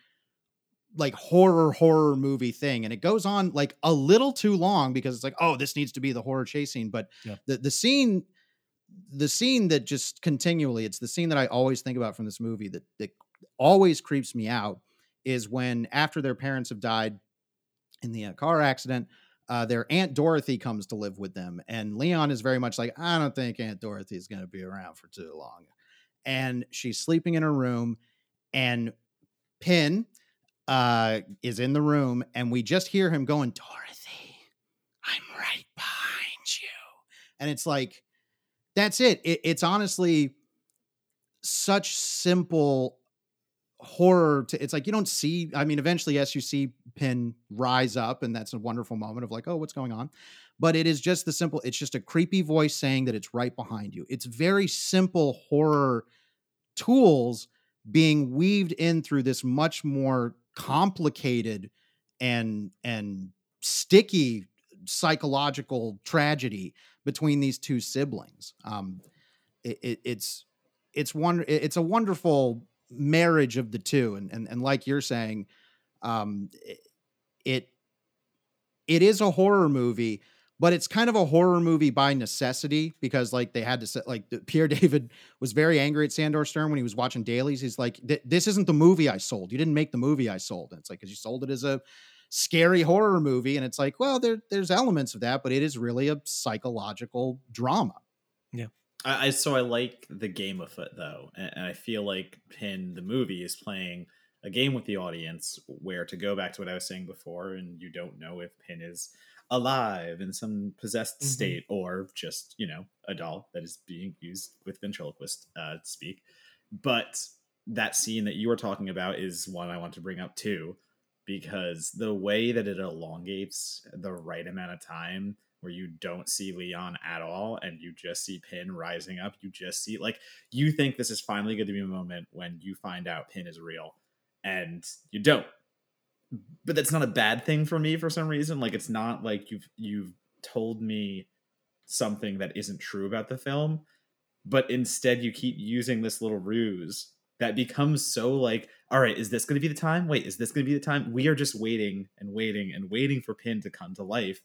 like 0.97 1.15
horror 1.15 1.73
horror 1.73 2.17
movie 2.17 2.53
thing 2.53 2.85
and 2.85 2.93
it 2.93 3.01
goes 3.01 3.27
on 3.27 3.51
like 3.51 3.77
a 3.83 3.93
little 3.93 4.33
too 4.33 4.57
long 4.57 4.93
because 4.93 5.15
it's 5.15 5.25
like 5.25 5.35
oh 5.41 5.57
this 5.57 5.77
needs 5.77 5.93
to 5.93 6.01
be 6.01 6.13
the 6.13 6.23
horror 6.23 6.45
chase 6.45 6.73
scene 6.73 6.89
but 6.89 7.09
yeah. 7.25 7.37
the 7.47 7.57
the 7.59 7.71
scene 7.71 8.25
the 9.13 9.29
scene 9.29 9.69
that 9.69 9.85
just 9.85 10.23
continually 10.23 10.85
it's 10.85 10.99
the 10.99 11.09
scene 11.09 11.29
that 11.29 11.39
I 11.39 11.47
always 11.47 11.83
think 11.83 11.97
about 11.97 12.17
from 12.17 12.25
this 12.25 12.41
movie 12.41 12.69
that 12.69 12.83
that 12.99 13.11
always 13.59 14.01
creeps 14.01 14.35
me 14.35 14.49
out 14.49 14.81
is 15.25 15.49
when 15.49 15.87
after 15.93 16.23
their 16.23 16.35
parents 16.35 16.71
have 16.71 16.81
died 16.81 17.19
in 18.03 18.13
the 18.13 18.27
uh, 18.27 18.33
car 18.33 18.61
accident 18.61 19.09
uh, 19.51 19.65
their 19.65 19.87
aunt 19.91 20.15
Dorothy 20.15 20.59
comes 20.59 20.87
to 20.87 20.95
live 20.95 21.19
with 21.19 21.35
them 21.35 21.61
and 21.69 21.97
Leon 21.97 22.31
is 22.31 22.41
very 22.41 22.59
much 22.59 22.79
like 22.79 22.99
I 22.99 23.19
don't 23.19 23.35
think 23.35 23.61
Aunt 23.61 23.81
Dorothy 23.81 24.17
is 24.17 24.27
going 24.27 24.41
to 24.41 24.47
be 24.47 24.63
around 24.63 24.97
for 24.97 25.09
too 25.09 25.33
long 25.35 25.67
and 26.25 26.65
she's 26.71 26.99
sleeping 26.99 27.35
in 27.35 27.43
her 27.43 27.53
room 27.53 27.99
and 28.53 28.93
Pin 29.61 30.07
uh, 30.69 31.21
is 31.43 31.59
in 31.59 31.73
the 31.73 31.83
room, 31.83 32.23
and 32.35 32.53
we 32.53 32.63
just 32.63 32.89
hear 32.89 33.11
him 33.11 33.25
going, 33.25 33.51
Dorothy, 33.51 34.37
I'm 35.03 35.23
right 35.39 35.65
behind 35.75 36.63
you. 36.63 36.69
And 37.41 37.51
it's 37.51 37.67
like, 37.67 38.03
that's 38.77 39.01
it. 39.01 39.21
it 39.25 39.41
it's 39.43 39.63
honestly 39.65 40.35
such 41.43 41.97
simple 41.97 42.99
horror 43.81 44.45
to 44.49 44.61
it's 44.63 44.73
like 44.73 44.87
you 44.87 44.93
don't 44.93 45.07
see 45.07 45.51
i 45.55 45.65
mean 45.65 45.79
eventually 45.79 46.17
yes 46.17 46.35
you 46.35 46.41
see 46.41 46.73
pin 46.97 47.33
rise 47.51 47.97
up 47.97 48.25
and 48.25 48.35
that's 48.35 48.53
a 48.53 48.59
wonderful 48.59 48.97
moment 48.97 49.23
of 49.23 49.31
like 49.31 49.47
oh 49.47 49.57
what's 49.57 49.73
going 49.73 49.93
on 49.93 50.11
but 50.59 50.75
it 50.75 50.85
is 50.85 51.01
just 51.01 51.25
the 51.25 51.33
simple 51.33 51.61
it's 51.65 51.77
just 51.79 51.95
a 51.95 52.01
creepy 52.01 52.43
voice 52.43 52.75
saying 52.75 53.05
that 53.05 53.15
it's 53.15 53.33
right 53.33 53.55
behind 53.55 53.95
you 53.95 54.05
it's 54.09 54.25
very 54.25 54.67
simple 54.67 55.41
horror 55.49 56.05
tools 56.75 57.47
being 57.89 58.33
weaved 58.33 58.73
in 58.73 59.01
through 59.01 59.23
this 59.23 59.45
much 59.45 59.85
more 59.85 60.35
complicated 60.59 61.71
and 62.21 62.73
and 62.83 63.31
sticky 63.61 64.45
psychological 64.87 66.01
tragedy 66.05 66.75
between 67.05 67.39
these 67.39 67.59
two 67.59 67.79
siblings. 67.79 68.55
Um, 68.65 69.01
it, 69.63 69.79
it, 69.83 70.01
it's 70.05 70.45
it's 70.93 71.15
one 71.15 71.45
it's 71.47 71.77
a 71.77 71.83
wonderful 71.83 72.67
marriage 72.91 73.57
of 73.57 73.71
the 73.71 73.79
two, 73.79 74.17
and 74.17 74.33
and 74.33 74.49
and 74.49 74.61
like 74.61 74.87
you're 74.87 75.01
saying, 75.01 75.47
um, 76.03 76.51
it 77.45 77.71
it 78.89 79.03
is 79.03 79.21
a 79.21 79.31
horror 79.31 79.69
movie, 79.69 80.23
but 80.61 80.73
it's 80.73 80.89
kind 80.89 81.09
of 81.09 81.15
a 81.17 81.25
horror 81.25 81.61
movie 81.61 81.91
by 81.91 82.15
necessity 82.15 82.95
because 83.01 83.33
like 83.33 83.53
they 83.53 83.63
had 83.63 83.81
to 83.81 83.87
set 83.87 84.09
like 84.09 84.25
Pierre 84.47 84.69
David 84.69 85.13
was 85.41 85.53
very 85.53 85.79
angry 85.79 86.05
at 86.05 86.13
Sandor 86.13 86.45
Stern 86.45 86.71
when 86.71 86.79
he 86.79 86.83
was 86.83 86.97
watching 86.97 87.23
dailies. 87.23 87.61
He's 87.61 87.79
like, 87.79 88.01
"This 88.25 88.47
isn't 88.47 88.67
the 88.67 88.73
movie 88.73 89.09
I 89.09 89.19
sold. 89.19 89.53
You 89.53 89.59
didn't 89.59 89.75
make 89.75 89.93
the 89.93 89.99
movie 89.99 90.29
I 90.29 90.39
sold." 90.39 90.73
And 90.73 90.81
it's 90.81 90.91
like 90.91 91.01
because 91.01 91.11
you 91.11 91.17
sold 91.17 91.45
it 91.45 91.51
as 91.51 91.65
a 91.65 91.81
scary 92.31 92.83
horror 92.83 93.21
movie, 93.21 93.57
and 93.57 93.65
it's 93.65 93.79
like, 93.79 94.01
well, 94.01 94.19
there 94.19 94.39
there's 94.51 94.71
elements 94.71 95.15
of 95.15 95.21
that, 95.21 95.43
but 95.43 95.53
it 95.53 95.63
is 95.63 95.79
really 95.79 96.09
a 96.09 96.21
psychological 96.25 97.41
drama. 97.53 97.95
Yeah. 98.53 98.67
I, 99.05 99.29
I 99.29 99.31
so 99.31 99.55
I 99.55 99.61
like 99.61 100.07
the 100.11 100.29
game 100.29 100.61
of 100.61 100.77
it 100.79 100.91
though, 100.97 101.31
and, 101.37 101.51
and 101.55 101.67
I 101.67 101.73
feel 101.73 102.03
like 102.03 102.39
Pin 102.51 102.95
the 102.95 103.03
movie 103.03 103.45
is 103.45 103.57
playing 103.57 104.07
a 104.45 104.51
game 104.51 104.73
with 104.73 104.85
the 104.85 104.97
audience 104.97 105.59
where 105.67 106.05
to 106.05 106.17
go 106.17 106.37
back 106.37 106.53
to 106.55 106.61
what 106.61 106.69
I 106.69 106.75
was 106.75 106.87
saying 106.87 107.07
before, 107.07 107.55
and 107.55 107.81
you 107.81 107.91
don't 107.91 108.19
know 108.19 108.41
if 108.41 108.51
Pin 108.67 108.81
is 108.81 109.11
alive 109.51 110.21
in 110.21 110.33
some 110.33 110.75
possessed 110.79 111.21
Mhm. 111.21 111.25
state 111.27 111.65
or 111.69 112.09
just 112.15 112.55
you 112.59 112.67
know 112.67 112.87
a 113.07 113.15
doll 113.15 113.49
that 113.55 113.63
is 113.63 113.79
being 113.87 114.15
used 114.21 114.53
with 114.67 114.81
ventriloquist 114.81 115.49
uh, 115.57 115.77
speak. 115.85 116.23
But 116.71 117.27
that 117.67 117.97
scene 117.97 118.25
that 118.25 118.37
you 118.37 118.49
were 118.49 118.57
talking 118.57 118.89
about 118.89 119.19
is 119.19 119.49
one 119.49 119.71
I 119.71 119.79
want 119.79 119.95
to 119.95 120.01
bring 120.01 120.21
up 120.21 120.37
too, 120.37 120.77
because 121.25 121.91
the 121.93 122.15
way 122.15 122.53
that 122.53 122.67
it 122.69 122.79
elongates 122.79 123.87
the 123.93 124.13
right 124.13 124.47
amount 124.47 124.73
of 124.73 124.81
time 124.81 125.37
where 125.61 125.73
you 125.73 125.89
don't 125.89 126.29
see 126.29 126.53
Leon 126.53 126.97
at 127.05 127.21
all 127.21 127.59
and 127.63 127.81
you 127.81 127.93
just 127.93 128.25
see 128.25 128.39
Pin 128.49 128.71
rising 128.73 129.19
up, 129.19 129.35
you 129.41 129.51
just 129.51 129.83
see 129.83 129.99
like 129.99 130.21
you 130.51 130.71
think 130.71 130.97
this 130.97 131.11
is 131.11 131.21
finally 131.21 131.57
going 131.57 131.67
to 131.67 131.73
be 131.73 131.81
a 131.81 131.87
moment 131.87 132.29
when 132.33 132.59
you 132.63 132.75
find 132.75 133.09
out 133.09 133.29
Pin 133.31 133.47
is 133.47 133.59
real 133.59 133.95
and 134.45 134.85
you 135.11 135.21
don't. 135.21 135.47
But 136.65 136.77
that's 136.77 136.93
not 136.93 137.03
a 137.03 137.07
bad 137.07 137.45
thing 137.45 137.65
for 137.65 137.79
me 137.79 137.97
for 137.97 138.11
some 138.11 138.29
reason. 138.29 138.61
Like 138.61 138.75
it's 138.75 138.89
not 138.89 139.25
like 139.25 139.51
you've 139.51 139.69
you've 139.77 140.13
told 140.43 140.83
me 140.83 141.29
something 141.87 142.39
that 142.39 142.57
isn't 142.57 142.81
true 142.81 143.07
about 143.07 143.29
the 143.29 143.39
film, 143.39 143.81
but 144.45 144.71
instead 144.71 145.23
you 145.23 145.33
keep 145.33 145.57
using 145.59 146.03
this 146.03 146.21
little 146.21 146.39
ruse 146.39 147.13
that 147.41 147.57
becomes 147.57 148.05
so 148.13 148.35
like, 148.35 148.69
all 148.91 149.01
right, 149.01 149.17
is 149.17 149.31
this 149.31 149.45
going 149.45 149.55
to 149.55 149.61
be 149.61 149.73
the 149.73 149.81
time? 149.81 150.09
Wait, 150.09 150.27
is 150.27 150.37
this 150.37 150.53
going 150.53 150.65
to 150.65 150.71
be 150.71 150.77
the 150.77 150.85
time? 150.85 151.13
We 151.13 151.29
are 151.29 151.35
just 151.35 151.59
waiting 151.59 152.09
and 152.19 152.33
waiting 152.33 152.73
and 152.75 152.91
waiting 152.91 153.23
for 153.23 153.35
Pin 153.35 153.61
to 153.63 153.71
come 153.71 153.95
to 153.95 154.03
life. 154.03 154.41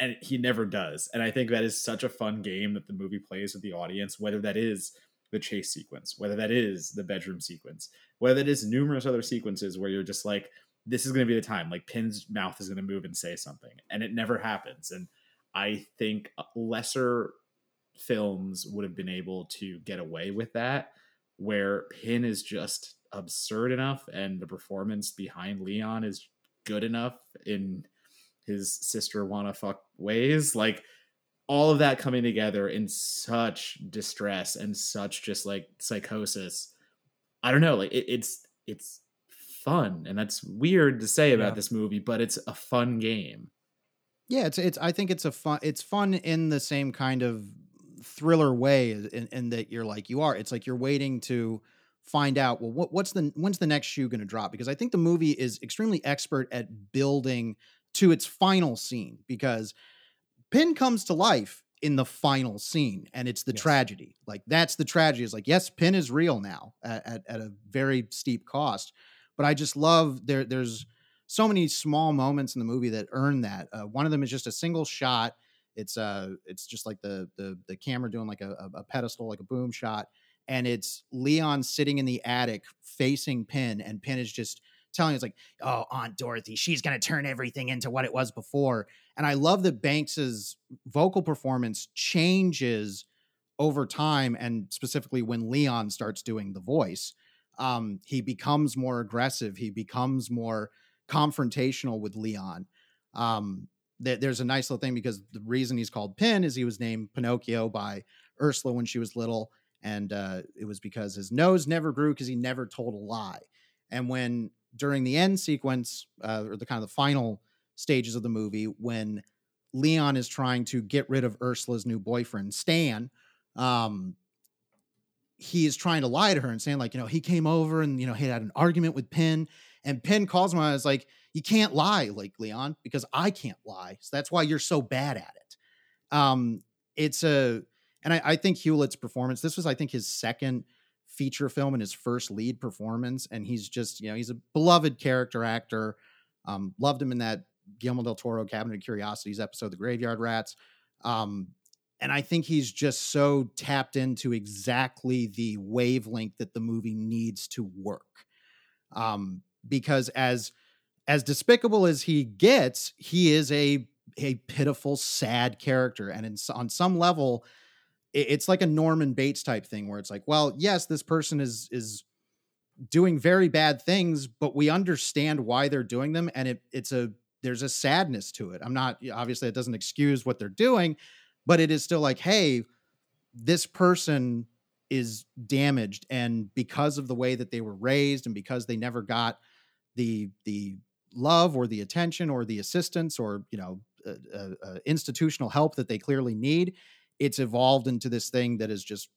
And 0.00 0.16
he 0.22 0.38
never 0.38 0.64
does. 0.64 1.08
And 1.12 1.22
I 1.22 1.30
think 1.30 1.50
that 1.50 1.64
is 1.64 1.82
such 1.82 2.04
a 2.04 2.08
fun 2.08 2.40
game 2.40 2.74
that 2.74 2.86
the 2.86 2.92
movie 2.92 3.18
plays 3.18 3.52
with 3.52 3.62
the 3.62 3.72
audience, 3.72 4.18
whether 4.18 4.40
that 4.40 4.56
is 4.56 4.92
the 5.32 5.38
chase 5.38 5.72
sequence, 5.72 6.14
whether 6.16 6.36
that 6.36 6.50
is 6.50 6.92
the 6.92 7.04
bedroom 7.04 7.40
sequence, 7.40 7.90
whether 8.18 8.36
that 8.36 8.48
is 8.48 8.66
numerous 8.66 9.06
other 9.06 9.22
sequences 9.22 9.76
where 9.76 9.90
you're 9.90 10.02
just 10.02 10.24
like, 10.24 10.48
this 10.88 11.04
is 11.04 11.12
going 11.12 11.26
to 11.26 11.32
be 11.32 11.38
the 11.38 11.46
time. 11.46 11.70
Like 11.70 11.86
Pin's 11.86 12.26
mouth 12.30 12.60
is 12.60 12.68
going 12.68 12.76
to 12.76 12.82
move 12.82 13.04
and 13.04 13.16
say 13.16 13.36
something. 13.36 13.70
And 13.90 14.02
it 14.02 14.14
never 14.14 14.38
happens. 14.38 14.90
And 14.90 15.06
I 15.54 15.86
think 15.98 16.30
uh, 16.38 16.44
lesser 16.56 17.34
films 17.98 18.66
would 18.66 18.84
have 18.84 18.96
been 18.96 19.08
able 19.08 19.44
to 19.46 19.78
get 19.80 19.98
away 19.98 20.30
with 20.30 20.52
that, 20.54 20.92
where 21.36 21.84
Pin 21.90 22.24
is 22.24 22.42
just 22.42 22.94
absurd 23.12 23.72
enough 23.72 24.04
and 24.12 24.40
the 24.40 24.46
performance 24.46 25.10
behind 25.10 25.60
Leon 25.60 26.04
is 26.04 26.28
good 26.64 26.84
enough 26.84 27.18
in 27.46 27.84
his 28.46 28.74
sister 28.74 29.24
wanna 29.24 29.52
fuck 29.52 29.82
ways. 29.96 30.54
Like 30.54 30.82
all 31.46 31.70
of 31.70 31.78
that 31.78 31.98
coming 31.98 32.22
together 32.22 32.68
in 32.68 32.86
such 32.88 33.78
distress 33.90 34.56
and 34.56 34.76
such 34.76 35.22
just 35.22 35.46
like 35.46 35.68
psychosis. 35.78 36.74
I 37.42 37.50
don't 37.50 37.60
know, 37.60 37.76
like 37.76 37.92
it, 37.92 38.04
it's 38.08 38.46
it's 38.66 39.00
fun 39.64 40.06
and 40.08 40.18
that's 40.18 40.42
weird 40.44 41.00
to 41.00 41.08
say 41.08 41.32
about 41.32 41.48
Yeah. 41.50 41.54
this 41.54 41.70
movie, 41.72 41.98
but 41.98 42.20
it's 42.20 42.38
a 42.46 42.54
fun 42.54 42.98
game. 42.98 43.50
Yeah, 44.28 44.46
it's 44.46 44.58
it's. 44.58 44.76
I 44.78 44.92
think 44.92 45.10
it's 45.10 45.24
a 45.24 45.32
fun. 45.32 45.58
It's 45.62 45.80
fun 45.82 46.12
in 46.14 46.50
the 46.50 46.60
same 46.60 46.92
kind 46.92 47.22
of 47.22 47.44
thriller 48.04 48.52
way, 48.54 48.90
in, 48.92 49.28
in 49.32 49.50
that 49.50 49.70
you're 49.72 49.84
like 49.86 50.10
you 50.10 50.20
are. 50.20 50.36
It's 50.36 50.52
like 50.52 50.66
you're 50.66 50.76
waiting 50.76 51.20
to 51.22 51.62
find 52.04 52.36
out. 52.36 52.60
Well, 52.60 52.70
what, 52.72 52.92
what's 52.92 53.12
the 53.12 53.32
when's 53.36 53.58
the 53.58 53.66
next 53.66 53.86
shoe 53.86 54.08
going 54.08 54.20
to 54.20 54.26
drop? 54.26 54.52
Because 54.52 54.68
I 54.68 54.74
think 54.74 54.92
the 54.92 54.98
movie 54.98 55.30
is 55.30 55.58
extremely 55.62 56.04
expert 56.04 56.48
at 56.52 56.92
building 56.92 57.56
to 57.94 58.12
its 58.12 58.26
final 58.26 58.76
scene. 58.76 59.18
Because 59.26 59.72
Pin 60.50 60.74
comes 60.74 61.04
to 61.06 61.14
life 61.14 61.62
in 61.80 61.96
the 61.96 62.04
final 62.04 62.58
scene, 62.58 63.08
and 63.14 63.28
it's 63.28 63.44
the 63.44 63.52
Yes. 63.52 63.62
tragedy. 63.62 64.16
Like 64.26 64.42
that's 64.46 64.76
the 64.76 64.84
tragedy. 64.84 65.24
Is 65.24 65.32
like 65.32 65.48
yes, 65.48 65.70
Pin 65.70 65.94
is 65.94 66.10
real 66.10 66.38
now 66.40 66.74
at, 66.84 67.06
at, 67.06 67.22
at 67.26 67.40
a 67.40 67.52
very 67.70 68.06
steep 68.10 68.44
cost. 68.44 68.92
But 69.38 69.46
I 69.46 69.54
just 69.54 69.76
love 69.76 70.26
there. 70.26 70.44
There's 70.44 70.86
so 71.28 71.48
many 71.48 71.68
small 71.68 72.12
moments 72.12 72.56
in 72.56 72.60
the 72.60 72.66
movie 72.66 72.90
that 72.90 73.08
earn 73.12 73.42
that. 73.42 73.70
Uh, 73.72 73.84
one 73.84 74.06
of 74.06 74.12
them 74.12 74.24
is 74.24 74.30
just 74.30 74.48
a 74.48 74.52
single 74.52 74.84
shot. 74.84 75.36
It's 75.76 75.96
uh, 75.96 76.34
it's 76.46 76.66
just 76.66 76.86
like 76.86 77.00
the 77.02 77.30
the 77.38 77.58
the 77.68 77.76
camera 77.78 78.10
doing 78.10 78.26
like 78.28 78.42
a, 78.42 78.70
a- 78.74 78.84
pedestal, 78.84 79.28
like 79.28 79.40
a 79.40 79.44
boom 79.44 79.72
shot, 79.72 80.08
and 80.48 80.66
it's 80.66 81.04
Leon 81.12 81.62
sitting 81.62 81.98
in 81.98 82.04
the 82.04 82.24
attic 82.24 82.64
facing 82.82 83.46
Pin, 83.46 83.80
and 83.80 84.02
Pin 84.02 84.18
is 84.18 84.32
just 84.32 84.60
telling 84.92 85.14
us 85.14 85.22
like, 85.22 85.36
"Oh, 85.62 85.84
Aunt 85.92 86.16
Dorothy, 86.16 86.56
she's 86.56 86.82
gonna 86.82 86.98
turn 86.98 87.26
everything 87.26 87.68
into 87.68 87.90
what 87.90 88.04
it 88.04 88.12
was 88.12 88.32
before." 88.32 88.88
And 89.16 89.26
I 89.26 89.34
love 89.34 89.62
that 89.64 89.80
Banks's 89.82 90.56
vocal 90.86 91.22
performance 91.22 91.88
changes 91.94 93.04
over 93.58 93.86
time, 93.86 94.36
and 94.38 94.72
specifically 94.72 95.22
when 95.22 95.50
Leon 95.50 95.90
starts 95.90 96.22
doing 96.22 96.52
the 96.52 96.60
voice, 96.60 97.12
um, 97.58 98.00
he 98.06 98.20
becomes 98.20 98.76
more 98.76 99.00
aggressive. 99.00 99.56
He 99.56 99.70
becomes 99.70 100.30
more 100.30 100.70
confrontational 101.08 102.00
with 102.00 102.16
Leon. 102.16 102.66
Um, 103.14 103.68
there- 104.00 104.16
there's 104.16 104.40
a 104.40 104.44
nice 104.44 104.70
little 104.70 104.80
thing 104.80 104.94
because 104.94 105.22
the 105.32 105.40
reason 105.40 105.76
he's 105.76 105.90
called 105.90 106.16
Pin 106.16 106.44
is 106.44 106.54
he 106.54 106.64
was 106.64 106.78
named 106.80 107.12
Pinocchio 107.14 107.68
by 107.68 108.04
Ursula 108.40 108.72
when 108.74 108.84
she 108.84 108.98
was 108.98 109.16
little, 109.16 109.50
and 109.82 110.12
uh, 110.12 110.42
it 110.54 110.66
was 110.66 110.80
because 110.80 111.14
his 111.14 111.32
nose 111.32 111.66
never 111.66 111.92
grew 111.92 112.14
because 112.14 112.26
he 112.26 112.36
never 112.36 112.66
told 112.66 112.94
a 112.94 112.98
lie. 112.98 113.40
And 113.90 114.08
when 114.08 114.50
during 114.76 115.04
the 115.04 115.16
end 115.16 115.40
sequence, 115.40 116.06
uh, 116.22 116.44
or 116.46 116.56
the 116.56 116.66
kind 116.66 116.82
of 116.82 116.88
the 116.88 116.94
final 116.94 117.42
stages 117.74 118.14
of 118.14 118.22
the 118.22 118.28
movie, 118.28 118.64
when 118.66 119.22
Leon 119.72 120.16
is 120.16 120.28
trying 120.28 120.64
to 120.66 120.82
get 120.82 121.08
rid 121.10 121.24
of 121.24 121.36
Ursula's 121.42 121.86
new 121.86 121.98
boyfriend 121.98 122.54
Stan, 122.54 123.10
um, 123.56 124.16
he 125.38 125.66
is 125.66 125.76
trying 125.76 126.02
to 126.02 126.08
lie 126.08 126.34
to 126.34 126.40
her 126.40 126.50
and 126.50 126.60
saying 126.60 126.78
like, 126.78 126.94
you 126.94 127.00
know, 127.00 127.06
he 127.06 127.20
came 127.20 127.46
over 127.46 127.80
and 127.80 128.00
you 128.00 128.06
know 128.06 128.12
he 128.12 128.26
had 128.26 128.42
an 128.42 128.52
argument 128.54 128.94
with 128.94 129.08
Pin, 129.08 129.48
and 129.84 130.02
Pin 130.02 130.26
calls 130.26 130.52
him 130.52 130.60
and 130.60 130.74
is 130.74 130.84
like, 130.84 131.06
you 131.32 131.42
can't 131.42 131.74
lie, 131.74 132.08
like 132.08 132.32
Leon, 132.38 132.76
because 132.82 133.04
I 133.12 133.30
can't 133.30 133.58
lie. 133.64 133.98
So 134.00 134.16
that's 134.16 134.30
why 134.30 134.42
you're 134.42 134.58
so 134.58 134.82
bad 134.82 135.16
at 135.16 135.32
it. 135.36 135.56
Um, 136.16 136.62
it's 136.96 137.22
a, 137.22 137.62
and 138.02 138.12
I, 138.12 138.20
I 138.24 138.36
think 138.36 138.56
Hewlett's 138.56 138.96
performance. 138.96 139.40
This 139.40 139.56
was, 139.56 139.66
I 139.66 139.74
think, 139.74 139.90
his 139.90 140.06
second 140.06 140.64
feature 141.06 141.48
film 141.48 141.74
and 141.74 141.80
his 141.80 141.92
first 141.92 142.30
lead 142.30 142.60
performance, 142.60 143.28
and 143.30 143.46
he's 143.46 143.68
just, 143.68 144.00
you 144.00 144.08
know, 144.08 144.16
he's 144.16 144.30
a 144.30 144.36
beloved 144.52 144.98
character 144.98 145.44
actor. 145.44 145.96
Um, 146.44 146.74
loved 146.78 147.00
him 147.00 147.12
in 147.12 147.18
that 147.18 147.44
Guillermo 147.78 148.02
del 148.02 148.14
Toro 148.14 148.44
Cabinet 148.44 148.76
of 148.76 148.80
Curiosities 148.80 149.38
episode, 149.38 149.70
The 149.70 149.76
Graveyard 149.76 150.18
Rats. 150.18 150.56
Um, 151.04 151.48
and 152.00 152.12
I 152.12 152.20
think 152.20 152.44
he's 152.44 152.70
just 152.70 153.10
so 153.10 153.50
tapped 153.56 153.96
into 153.96 154.32
exactly 154.32 155.26
the 155.26 155.56
wavelength 155.58 156.34
that 156.38 156.54
the 156.54 156.60
movie 156.60 156.94
needs 156.94 157.48
to 157.48 157.70
work. 157.76 158.02
Um, 158.92 159.42
because 159.66 160.08
as 160.10 160.52
as 161.06 161.22
despicable 161.22 161.86
as 161.86 162.02
he 162.02 162.24
gets, 162.24 162.92
he 162.96 163.32
is 163.32 163.50
a 163.50 163.88
a 164.16 164.34
pitiful, 164.34 164.96
sad 164.96 165.58
character, 165.58 166.08
and 166.08 166.26
in, 166.26 166.36
on 166.54 166.68
some 166.68 166.98
level, 166.98 167.44
it's 168.14 168.48
like 168.48 168.62
a 168.62 168.66
Norman 168.66 169.12
Bates 169.12 169.42
type 169.42 169.66
thing, 169.66 169.88
where 169.88 169.98
it's 169.98 170.10
like, 170.10 170.22
well, 170.26 170.54
yes, 170.56 170.86
this 170.86 171.02
person 171.02 171.40
is 171.40 171.68
is 171.70 172.04
doing 172.90 173.18
very 173.18 173.48
bad 173.48 173.82
things, 173.82 174.26
but 174.26 174.54
we 174.54 174.70
understand 174.70 175.40
why 175.40 175.68
they're 175.68 175.82
doing 175.82 176.12
them, 176.12 176.30
and 176.34 176.48
it 176.48 176.62
it's 176.72 176.92
a 176.92 177.10
there's 177.42 177.62
a 177.62 177.68
sadness 177.68 178.32
to 178.32 178.52
it. 178.52 178.62
I'm 178.64 178.74
not 178.74 178.98
obviously 179.12 179.48
it 179.48 179.54
doesn't 179.54 179.74
excuse 179.74 180.24
what 180.24 180.38
they're 180.38 180.48
doing, 180.48 180.96
but 181.48 181.60
it 181.60 181.70
is 181.70 181.82
still 181.82 182.00
like, 182.00 182.18
hey, 182.18 182.62
this 183.34 183.66
person 183.66 184.46
is 184.90 185.24
damaged, 185.46 186.06
and 186.10 186.54
because 186.54 186.98
of 186.98 187.08
the 187.08 187.14
way 187.14 187.34
that 187.34 187.50
they 187.50 187.62
were 187.62 187.74
raised, 187.74 188.26
and 188.26 188.34
because 188.34 188.66
they 188.66 188.76
never 188.76 189.02
got 189.02 189.38
the 189.96 190.30
the 190.44 190.76
love 191.14 191.56
or 191.56 191.66
the 191.66 191.80
attention 191.80 192.28
or 192.30 192.44
the 192.44 192.58
assistance 192.58 193.18
or 193.18 193.42
you 193.50 193.58
know 193.58 193.80
uh, 194.06 194.50
uh, 194.64 194.78
institutional 194.86 195.48
help 195.48 195.74
that 195.74 195.88
they 195.88 195.98
clearly 195.98 196.34
need 196.34 196.74
it's 197.18 197.38
evolved 197.38 197.88
into 197.88 198.08
this 198.08 198.30
thing 198.30 198.58
that 198.58 198.70
has 198.70 198.84
just 198.84 199.08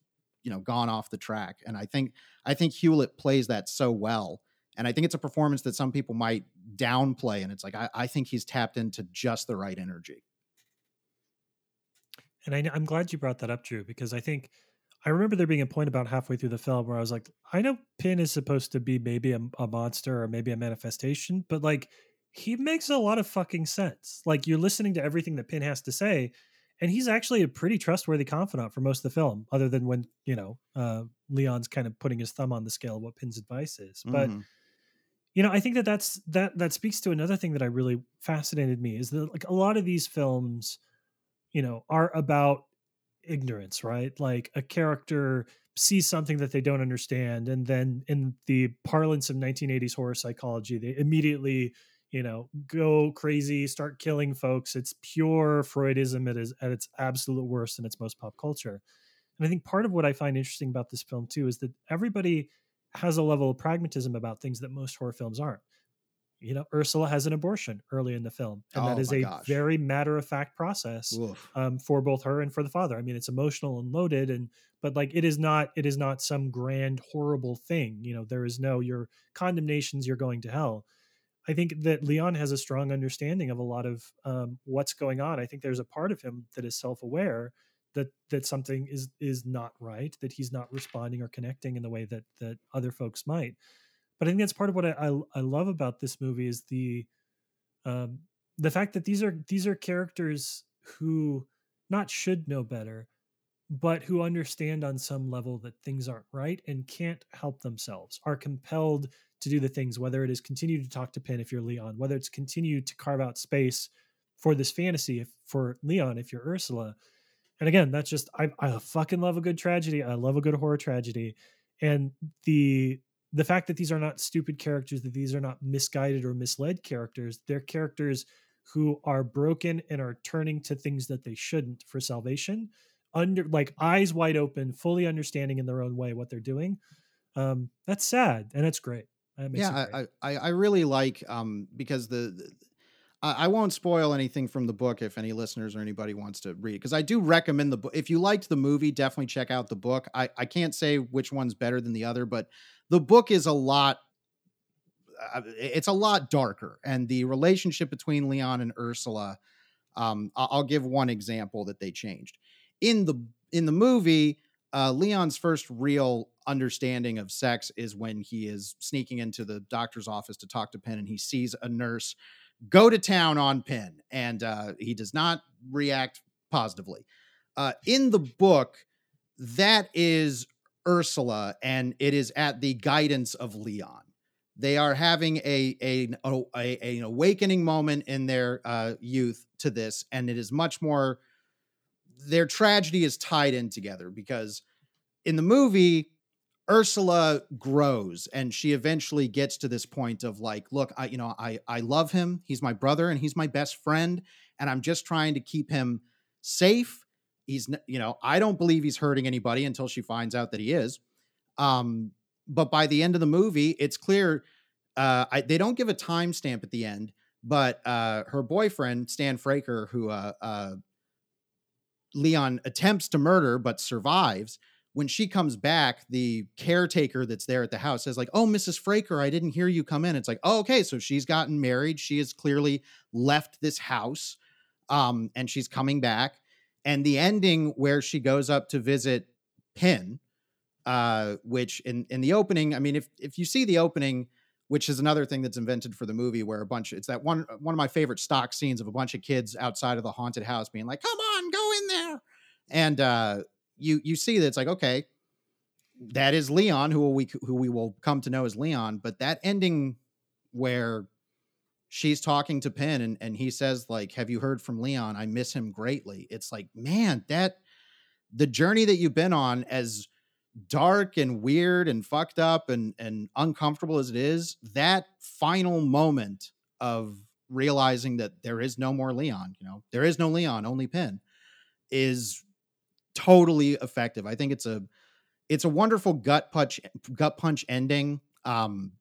you 0.44 0.52
know 0.52 0.60
gone 0.60 0.90
off 0.90 1.10
the 1.10 1.18
track. 1.18 1.60
And 1.66 1.78
i 1.78 1.86
think 1.86 2.14
i 2.46 2.54
think 2.54 2.74
hewlett 2.74 3.18
plays 3.18 3.48
that 3.48 3.70
so 3.70 3.92
well. 3.92 4.42
And 4.78 4.88
i 4.88 4.92
think 4.92 5.06
it's 5.06 5.16
a 5.16 5.20
performance 5.20 5.62
that 5.64 5.76
some 5.76 5.92
people 5.92 6.16
might 6.16 6.46
downplay 6.76 7.44
and 7.44 7.52
it's 7.52 7.64
like 7.64 7.76
i, 7.76 7.90
I 7.94 8.08
think 8.08 8.28
he's 8.28 8.46
tapped 8.46 8.78
into 8.78 9.04
just 9.12 9.48
the 9.48 9.58
right 9.58 9.78
energy 9.78 10.24
And 12.46 12.56
I, 12.56 12.70
I'm 12.74 12.86
glad 12.86 13.12
you 13.12 13.20
brought 13.20 13.40
that 13.40 13.50
up, 13.50 13.64
Drew, 13.64 13.84
because 13.84 14.14
I 14.14 14.20
think 14.20 14.50
I 15.06 15.10
remember 15.10 15.36
there 15.36 15.48
being 15.48 15.62
a 15.62 15.68
point 15.68 15.88
about 15.88 16.08
halfway 16.08 16.36
through 16.38 16.50
the 16.50 16.58
film 16.58 16.88
where 16.88 16.98
I 16.98 17.02
was 17.02 17.12
like, 17.12 17.30
I 17.52 17.62
know 17.62 17.78
Pin 17.98 18.20
is 18.20 18.32
supposed 18.32 18.72
to 18.74 18.80
be 18.80 19.00
maybe 19.00 19.32
a, 19.32 19.40
a 19.58 19.68
monster 19.68 20.22
or 20.24 20.28
maybe 20.28 20.52
a 20.52 20.58
manifestation, 20.58 21.46
but 21.50 21.62
like 21.64 21.90
he 22.32 22.56
makes 22.56 22.90
a 22.90 22.98
lot 22.98 23.18
of 23.20 23.28
fucking 23.28 23.66
sense. 23.66 24.22
Like 24.26 24.48
you're 24.48 24.60
listening 24.60 24.94
to 24.96 25.04
everything 25.04 25.36
that 25.36 25.48
Pin 25.48 25.62
has 25.64 25.82
to 25.84 25.92
say, 25.92 26.32
and 26.80 26.90
he's 26.90 27.08
actually 27.08 27.44
a 27.44 27.48
pretty 27.48 27.78
trustworthy 27.78 28.26
confidant 28.26 28.74
for 28.74 28.82
most 28.82 29.00
of 29.00 29.04
the 29.04 29.10
film, 29.14 29.46
other 29.52 29.70
than 29.70 29.86
when 29.86 30.06
you 30.26 30.36
know 30.36 30.60
uh, 30.76 31.04
Leon's 31.30 31.68
kind 31.68 31.88
of 31.88 31.98
putting 32.00 32.20
his 32.20 32.32
thumb 32.32 32.54
on 32.54 32.64
the 32.64 32.70
scale 32.72 32.98
of 32.98 33.02
what 33.04 33.16
Pin's 33.16 33.38
advice 33.38 33.80
is. 33.80 34.06
But 34.12 34.32
Mhm. 34.32 34.46
you 35.34 35.44
know 35.44 35.52
i 35.52 35.60
think 35.60 35.76
that 35.76 35.86
that's 35.86 36.16
that 36.28 36.58
that 36.58 36.74
speaks 36.74 37.00
to 37.02 37.12
another 37.12 37.36
thing 37.38 37.54
that 37.54 37.62
i 37.62 37.66
really 37.66 38.02
fascinated 38.20 38.82
me 38.82 38.98
is 38.98 39.10
that 39.10 39.32
like 39.32 39.46
a 39.48 39.54
lot 39.54 39.78
of 39.78 39.86
these 39.86 40.08
films 40.08 40.80
you 41.54 41.62
know 41.62 41.84
are 41.90 42.16
about 42.16 42.66
ignorance, 43.24 43.84
right? 43.84 44.18
Like 44.20 44.52
a 44.56 44.62
character 44.62 45.46
sees 45.76 46.08
something 46.08 46.38
that 46.38 46.52
they 46.52 46.62
don't 46.62 46.82
understand, 46.82 47.48
and 47.50 47.66
then 47.66 48.04
in 48.08 48.36
the 48.48 48.70
parlance 48.84 49.30
of 49.30 49.36
1980s 49.36 49.96
horror 49.96 50.16
psychology, 50.16 50.78
they 50.78 50.96
immediately, 50.98 51.74
you 52.12 52.24
know, 52.24 52.50
go 52.68 53.12
crazy, 53.14 53.68
start 53.68 54.00
killing 54.00 54.34
folks. 54.34 54.76
It's 54.76 54.94
pure 55.02 55.64
Freudism 55.64 56.30
at 56.30 56.38
its, 56.38 56.54
at 56.62 56.72
its 56.72 56.90
absolute 56.98 57.46
worst 57.46 57.80
in 57.80 57.86
its 57.86 58.00
most 58.00 58.20
pop 58.20 58.36
culture. 58.38 58.82
And 59.40 59.48
I 59.48 59.50
think 59.50 59.64
part 59.64 59.86
of 59.86 59.92
what 59.92 60.06
I 60.06 60.14
find 60.14 60.38
interesting 60.38 60.70
about 60.70 60.90
this 60.90 61.04
film 61.04 61.28
too 61.28 61.48
is 61.48 61.58
that 61.60 61.72
everybody 61.90 62.50
has 62.96 63.18
a 63.18 63.24
level 63.24 63.50
of 63.50 63.58
pragmatism 63.58 64.16
about 64.16 64.42
things 64.42 64.60
that 64.60 64.72
most 64.72 64.96
horror 64.98 65.14
films 65.14 65.40
aren't 65.40 65.62
you 66.42 66.54
know 66.54 66.66
ursula 66.74 67.08
has 67.08 67.28
an 67.28 67.34
abortion 67.34 67.82
early 67.92 68.14
in 68.14 68.24
the 68.24 68.32
film 68.32 68.64
and 68.74 68.84
oh 68.84 68.88
that 68.90 69.00
is 69.00 69.12
a 69.12 69.22
gosh. 69.22 69.46
very 69.46 69.78
matter 69.78 70.18
of 70.18 70.26
fact 70.26 70.56
process 70.58 71.14
um, 71.56 71.78
for 71.78 72.02
both 72.02 72.24
her 72.24 72.42
and 72.42 72.54
for 72.54 72.64
the 72.64 72.70
father. 72.70 72.98
I 72.98 73.02
mean 73.02 73.16
it's 73.16 73.30
emotional 73.30 73.80
and 73.80 73.92
loaded 73.92 74.30
and 74.30 74.50
but 74.82 74.96
like 74.96 75.12
it 75.14 75.24
is 75.24 75.38
not 75.38 75.70
it 75.76 75.86
is 75.86 75.98
not 75.98 76.22
some 76.22 76.50
grand 76.50 77.02
horrible 77.12 77.56
thing 77.56 78.00
you 78.02 78.14
know 78.14 78.26
there 78.26 78.46
is 78.46 78.60
no 78.60 78.80
your 78.80 79.08
condemnations 79.34 80.08
you're 80.08 80.16
going 80.16 80.42
to 80.42 80.52
hell. 80.52 80.86
I 81.48 81.54
think 81.54 81.74
that 81.82 82.04
leon 82.04 82.36
has 82.36 82.52
a 82.52 82.58
strong 82.58 82.92
understanding 82.92 83.50
of 83.50 83.58
a 83.58 83.64
lot 83.64 83.88
of 83.88 84.04
um, 84.26 84.60
what's 84.66 84.94
going 84.94 85.22
on. 85.22 85.40
I 85.40 85.48
think 85.48 85.64
there's 85.64 85.80
a 85.80 85.84
part 85.84 86.12
of 86.12 86.22
him 86.22 86.46
that 86.56 86.66
is 86.66 86.80
self-aware 86.80 87.52
that 87.94 88.08
that 88.30 88.46
something 88.46 88.88
is 88.90 89.10
is 89.20 89.46
not 89.46 89.72
right 89.80 90.16
that 90.22 90.34
he's 90.34 90.52
not 90.52 90.72
responding 90.72 91.22
or 91.22 91.28
connecting 91.28 91.76
in 91.76 91.84
the 91.84 91.90
way 91.90 92.06
that 92.06 92.24
that 92.40 92.58
other 92.74 92.92
folks 92.92 93.28
might 93.28 93.56
but 94.22 94.28
I 94.28 94.32
think 94.32 94.42
that's 94.42 94.54
part 94.54 94.70
of 94.70 94.76
what 94.76 94.86
I, 94.86 94.92
I, 94.92 95.20
I 95.34 95.40
love 95.40 95.68
about 95.68 96.00
this 96.00 96.22
movie 96.22 96.48
is 96.48 96.62
the 96.70 97.08
um, 97.86 98.20
the 98.60 98.70
fact 98.70 98.94
that 98.94 99.04
these 99.04 99.24
are 99.24 99.40
these 99.48 99.66
are 99.66 99.74
characters 99.74 100.64
who 100.84 101.48
not 101.90 102.08
should 102.08 102.48
know 102.48 102.62
better, 102.62 103.08
but 103.72 104.04
who 104.04 104.22
understand 104.22 104.84
on 104.84 105.00
some 105.00 105.32
level 105.32 105.58
that 105.64 105.74
things 105.80 106.08
aren't 106.08 106.28
right 106.32 106.62
and 106.68 106.86
can't 106.86 107.26
help 107.34 107.62
themselves, 107.62 108.20
are 108.24 108.36
compelled 108.36 109.08
to 109.40 109.50
do 109.50 109.60
the 109.60 109.68
things, 109.68 109.98
whether 109.98 110.24
it 110.24 110.30
is 110.30 110.40
continue 110.40 110.84
to 110.84 110.88
talk 110.88 111.12
to 111.14 111.20
Pin 111.20 111.40
if 111.40 111.52
you're 111.52 111.60
Leon, 111.60 111.96
whether 111.98 112.16
it's 112.16 112.30
continue 112.30 112.80
to 112.80 112.96
carve 112.98 113.22
out 113.22 113.40
space 113.40 113.90
for 114.38 114.54
this 114.54 114.70
fantasy 114.70 115.22
if, 115.22 115.30
for 115.48 115.80
Leon 115.82 116.20
if 116.20 116.32
you're 116.32 116.48
Ursula. 116.48 116.96
And 117.60 117.68
again, 117.68 117.90
that's 117.90 118.12
just 118.12 118.30
I, 118.38 118.52
I 118.60 118.78
fucking 118.78 119.20
love 119.20 119.38
a 119.38 119.42
good 119.42 119.58
tragedy. 119.58 120.04
I 120.04 120.14
love 120.14 120.38
a 120.38 120.42
good 120.42 120.54
horror 120.54 120.78
tragedy. 120.78 121.34
And 121.82 122.12
the 122.44 123.00
the 123.34 123.44
fact 123.44 123.68
that 123.68 123.78
these 123.78 123.92
are 123.92 124.00
not 124.00 124.20
stupid 124.20 124.60
characters, 124.60 125.02
that 125.02 125.14
these 125.14 125.34
are 125.34 125.42
not 125.42 125.58
misguided 125.62 126.26
or 126.26 126.34
misled 126.34 126.84
characters, 126.84 127.40
they're 127.48 127.62
characters 127.62 128.26
who 128.74 129.00
are 129.04 129.24
broken 129.24 129.82
and 129.90 130.02
are 130.02 130.20
turning 130.24 130.62
to 130.62 130.76
things 130.76 131.08
that 131.08 131.24
they 131.24 131.36
shouldn't 131.36 131.84
for 131.88 132.00
salvation, 132.00 132.70
under 133.14 133.44
like 133.46 133.74
eyes 133.80 134.14
wide 134.14 134.38
open, 134.38 134.74
fully 134.74 135.08
understanding 135.08 135.60
in 135.60 135.66
their 135.66 135.82
own 135.82 135.96
way 135.96 136.14
what 136.14 136.30
they're 136.30 136.40
doing. 136.40 136.78
Um, 137.36 137.70
that's 137.88 138.06
sad 138.06 138.52
and 138.54 138.66
it's 138.66 138.80
great. 138.80 139.06
yeah, 139.62 139.86
great. 139.86 140.08
I, 140.22 140.32
I, 140.32 140.38
I 140.38 140.48
really 140.50 140.84
like 140.84 141.24
um 141.28 141.68
because 141.76 142.08
the, 142.08 142.34
the 142.38 142.52
I 143.24 143.48
won't 143.48 143.72
spoil 143.72 144.16
anything 144.16 144.48
from 144.48 144.66
the 144.66 144.74
book 144.74 145.04
if 145.04 145.18
any 145.18 145.32
listeners 145.32 145.76
or 145.76 145.80
anybody 145.80 146.16
wants 146.16 146.40
to 146.42 146.56
read 146.56 146.74
because 146.74 146.94
I 146.94 147.04
do 147.04 147.20
recommend 147.20 147.72
the 147.72 147.78
book. 147.78 147.92
If 147.96 148.10
you 148.10 148.20
liked 148.20 148.50
the 148.50 148.56
movie, 148.56 148.92
definitely 148.92 149.28
check 149.28 149.52
out 149.52 149.70
the 149.70 149.76
book. 149.76 150.08
I, 150.16 150.30
I 150.38 150.46
can't 150.46 150.74
say 150.74 150.98
which 150.98 151.32
one's 151.32 151.54
better 151.54 151.80
than 151.80 151.94
the 151.94 152.06
other, 152.06 152.26
but 152.26 152.50
the 152.90 153.00
book 153.00 153.30
is 153.30 153.46
a 153.46 153.52
lot 153.52 154.00
uh, 155.36 155.42
it's 155.46 155.88
a 155.88 155.94
lot 155.94 156.32
darker 156.32 156.80
and 156.84 157.08
the 157.08 157.26
relationship 157.26 157.92
between 157.92 158.28
leon 158.28 158.60
and 158.60 158.74
ursula 158.80 159.38
um, 159.96 160.32
i'll 160.36 160.64
give 160.64 160.84
one 160.84 161.10
example 161.10 161.64
that 161.64 161.80
they 161.80 161.92
changed 161.92 162.40
in 162.82 163.06
the 163.06 163.14
in 163.52 163.68
the 163.68 163.72
movie 163.72 164.40
uh, 164.74 164.92
leon's 164.92 165.38
first 165.38 165.68
real 165.70 166.30
understanding 166.48 167.20
of 167.20 167.32
sex 167.32 167.72
is 167.78 167.96
when 167.96 168.20
he 168.20 168.48
is 168.48 168.76
sneaking 168.80 169.20
into 169.20 169.46
the 169.46 169.60
doctor's 169.70 170.08
office 170.08 170.38
to 170.38 170.48
talk 170.48 170.72
to 170.72 170.80
Pin 170.80 170.98
and 170.98 171.08
he 171.08 171.18
sees 171.18 171.56
a 171.62 171.70
nurse 171.70 172.16
go 172.70 172.90
to 172.90 173.00
town 173.00 173.38
on 173.38 173.62
Pin 173.62 174.02
and 174.12 174.44
uh, 174.44 174.74
he 174.80 174.94
does 174.94 175.14
not 175.14 175.42
react 175.72 176.22
positively 176.52 177.06
uh, 177.58 177.74
in 177.86 178.10
the 178.12 178.20
book 178.20 178.78
that 179.38 179.90
is 179.94 180.46
Ursula, 180.88 181.56
and 181.64 181.96
it 182.00 182.14
is 182.14 182.32
at 182.36 182.62
the 182.62 182.76
guidance 182.76 183.34
of 183.34 183.56
Leon. 183.56 184.04
They 184.56 184.78
are 184.78 184.94
having 184.94 185.38
a, 185.38 185.76
a, 185.82 186.10
a, 186.24 186.44
a 186.56 186.98
an 186.98 187.04
awakening 187.04 187.64
moment 187.64 188.04
in 188.08 188.28
their 188.28 188.62
uh, 188.64 188.94
youth 189.00 189.46
to 189.60 189.72
this, 189.72 190.06
and 190.12 190.30
it 190.30 190.38
is 190.38 190.52
much 190.52 190.82
more. 190.82 191.20
Their 192.28 192.46
tragedy 192.46 193.04
is 193.04 193.18
tied 193.18 193.56
in 193.56 193.70
together 193.70 194.12
because 194.12 194.62
in 195.26 195.36
the 195.36 195.42
movie, 195.42 196.12
Ursula 196.70 197.42
grows 197.58 198.28
and 198.28 198.54
she 198.54 198.72
eventually 198.74 199.28
gets 199.28 199.58
to 199.58 199.68
this 199.68 199.86
point 199.86 200.24
of 200.24 200.40
like, 200.40 200.68
look, 200.72 200.94
I 200.98 201.06
you 201.08 201.18
know, 201.18 201.36
I 201.38 201.60
I 201.68 201.82
love 201.82 202.12
him. 202.12 202.42
He's 202.46 202.62
my 202.62 202.74
brother 202.74 203.10
and 203.10 203.20
he's 203.20 203.36
my 203.36 203.48
best 203.48 203.84
friend 203.84 204.22
and 204.60 204.70
I'm 204.70 204.82
just 204.82 205.06
trying 205.06 205.34
to 205.34 205.40
keep 205.40 205.70
him 205.70 206.02
safe 206.42 207.06
He's, 207.52 207.70
you 207.88 208.00
know, 208.00 208.18
I 208.24 208.40
don't 208.40 208.58
believe 208.58 208.84
he's 208.84 208.98
hurting 208.98 209.28
anybody 209.28 209.66
until 209.66 209.88
she 209.88 210.02
finds 210.02 210.36
out 210.36 210.52
that 210.52 210.60
he 210.60 210.72
is. 210.72 211.00
Um, 211.58 212.12
but 212.48 212.72
by 212.72 212.88
the 212.88 213.04
end 213.04 213.16
of 213.16 213.20
the 213.20 213.28
movie, 213.28 213.72
it's 213.72 213.98
clear 213.98 214.44
uh, 214.96 215.26
I, 215.32 215.42
they 215.42 215.58
don't 215.58 215.76
give 215.76 215.90
a 215.90 215.94
timestamp 215.94 216.64
at 216.64 216.72
the 216.72 216.86
end, 216.86 217.12
but 217.44 217.86
uh, 217.86 218.24
her 218.28 218.44
boyfriend 218.44 219.10
Stan 219.10 219.38
Fraker, 219.38 219.90
who 219.90 220.10
uh, 220.10 220.34
uh, 220.42 220.72
Leon 222.14 222.62
attempts 222.66 223.08
to 223.10 223.18
murder 223.18 223.58
but 223.58 223.80
survives. 223.80 224.60
When 224.94 225.08
she 225.08 225.28
comes 225.28 225.56
back, 225.56 226.06
the 226.10 226.46
caretaker 226.58 227.26
that's 227.26 227.46
there 227.46 227.64
at 227.64 227.72
the 227.72 227.78
house 227.78 228.04
says, 228.04 228.18
like, 228.18 228.30
oh, 228.34 228.46
Mrs. 228.46 228.82
Fraker, 228.82 229.24
I 229.24 229.30
didn't 229.30 229.52
hear 229.52 229.68
you 229.68 229.84
come 229.84 230.04
in. 230.04 230.18
It's 230.18 230.28
like, 230.28 230.40
oh, 230.44 230.60
okay. 230.60 230.84
So 230.84 231.00
she's 231.00 231.26
gotten 231.26 231.62
married. 231.62 232.00
She 232.00 232.18
has 232.18 232.34
clearly 232.34 232.84
left 233.14 233.62
this 233.62 233.78
house. 233.78 234.38
Um, 234.90 235.32
and 235.36 235.50
she's 235.50 235.70
coming 235.70 236.02
back 236.02 236.36
and 236.86 237.06
the 237.06 237.18
ending 237.18 237.74
where 237.78 238.02
she 238.02 238.20
goes 238.20 238.50
up 238.50 238.70
to 238.70 238.80
visit 238.80 239.28
Pin, 239.76 240.20
uh, 240.86 241.38
which 241.44 241.80
in 241.82 242.06
in 242.10 242.22
the 242.22 242.34
opening, 242.34 242.76
I 242.76 242.80
mean, 242.80 242.96
if 242.96 243.08
if 243.18 243.38
you 243.38 243.46
see 243.46 243.66
the 243.66 243.78
opening, 243.78 244.28
which 244.68 244.90
is 244.90 245.00
another 245.00 245.26
thing 245.26 245.42
that's 245.42 245.58
invented 245.58 245.96
for 245.96 246.06
the 246.06 246.14
movie, 246.14 246.44
where 246.44 246.62
a 246.62 246.66
bunch 246.66 246.92
it's 246.92 247.08
that 247.08 247.24
one 247.24 247.46
one 247.60 247.74
of 247.74 247.78
my 247.78 247.88
favorite 247.88 248.20
stock 248.20 248.52
scenes 248.54 248.82
of 248.82 248.88
a 248.88 248.92
bunch 248.92 249.14
of 249.14 249.22
kids 249.22 249.56
outside 249.58 249.98
of 249.98 250.04
the 250.04 250.12
haunted 250.12 250.44
house 250.44 250.68
being 250.70 250.86
like, 250.86 251.02
"Come 251.02 251.18
on, 251.18 251.52
go 251.52 251.72
in 251.72 251.88
there," 251.88 252.22
and 252.70 253.00
uh, 253.00 253.44
you 253.82 254.00
you 254.04 254.16
see 254.16 254.40
that 254.40 254.48
it's 254.48 254.58
like, 254.58 254.68
okay, 254.68 255.06
that 256.14 256.34
is 256.34 256.50
Leon, 256.50 256.92
who 256.92 257.10
we 257.10 257.30
who 257.42 257.56
we 257.56 257.70
will 257.70 257.96
come 258.02 258.22
to 258.22 258.30
know 258.30 258.46
as 258.46 258.56
Leon, 258.56 259.00
but 259.00 259.20
that 259.20 259.40
ending 259.44 259.98
where 260.52 261.06
she's 261.90 262.22
talking 262.22 262.62
to 262.62 262.72
Pin 262.72 263.02
and, 263.02 263.18
and 263.20 263.36
he 263.36 263.52
says, 263.52 263.86
like, 263.90 264.14
have 264.14 264.30
you 264.30 264.40
heard 264.40 264.62
from 264.62 264.80
Leon? 264.82 265.16
I 265.16 265.26
miss 265.26 265.54
him 265.54 265.72
greatly. 265.72 266.28
It's 266.30 266.52
like, 266.52 266.68
man, 266.74 267.26
that 267.28 267.58
the 268.34 268.48
journey 268.48 268.86
that 268.86 268.96
you've 268.96 269.14
been 269.14 269.34
on 269.34 269.66
as 269.66 270.08
dark 270.68 271.18
and 271.18 271.42
weird 271.42 271.88
and 271.88 272.06
fucked 272.06 272.40
up 272.40 272.70
and 272.70 272.94
and 273.00 273.30
uncomfortable 273.36 274.00
as 274.00 274.10
it 274.10 274.16
is, 274.16 274.58
that 274.74 275.06
final 275.20 275.82
moment 275.82 276.52
of 276.80 277.18
realizing 277.50 278.18
that 278.18 278.32
there 278.44 278.62
is 278.62 278.78
no 278.78 278.94
more 278.94 279.14
Leon, 279.14 279.56
you 279.60 279.68
know, 279.68 279.84
there 279.92 280.04
is 280.04 280.18
no 280.18 280.30
Leon, 280.30 280.66
only 280.66 280.88
Pin, 280.88 281.20
is 281.90 282.44
totally 283.16 283.74
effective. 283.74 284.26
I 284.26 284.36
think 284.36 284.52
it's 284.52 284.66
a 284.66 284.84
it's 285.50 285.66
a 285.66 285.70
wonderful 285.70 286.14
gut 286.14 286.52
punch 286.52 286.80
gut 287.14 287.38
punch 287.38 287.66
ending. 287.68 288.22
Um, 288.46 288.94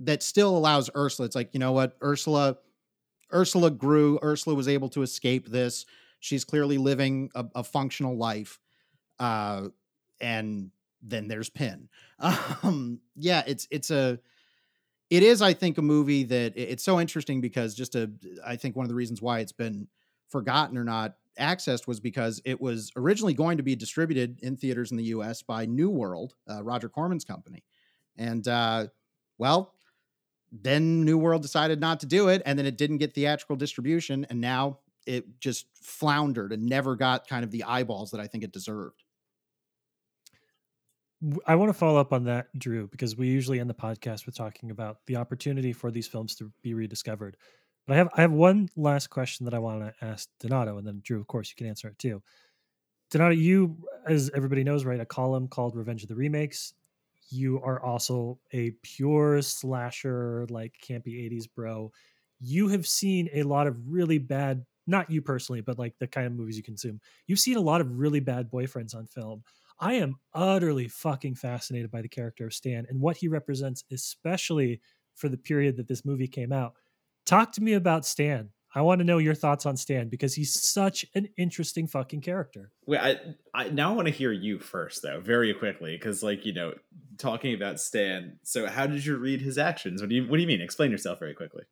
that 0.00 0.22
still 0.22 0.56
allows 0.56 0.90
Ursula. 0.96 1.26
It's 1.26 1.36
like, 1.36 1.50
you 1.52 1.60
know 1.60 1.72
what, 1.72 1.96
Ursula, 2.02 2.56
Ursula 3.32 3.70
grew. 3.70 4.18
Ursula 4.22 4.56
was 4.56 4.68
able 4.68 4.88
to 4.90 5.02
escape 5.02 5.48
this. 5.48 5.86
She's 6.20 6.44
clearly 6.44 6.78
living 6.78 7.30
a, 7.34 7.46
a 7.54 7.64
functional 7.64 8.16
life. 8.16 8.58
Uh, 9.18 9.68
and 10.20 10.70
then 11.02 11.28
there's 11.28 11.50
Pin. 11.50 11.88
Um, 12.62 13.00
yeah, 13.16 13.42
it's 13.46 13.68
it's 13.70 13.90
a 13.90 14.18
it 15.10 15.22
is, 15.22 15.42
I 15.42 15.52
think, 15.52 15.76
a 15.76 15.82
movie 15.82 16.24
that 16.24 16.54
it's 16.56 16.82
so 16.82 16.98
interesting 16.98 17.40
because 17.40 17.74
just 17.74 17.94
a 17.94 18.10
I 18.46 18.56
think 18.56 18.76
one 18.76 18.84
of 18.84 18.88
the 18.88 18.94
reasons 18.94 19.20
why 19.20 19.40
it's 19.40 19.52
been 19.52 19.88
forgotten 20.34 20.76
or 20.76 20.82
not 20.82 21.14
accessed 21.38 21.86
was 21.86 22.00
because 22.00 22.42
it 22.44 22.60
was 22.60 22.90
originally 22.96 23.34
going 23.34 23.56
to 23.56 23.62
be 23.62 23.76
distributed 23.76 24.40
in 24.42 24.56
theaters 24.56 24.90
in 24.90 24.96
the 24.96 25.04
U.S. 25.04 25.42
by 25.42 25.64
New 25.64 25.90
World, 25.90 26.34
uh, 26.50 26.60
Roger 26.60 26.88
Corman's 26.88 27.24
company, 27.24 27.62
and 28.16 28.48
uh, 28.48 28.88
well, 29.38 29.74
then 30.50 31.04
New 31.04 31.18
World 31.18 31.42
decided 31.42 31.78
not 31.78 32.00
to 32.00 32.06
do 32.06 32.26
it, 32.26 32.42
and 32.44 32.58
then 32.58 32.66
it 32.66 32.76
didn't 32.76 32.98
get 32.98 33.14
theatrical 33.14 33.54
distribution, 33.54 34.26
and 34.28 34.40
now 34.40 34.80
it 35.06 35.38
just 35.38 35.66
floundered 35.80 36.52
and 36.52 36.66
never 36.66 36.96
got 36.96 37.28
kind 37.28 37.44
of 37.44 37.52
the 37.52 37.62
eyeballs 37.62 38.10
that 38.10 38.20
I 38.20 38.26
think 38.26 38.42
it 38.42 38.52
deserved. 38.52 39.04
I 41.46 41.54
want 41.54 41.68
to 41.68 41.74
follow 41.74 42.00
up 42.00 42.12
on 42.12 42.24
that, 42.24 42.48
Drew, 42.58 42.88
because 42.88 43.16
we 43.16 43.28
usually 43.28 43.60
end 43.60 43.70
the 43.70 43.74
podcast 43.74 44.26
with 44.26 44.34
talking 44.34 44.72
about 44.72 44.98
the 45.06 45.14
opportunity 45.14 45.72
for 45.72 45.92
these 45.92 46.08
films 46.08 46.34
to 46.36 46.50
be 46.62 46.74
rediscovered. 46.74 47.36
But 47.86 47.94
I 47.94 47.96
have 47.98 48.08
I 48.14 48.20
have 48.22 48.32
one 48.32 48.68
last 48.76 49.08
question 49.10 49.44
that 49.44 49.54
I 49.54 49.58
want 49.58 49.82
to 49.82 50.04
ask 50.04 50.28
Donato, 50.40 50.78
and 50.78 50.86
then 50.86 51.00
Drew, 51.04 51.20
of 51.20 51.26
course, 51.26 51.50
you 51.50 51.56
can 51.56 51.66
answer 51.66 51.88
it 51.88 51.98
too. 51.98 52.22
Donato, 53.10 53.34
you, 53.34 53.76
as 54.06 54.30
everybody 54.34 54.64
knows, 54.64 54.84
write 54.84 55.00
a 55.00 55.06
column 55.06 55.48
called 55.48 55.76
Revenge 55.76 56.02
of 56.02 56.08
the 56.08 56.14
Remakes. 56.14 56.74
You 57.28 57.60
are 57.62 57.80
also 57.80 58.38
a 58.52 58.72
pure 58.82 59.40
slasher, 59.42 60.46
like 60.50 60.74
campy 60.82 61.30
80s 61.30 61.46
bro. 61.54 61.92
You 62.40 62.68
have 62.68 62.86
seen 62.86 63.28
a 63.32 63.42
lot 63.42 63.66
of 63.66 63.76
really 63.86 64.18
bad, 64.18 64.64
not 64.86 65.10
you 65.10 65.22
personally, 65.22 65.60
but 65.60 65.78
like 65.78 65.94
the 65.98 66.06
kind 66.06 66.26
of 66.26 66.32
movies 66.32 66.56
you 66.56 66.62
consume. 66.62 67.00
You've 67.26 67.38
seen 67.38 67.56
a 67.56 67.60
lot 67.60 67.80
of 67.80 67.98
really 67.98 68.20
bad 68.20 68.50
boyfriends 68.50 68.94
on 68.94 69.06
film. 69.06 69.42
I 69.78 69.94
am 69.94 70.16
utterly 70.32 70.88
fucking 70.88 71.34
fascinated 71.36 71.90
by 71.90 72.02
the 72.02 72.08
character 72.08 72.46
of 72.46 72.54
Stan 72.54 72.86
and 72.88 73.00
what 73.00 73.16
he 73.16 73.28
represents, 73.28 73.84
especially 73.90 74.80
for 75.14 75.28
the 75.28 75.36
period 75.36 75.76
that 75.76 75.88
this 75.88 76.04
movie 76.04 76.28
came 76.28 76.52
out. 76.52 76.74
Talk 77.24 77.52
to 77.52 77.62
me 77.62 77.74
about 77.74 78.04
Stan. 78.04 78.50
I 78.74 78.82
want 78.82 78.98
to 78.98 79.04
know 79.04 79.18
your 79.18 79.34
thoughts 79.34 79.66
on 79.66 79.76
Stan 79.76 80.08
because 80.08 80.34
he's 80.34 80.52
such 80.52 81.06
an 81.14 81.28
interesting 81.36 81.86
fucking 81.86 82.22
character. 82.22 82.72
Wait, 82.86 82.98
I, 82.98 83.20
I 83.54 83.68
now 83.68 83.92
I 83.92 83.94
want 83.94 84.08
to 84.08 84.12
hear 84.12 84.32
you 84.32 84.58
first 84.58 85.02
though, 85.02 85.20
very 85.20 85.54
quickly, 85.54 85.96
because 85.96 86.22
like 86.22 86.44
you 86.44 86.52
know, 86.52 86.74
talking 87.16 87.54
about 87.54 87.78
Stan. 87.80 88.38
So, 88.42 88.66
how 88.66 88.86
did 88.86 89.06
you 89.06 89.16
read 89.16 89.40
his 89.40 89.58
actions? 89.58 90.00
What 90.00 90.10
do 90.10 90.16
you 90.16 90.26
What 90.26 90.36
do 90.36 90.42
you 90.42 90.48
mean? 90.48 90.60
Explain 90.60 90.90
yourself 90.90 91.20
very 91.20 91.34
quickly. 91.34 91.64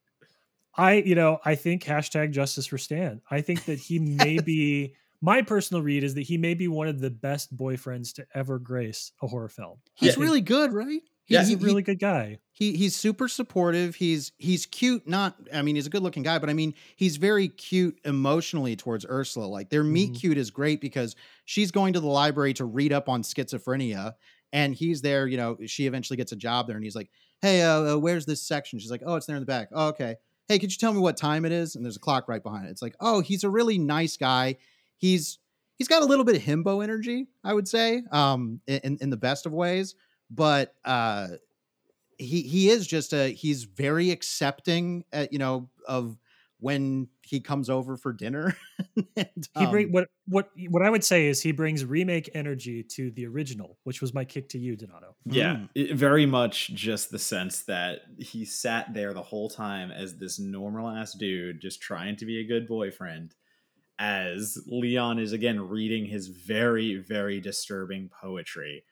I, 0.75 0.95
you 0.95 1.15
know, 1.15 1.39
I 1.45 1.55
think 1.55 1.83
hashtag 1.85 2.33
justice 2.33 2.67
for 2.67 2.79
Stan. 2.79 3.21
I 3.31 3.41
think 3.41 3.65
that 3.67 3.79
he 3.79 3.99
may 3.99 4.39
be 4.39 4.95
my 5.21 5.43
personal 5.43 5.83
read 5.83 6.05
is 6.05 6.15
that 6.15 6.23
he 6.23 6.39
may 6.39 6.55
be 6.55 6.69
one 6.69 6.89
of 6.89 7.01
the 7.01 7.11
best 7.11 7.57
boyfriends 7.57 8.15
to 8.15 8.27
ever 8.35 8.59
grace 8.59 9.13
a 9.23 9.27
horror 9.27 9.49
film. 9.49 9.79
He's 9.95 10.17
really 10.17 10.41
good, 10.41 10.73
right? 10.73 11.01
He, 11.25 11.37
he's 11.37 11.49
he, 11.49 11.55
a 11.55 11.59
really 11.59 11.83
good 11.83 11.99
guy. 11.99 12.39
He 12.53 12.77
he's 12.77 12.97
super 12.97 13.29
supportive. 13.29 13.95
He's 13.95 14.33
he's 14.39 14.67
cute. 14.67 15.09
Not 15.09 15.37
I 15.53 15.63
mean 15.63 15.77
he's 15.77 15.87
a 15.87 15.91
good 15.91 16.03
looking 16.03 16.23
guy, 16.23 16.39
but 16.39 16.51
I 16.51 16.53
mean 16.53 16.75
he's 16.97 17.17
very 17.17 17.49
cute 17.49 17.99
emotionally 18.05 18.77
towards 18.77 19.07
Ursula. 19.09 19.47
Like 19.47 19.71
their 19.71 19.85
meet 19.85 20.11
mm-hmm. 20.11 20.19
cute 20.19 20.39
is 20.39 20.51
great 20.51 20.81
because 20.81 21.15
she's 21.45 21.71
going 21.71 21.93
to 21.93 22.01
the 22.01 22.09
library 22.09 22.55
to 22.55 22.65
read 22.65 22.93
up 22.93 23.09
on 23.09 23.23
schizophrenia, 23.23 24.15
and 24.53 24.75
he's 24.75 25.01
there. 25.01 25.27
You 25.27 25.37
know, 25.37 25.57
she 25.67 25.87
eventually 25.87 26.17
gets 26.17 26.33
a 26.33 26.37
job 26.37 26.67
there, 26.67 26.77
and 26.77 26.85
he's 26.85 26.97
like, 26.97 27.11
"Hey, 27.41 27.63
uh, 27.63 27.95
uh, 27.95 27.99
where's 27.99 28.27
this 28.27 28.43
section?" 28.43 28.79
She's 28.81 28.91
like, 28.91 29.03
"Oh, 29.07 29.15
it's 29.15 29.27
there 29.27 29.37
in 29.37 29.43
the 29.43 29.47
back." 29.47 29.69
Oh, 29.73 29.89
okay. 29.89 30.17
Hey, 30.49 30.59
could 30.59 30.73
you 30.73 30.79
tell 30.79 30.93
me 30.93 30.99
what 30.99 31.17
time 31.17 31.45
it 31.45 31.53
is? 31.53 31.77
And 31.77 31.85
there's 31.85 31.97
a 31.97 32.01
clock 32.01 32.29
right 32.29 32.43
behind 32.43 32.67
it. 32.67 32.71
It's 32.71 32.83
like, 32.83 32.97
oh, 33.01 33.21
he's 33.21 33.45
a 33.45 33.49
really 33.49 33.79
nice 33.79 34.17
guy. 34.17 34.57
He's 34.99 35.39
he's 35.79 35.89
got 35.89 36.03
a 36.03 36.05
little 36.05 36.25
bit 36.25 36.35
of 36.35 36.43
himbo 36.43 36.83
energy, 36.83 37.29
I 37.45 37.55
would 37.55 37.69
say, 37.69 38.03
um, 38.11 38.61
in 38.67 38.99
in 39.01 39.11
the 39.11 39.17
best 39.17 39.47
of 39.47 39.55
ways 39.55 39.95
but 40.35 40.75
uh, 40.85 41.29
he 42.19 42.43
he 42.43 42.71
is 42.71 42.87
just 42.87 43.13
a 43.13 43.29
he's 43.29 43.65
very 43.65 44.11
accepting, 44.11 45.05
at, 45.13 45.25
uh, 45.25 45.29
you 45.31 45.39
know, 45.39 45.69
of 45.87 46.17
when 46.59 47.09
he 47.23 47.41
comes 47.41 47.69
over 47.69 47.97
for 47.97 48.13
dinner. 48.13 48.57
and, 49.17 49.49
um, 49.57 49.67
he 49.67 49.71
bring 49.71 49.93
what 49.93 50.09
what 50.27 50.51
what 50.69 50.83
I 50.83 50.91
would 50.91 51.05
say 51.05 51.27
is 51.27 51.43
he 51.43 51.53
brings 51.53 51.85
remake 51.85 52.31
energy 52.35 52.83
to 52.85 53.11
the 53.11 53.27
original, 53.27 53.79
which 53.85 54.01
was 54.01 54.15
my 54.15 54.25
kick 54.25 54.49
to 54.51 54.59
you, 54.59 54.77
Donato. 54.77 55.17
Yeah, 55.27 55.55
mm. 55.55 55.69
it, 55.75 55.97
very 55.97 56.25
much 56.25 56.73
just 56.73 57.11
the 57.11 57.19
sense 57.19 57.63
that 57.63 58.03
he 58.19 58.45
sat 58.45 58.95
there 58.95 59.13
the 59.13 59.23
whole 59.23 59.51
time 59.51 59.91
as 59.91 60.17
this 60.17 60.39
normal 60.39 60.89
ass 60.89 61.13
dude, 61.13 61.61
just 61.61 61.83
trying 61.83 62.17
to 62.17 62.27
be 62.27 62.41
a 62.41 62.47
good 62.47 62.67
boyfriend. 62.67 63.35
As 63.99 64.59
Leon 64.67 65.19
is 65.19 65.33
again 65.33 65.61
reading 65.61 66.07
his 66.07 66.29
very, 66.29 66.97
very 66.97 67.41
disturbing 67.41 68.09
poetry 68.09 68.85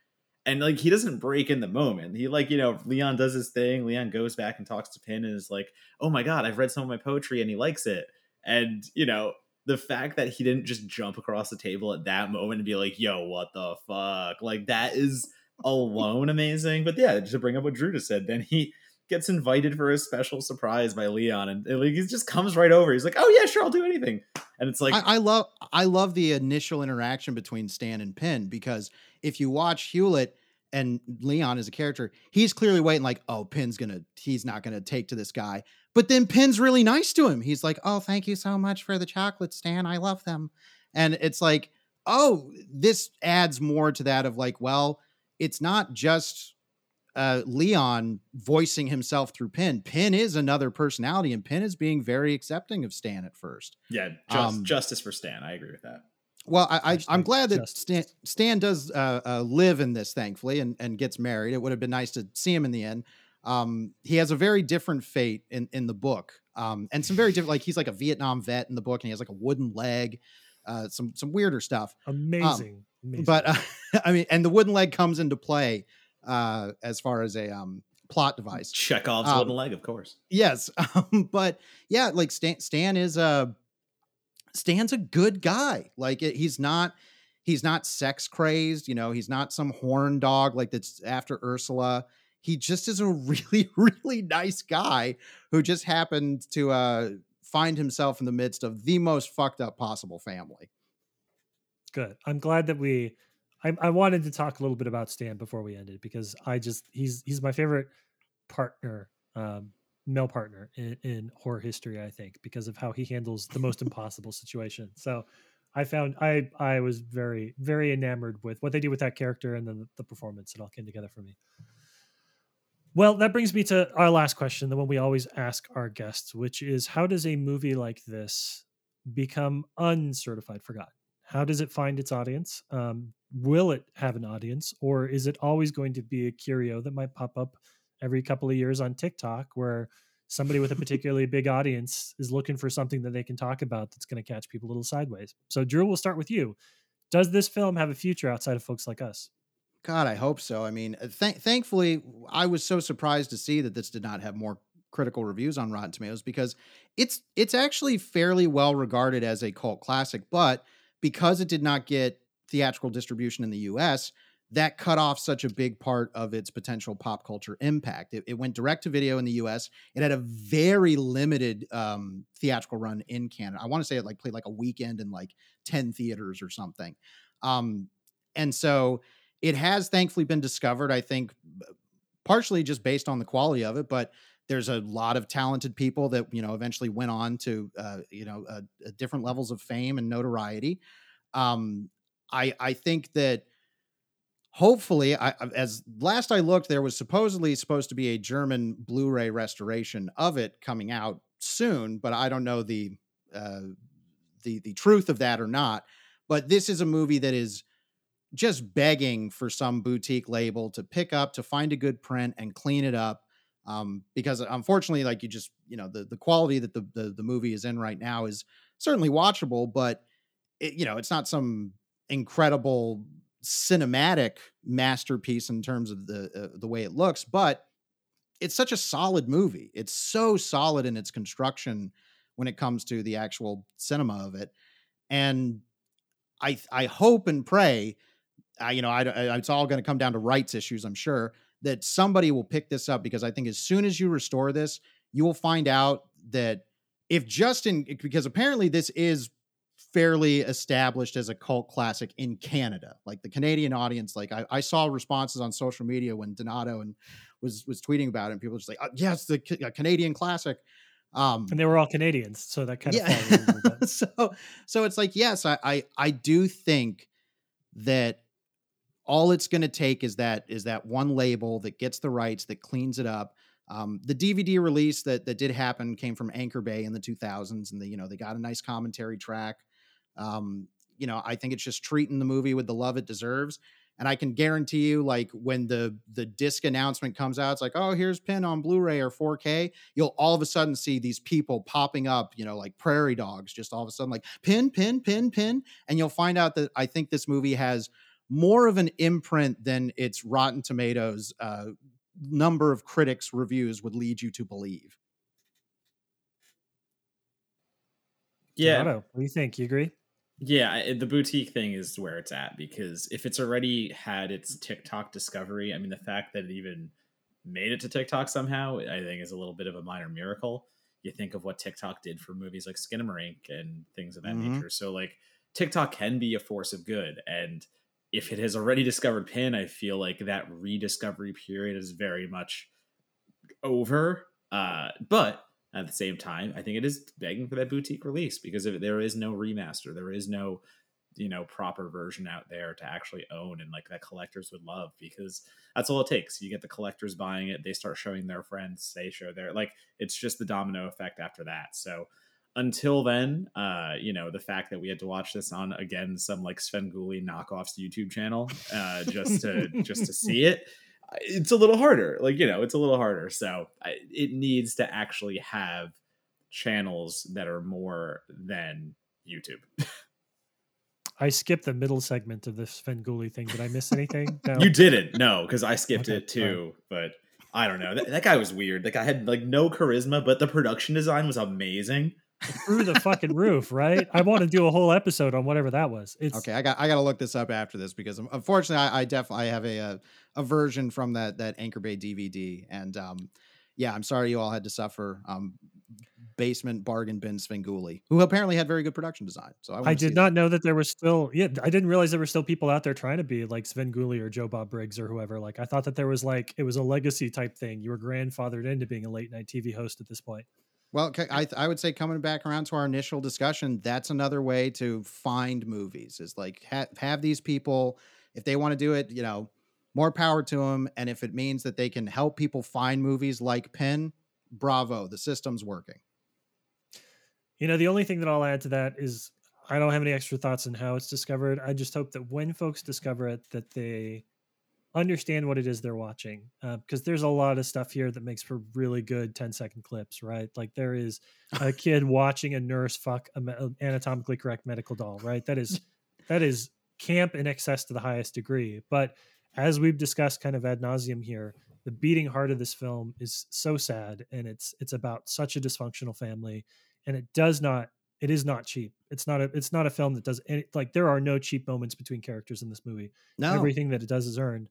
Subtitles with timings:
[0.46, 2.16] and like he doesn't break in the moment.
[2.16, 3.84] He like you know Leon does his thing.
[3.84, 5.68] Leon goes back and talks to Pin and is like,
[6.00, 8.06] "Oh my god, I've read some of my poetry and he likes it."
[8.44, 9.34] And you know
[9.66, 12.76] the fact that he didn't just jump across the table at that moment and be
[12.76, 15.28] like, "Yo, what the fuck?" Like that is
[15.64, 16.84] alone amazing.
[16.84, 18.72] But yeah, to bring up what Drew just said, then he
[19.10, 22.72] gets invited for a special surprise by Leon, and, and like he just comes right
[22.72, 22.92] over.
[22.92, 24.22] He's like, "Oh yeah, sure, I'll do anything."
[24.60, 28.46] And it's like I, I love I love the initial interaction between Stan and Pin
[28.46, 28.90] because
[29.22, 30.36] if you watch Hewlett
[30.72, 34.80] and Leon as a character, he's clearly waiting like, oh, Pin's gonna, he's not gonna
[34.80, 35.64] take to this guy.
[35.94, 37.40] But then Pin's really nice to him.
[37.40, 39.86] He's like, oh, thank you so much for the chocolate, Stan.
[39.86, 40.50] I love them.
[40.94, 41.70] And it's like,
[42.06, 45.00] oh, this adds more to that of like, well,
[45.38, 46.54] it's not just
[47.20, 49.82] uh, Leon voicing himself through Pin.
[49.82, 53.76] Pin is another personality, and Pin is being very accepting of Stan at first.
[53.90, 55.42] Yeah, just, um, justice for Stan.
[55.42, 56.04] I agree with that.
[56.46, 60.60] Well, I, I am glad that Stan, Stan does uh, uh, live in this, thankfully,
[60.60, 61.52] and, and gets married.
[61.52, 63.04] It would have been nice to see him in the end.
[63.44, 67.32] Um, he has a very different fate in in the book, um, and some very
[67.32, 67.50] different.
[67.50, 69.72] Like he's like a Vietnam vet in the book, and he has like a wooden
[69.74, 70.20] leg.
[70.64, 71.94] Uh, some some weirder stuff.
[72.06, 73.24] Amazing, um, Amazing.
[73.26, 73.54] but uh,
[74.06, 75.84] I mean, and the wooden leg comes into play
[76.26, 78.70] uh, as far as a um, plot device.
[78.72, 80.16] Chekhov's um, wooden leg, of course.
[80.28, 83.54] Yes, um, but yeah, like Stan, Stan is a
[84.54, 85.90] Stan's a good guy.
[85.96, 86.94] Like it, he's not
[87.42, 92.04] he's not sex crazed, you know, he's not some horn dog like that's after Ursula.
[92.40, 95.16] He just is a really really nice guy
[95.50, 97.10] who just happened to uh
[97.42, 100.70] find himself in the midst of the most fucked up possible family.
[101.92, 102.16] Good.
[102.24, 103.16] I'm glad that we
[103.62, 106.58] I, I wanted to talk a little bit about Stan before we ended because I
[106.58, 107.88] just he's he's my favorite
[108.48, 109.70] partner um
[110.06, 113.82] male partner in, in horror history, I think, because of how he handles the most
[113.86, 114.90] impossible situation.
[114.96, 115.24] So
[115.74, 119.54] I found I I was very very enamored with what they did with that character
[119.54, 120.54] and then the, the, performance.
[120.54, 121.36] It all came together for me.
[122.92, 126.34] Well, that brings me to our last question, the one we always ask our guests,
[126.34, 128.64] which is how does a movie like this
[129.14, 130.92] become uncertified forgotten?
[131.30, 132.64] How does it find its audience?
[132.72, 136.80] Um, will it have an audience, or is it always going to be a curio
[136.80, 137.56] that might pop up
[138.02, 139.88] every couple of years on TikTok where
[140.26, 143.92] somebody with a particularly big audience is looking for something that they can talk about
[143.92, 145.36] that's going to catch people a little sideways.
[145.48, 146.56] So, Drew, we'll start with you.
[147.12, 149.30] Does this film have a future outside of folks like us?
[149.84, 150.64] God, I hope so.
[150.64, 154.20] I mean, uh, th- thankfully, I was so surprised to see that this did not
[154.20, 154.58] have more
[154.90, 156.56] critical reviews on Rotten Tomatoes because
[156.96, 160.64] it's it's actually fairly well regarded as a cult classic, but
[161.00, 162.20] because it did not get
[162.50, 164.12] theatrical distribution in the US,
[164.52, 168.14] that cut off such a big part of its potential pop culture impact.
[168.14, 169.70] It, it went direct to video in the U.S.
[169.94, 173.62] It had a very limited um, theatrical run in Canada.
[173.62, 175.30] I want to say it like played like a weekend in like
[175.64, 176.96] ten theaters or something.
[177.42, 177.88] Um,
[178.34, 179.02] and so
[179.40, 180.90] it has thankfully been discovered.
[180.90, 181.32] I think
[182.24, 184.12] partially just based on the quality of it, but
[184.50, 188.24] there's a lot of talented people that you know eventually went on to uh, you
[188.24, 188.60] know uh,
[188.96, 190.80] different levels of fame and notoriety.
[191.34, 191.88] Um,
[192.32, 193.44] I I think that
[194.50, 199.30] hopefully I as last I looked there was supposedly supposed to be a German Blu-ray
[199.30, 202.96] restoration of it coming out soon, but I don't know the
[203.32, 203.60] uh
[204.42, 205.84] the the truth of that or not.
[206.28, 207.62] But this is a movie that is
[208.34, 212.54] just begging for some boutique label to pick up to find a good print and
[212.54, 213.22] clean it up
[213.66, 217.22] um, because unfortunately like you just you know the the quality that the, the the
[217.22, 218.44] movie is in right now is
[218.78, 220.02] certainly watchable but
[220.58, 221.72] it, you know it's not some
[222.08, 223.04] incredible
[223.44, 227.66] cinematic masterpiece in terms of the uh, the way it looks but
[228.40, 229.70] it's such a solid movie.
[229.74, 231.92] It's so solid in its construction
[232.36, 234.50] when it comes to the actual cinema of it
[235.10, 235.60] and
[236.40, 237.96] i i hope and pray
[238.60, 240.94] I, you know, I, I, it's all going to come down to rights issues, I'm
[240.94, 241.32] sure,
[241.62, 244.80] that somebody will pick this up because I think as soon as you restore this,
[245.12, 246.62] you will find out that
[247.08, 249.30] if Justin, because apparently this is
[249.92, 254.60] fairly established as a cult classic in Canada, like the Canadian audience, like I, I
[254.60, 256.94] saw responses on social media when Donato and
[257.42, 260.58] was was tweeting about it, and people were just like, oh, "Yes, the Canadian classic."
[261.12, 263.76] Um, and they were all Canadians, so that kind of yeah.
[263.86, 264.32] so
[264.66, 267.08] so it's like yes, I, I I do think
[267.76, 268.20] that
[269.10, 272.44] all it's going to take is that is that one label that gets the rights
[272.44, 273.34] that cleans it up.
[273.66, 277.72] Um, the dvd release that that did happen came from anchor bay in the 2000s
[277.72, 279.56] and the, you know they got a nice commentary track.
[280.16, 280.68] Um,
[281.00, 283.58] you know i think it's just treating the movie with the love it deserves
[283.98, 287.72] and i can guarantee you like when the the disc announcement comes out it's like
[287.74, 291.62] oh here's pin on blu-ray or 4k you'll all of a sudden see these people
[291.62, 295.00] popping up you know like prairie dogs just all of a sudden like pin pin
[295.00, 297.88] pin pin and you'll find out that i think this movie has
[298.30, 301.66] more of an imprint than its Rotten Tomatoes uh,
[302.20, 304.96] number of critics reviews would lead you to believe.
[308.56, 308.82] Yeah.
[308.82, 309.58] what do you think?
[309.58, 309.90] You agree?
[310.38, 315.12] Yeah, the boutique thing is where it's at because if it's already had its TikTok
[315.12, 316.90] discovery, I mean, the fact that it even
[317.44, 320.66] made it to TikTok somehow, I think is a little bit of a minor miracle.
[321.02, 324.54] You think of what TikTok did for movies like Skinamarink and things of that mm-hmm.
[324.54, 324.70] nature.
[324.70, 325.12] So, like,
[325.54, 327.20] TikTok can be a force of good.
[327.26, 327.66] And
[328.12, 332.68] if it has already discovered Pin, I feel like that rediscovery period is very much
[333.62, 334.26] over.
[334.50, 335.44] Uh, but
[335.74, 338.80] at the same time, I think it is begging for that boutique release because if
[338.80, 340.62] there is no remaster, there is no
[341.16, 344.92] you know proper version out there to actually own and like that collectors would love
[344.98, 345.42] because
[345.74, 348.92] that's all it takes you get the collectors buying it they start showing their friends
[348.94, 352.04] they show their like it's just the domino effect after that so
[352.56, 356.16] until then, uh, you know, the fact that we had to watch this on again
[356.16, 360.66] some like Svengoolie knockoffs YouTube channel uh, just to just to see it,
[361.20, 362.18] it's a little harder.
[362.20, 363.30] Like you know, it's a little harder.
[363.30, 365.88] So I, it needs to actually have
[366.50, 368.94] channels that are more than
[369.28, 369.60] YouTube.
[371.22, 373.46] I skipped the middle segment of this Svengoolie thing.
[373.46, 374.40] Did I miss anything?
[374.46, 374.58] No.
[374.58, 375.18] you didn't.
[375.18, 376.74] No, because I skipped okay, it too.
[376.88, 377.12] But
[377.52, 377.94] I don't know.
[377.94, 378.84] That, that guy was weird.
[378.84, 383.34] That guy had like no charisma, but the production design was amazing through the fucking
[383.34, 384.08] roof, right?
[384.12, 386.16] I want to do a whole episode on whatever that was.
[386.20, 386.52] It's okay.
[386.52, 389.48] I got I got to look this up after this because unfortunately I, I definitely
[389.48, 390.00] have a, a,
[390.36, 393.30] a version from that that Anchor Bay DVD, and um,
[393.76, 395.22] yeah, I'm sorry you all had to suffer.
[395.26, 395.54] Um,
[396.36, 399.52] basement bargain bin Svengoolie, who apparently had very good production design.
[399.60, 400.32] So I, I did not that.
[400.32, 402.94] know that there was still yeah I didn't realize there were still people out there
[402.94, 405.38] trying to be like Svengoolie or Joe Bob Briggs or whoever.
[405.38, 407.82] Like I thought that there was like it was a legacy type thing.
[407.82, 410.46] You were grandfathered into being a late night TV host at this point.
[410.92, 414.70] Well, I, I would say coming back around to our initial discussion, that's another way
[414.70, 417.98] to find movies is like ha- have these people,
[418.34, 419.50] if they want to do it, you know,
[419.94, 420.88] more power to them.
[420.96, 424.12] And if it means that they can help people find movies like Pin,
[424.50, 426.00] bravo, the system's working.
[427.58, 429.30] You know, the only thing that I'll add to that is
[429.68, 431.60] I don't have any extra thoughts on how it's discovered.
[431.60, 434.24] I just hope that when folks discover it, that they
[434.94, 438.22] understand what it is they're watching because uh, there's a lot of stuff here that
[438.22, 440.48] makes for really good 10 second clips right?
[440.56, 441.20] Like there is
[441.60, 445.44] a kid watching a nurse fuck an anatomically correct medical doll right?
[445.46, 445.80] That is
[446.28, 448.82] that is camp in excess to the highest degree.
[448.90, 449.16] But
[449.56, 451.54] as we've discussed kind of ad nauseum here
[451.84, 455.60] the beating heart of this film is so sad and it's it's about such a
[455.60, 456.64] dysfunctional family
[457.06, 457.88] and it does not
[458.20, 458.92] it is not cheap.
[459.10, 461.66] It's not a it's not a film that does any like there are no cheap
[461.66, 463.10] moments between characters in this movie.
[463.38, 463.54] No.
[463.54, 464.68] Everything that it does is earned.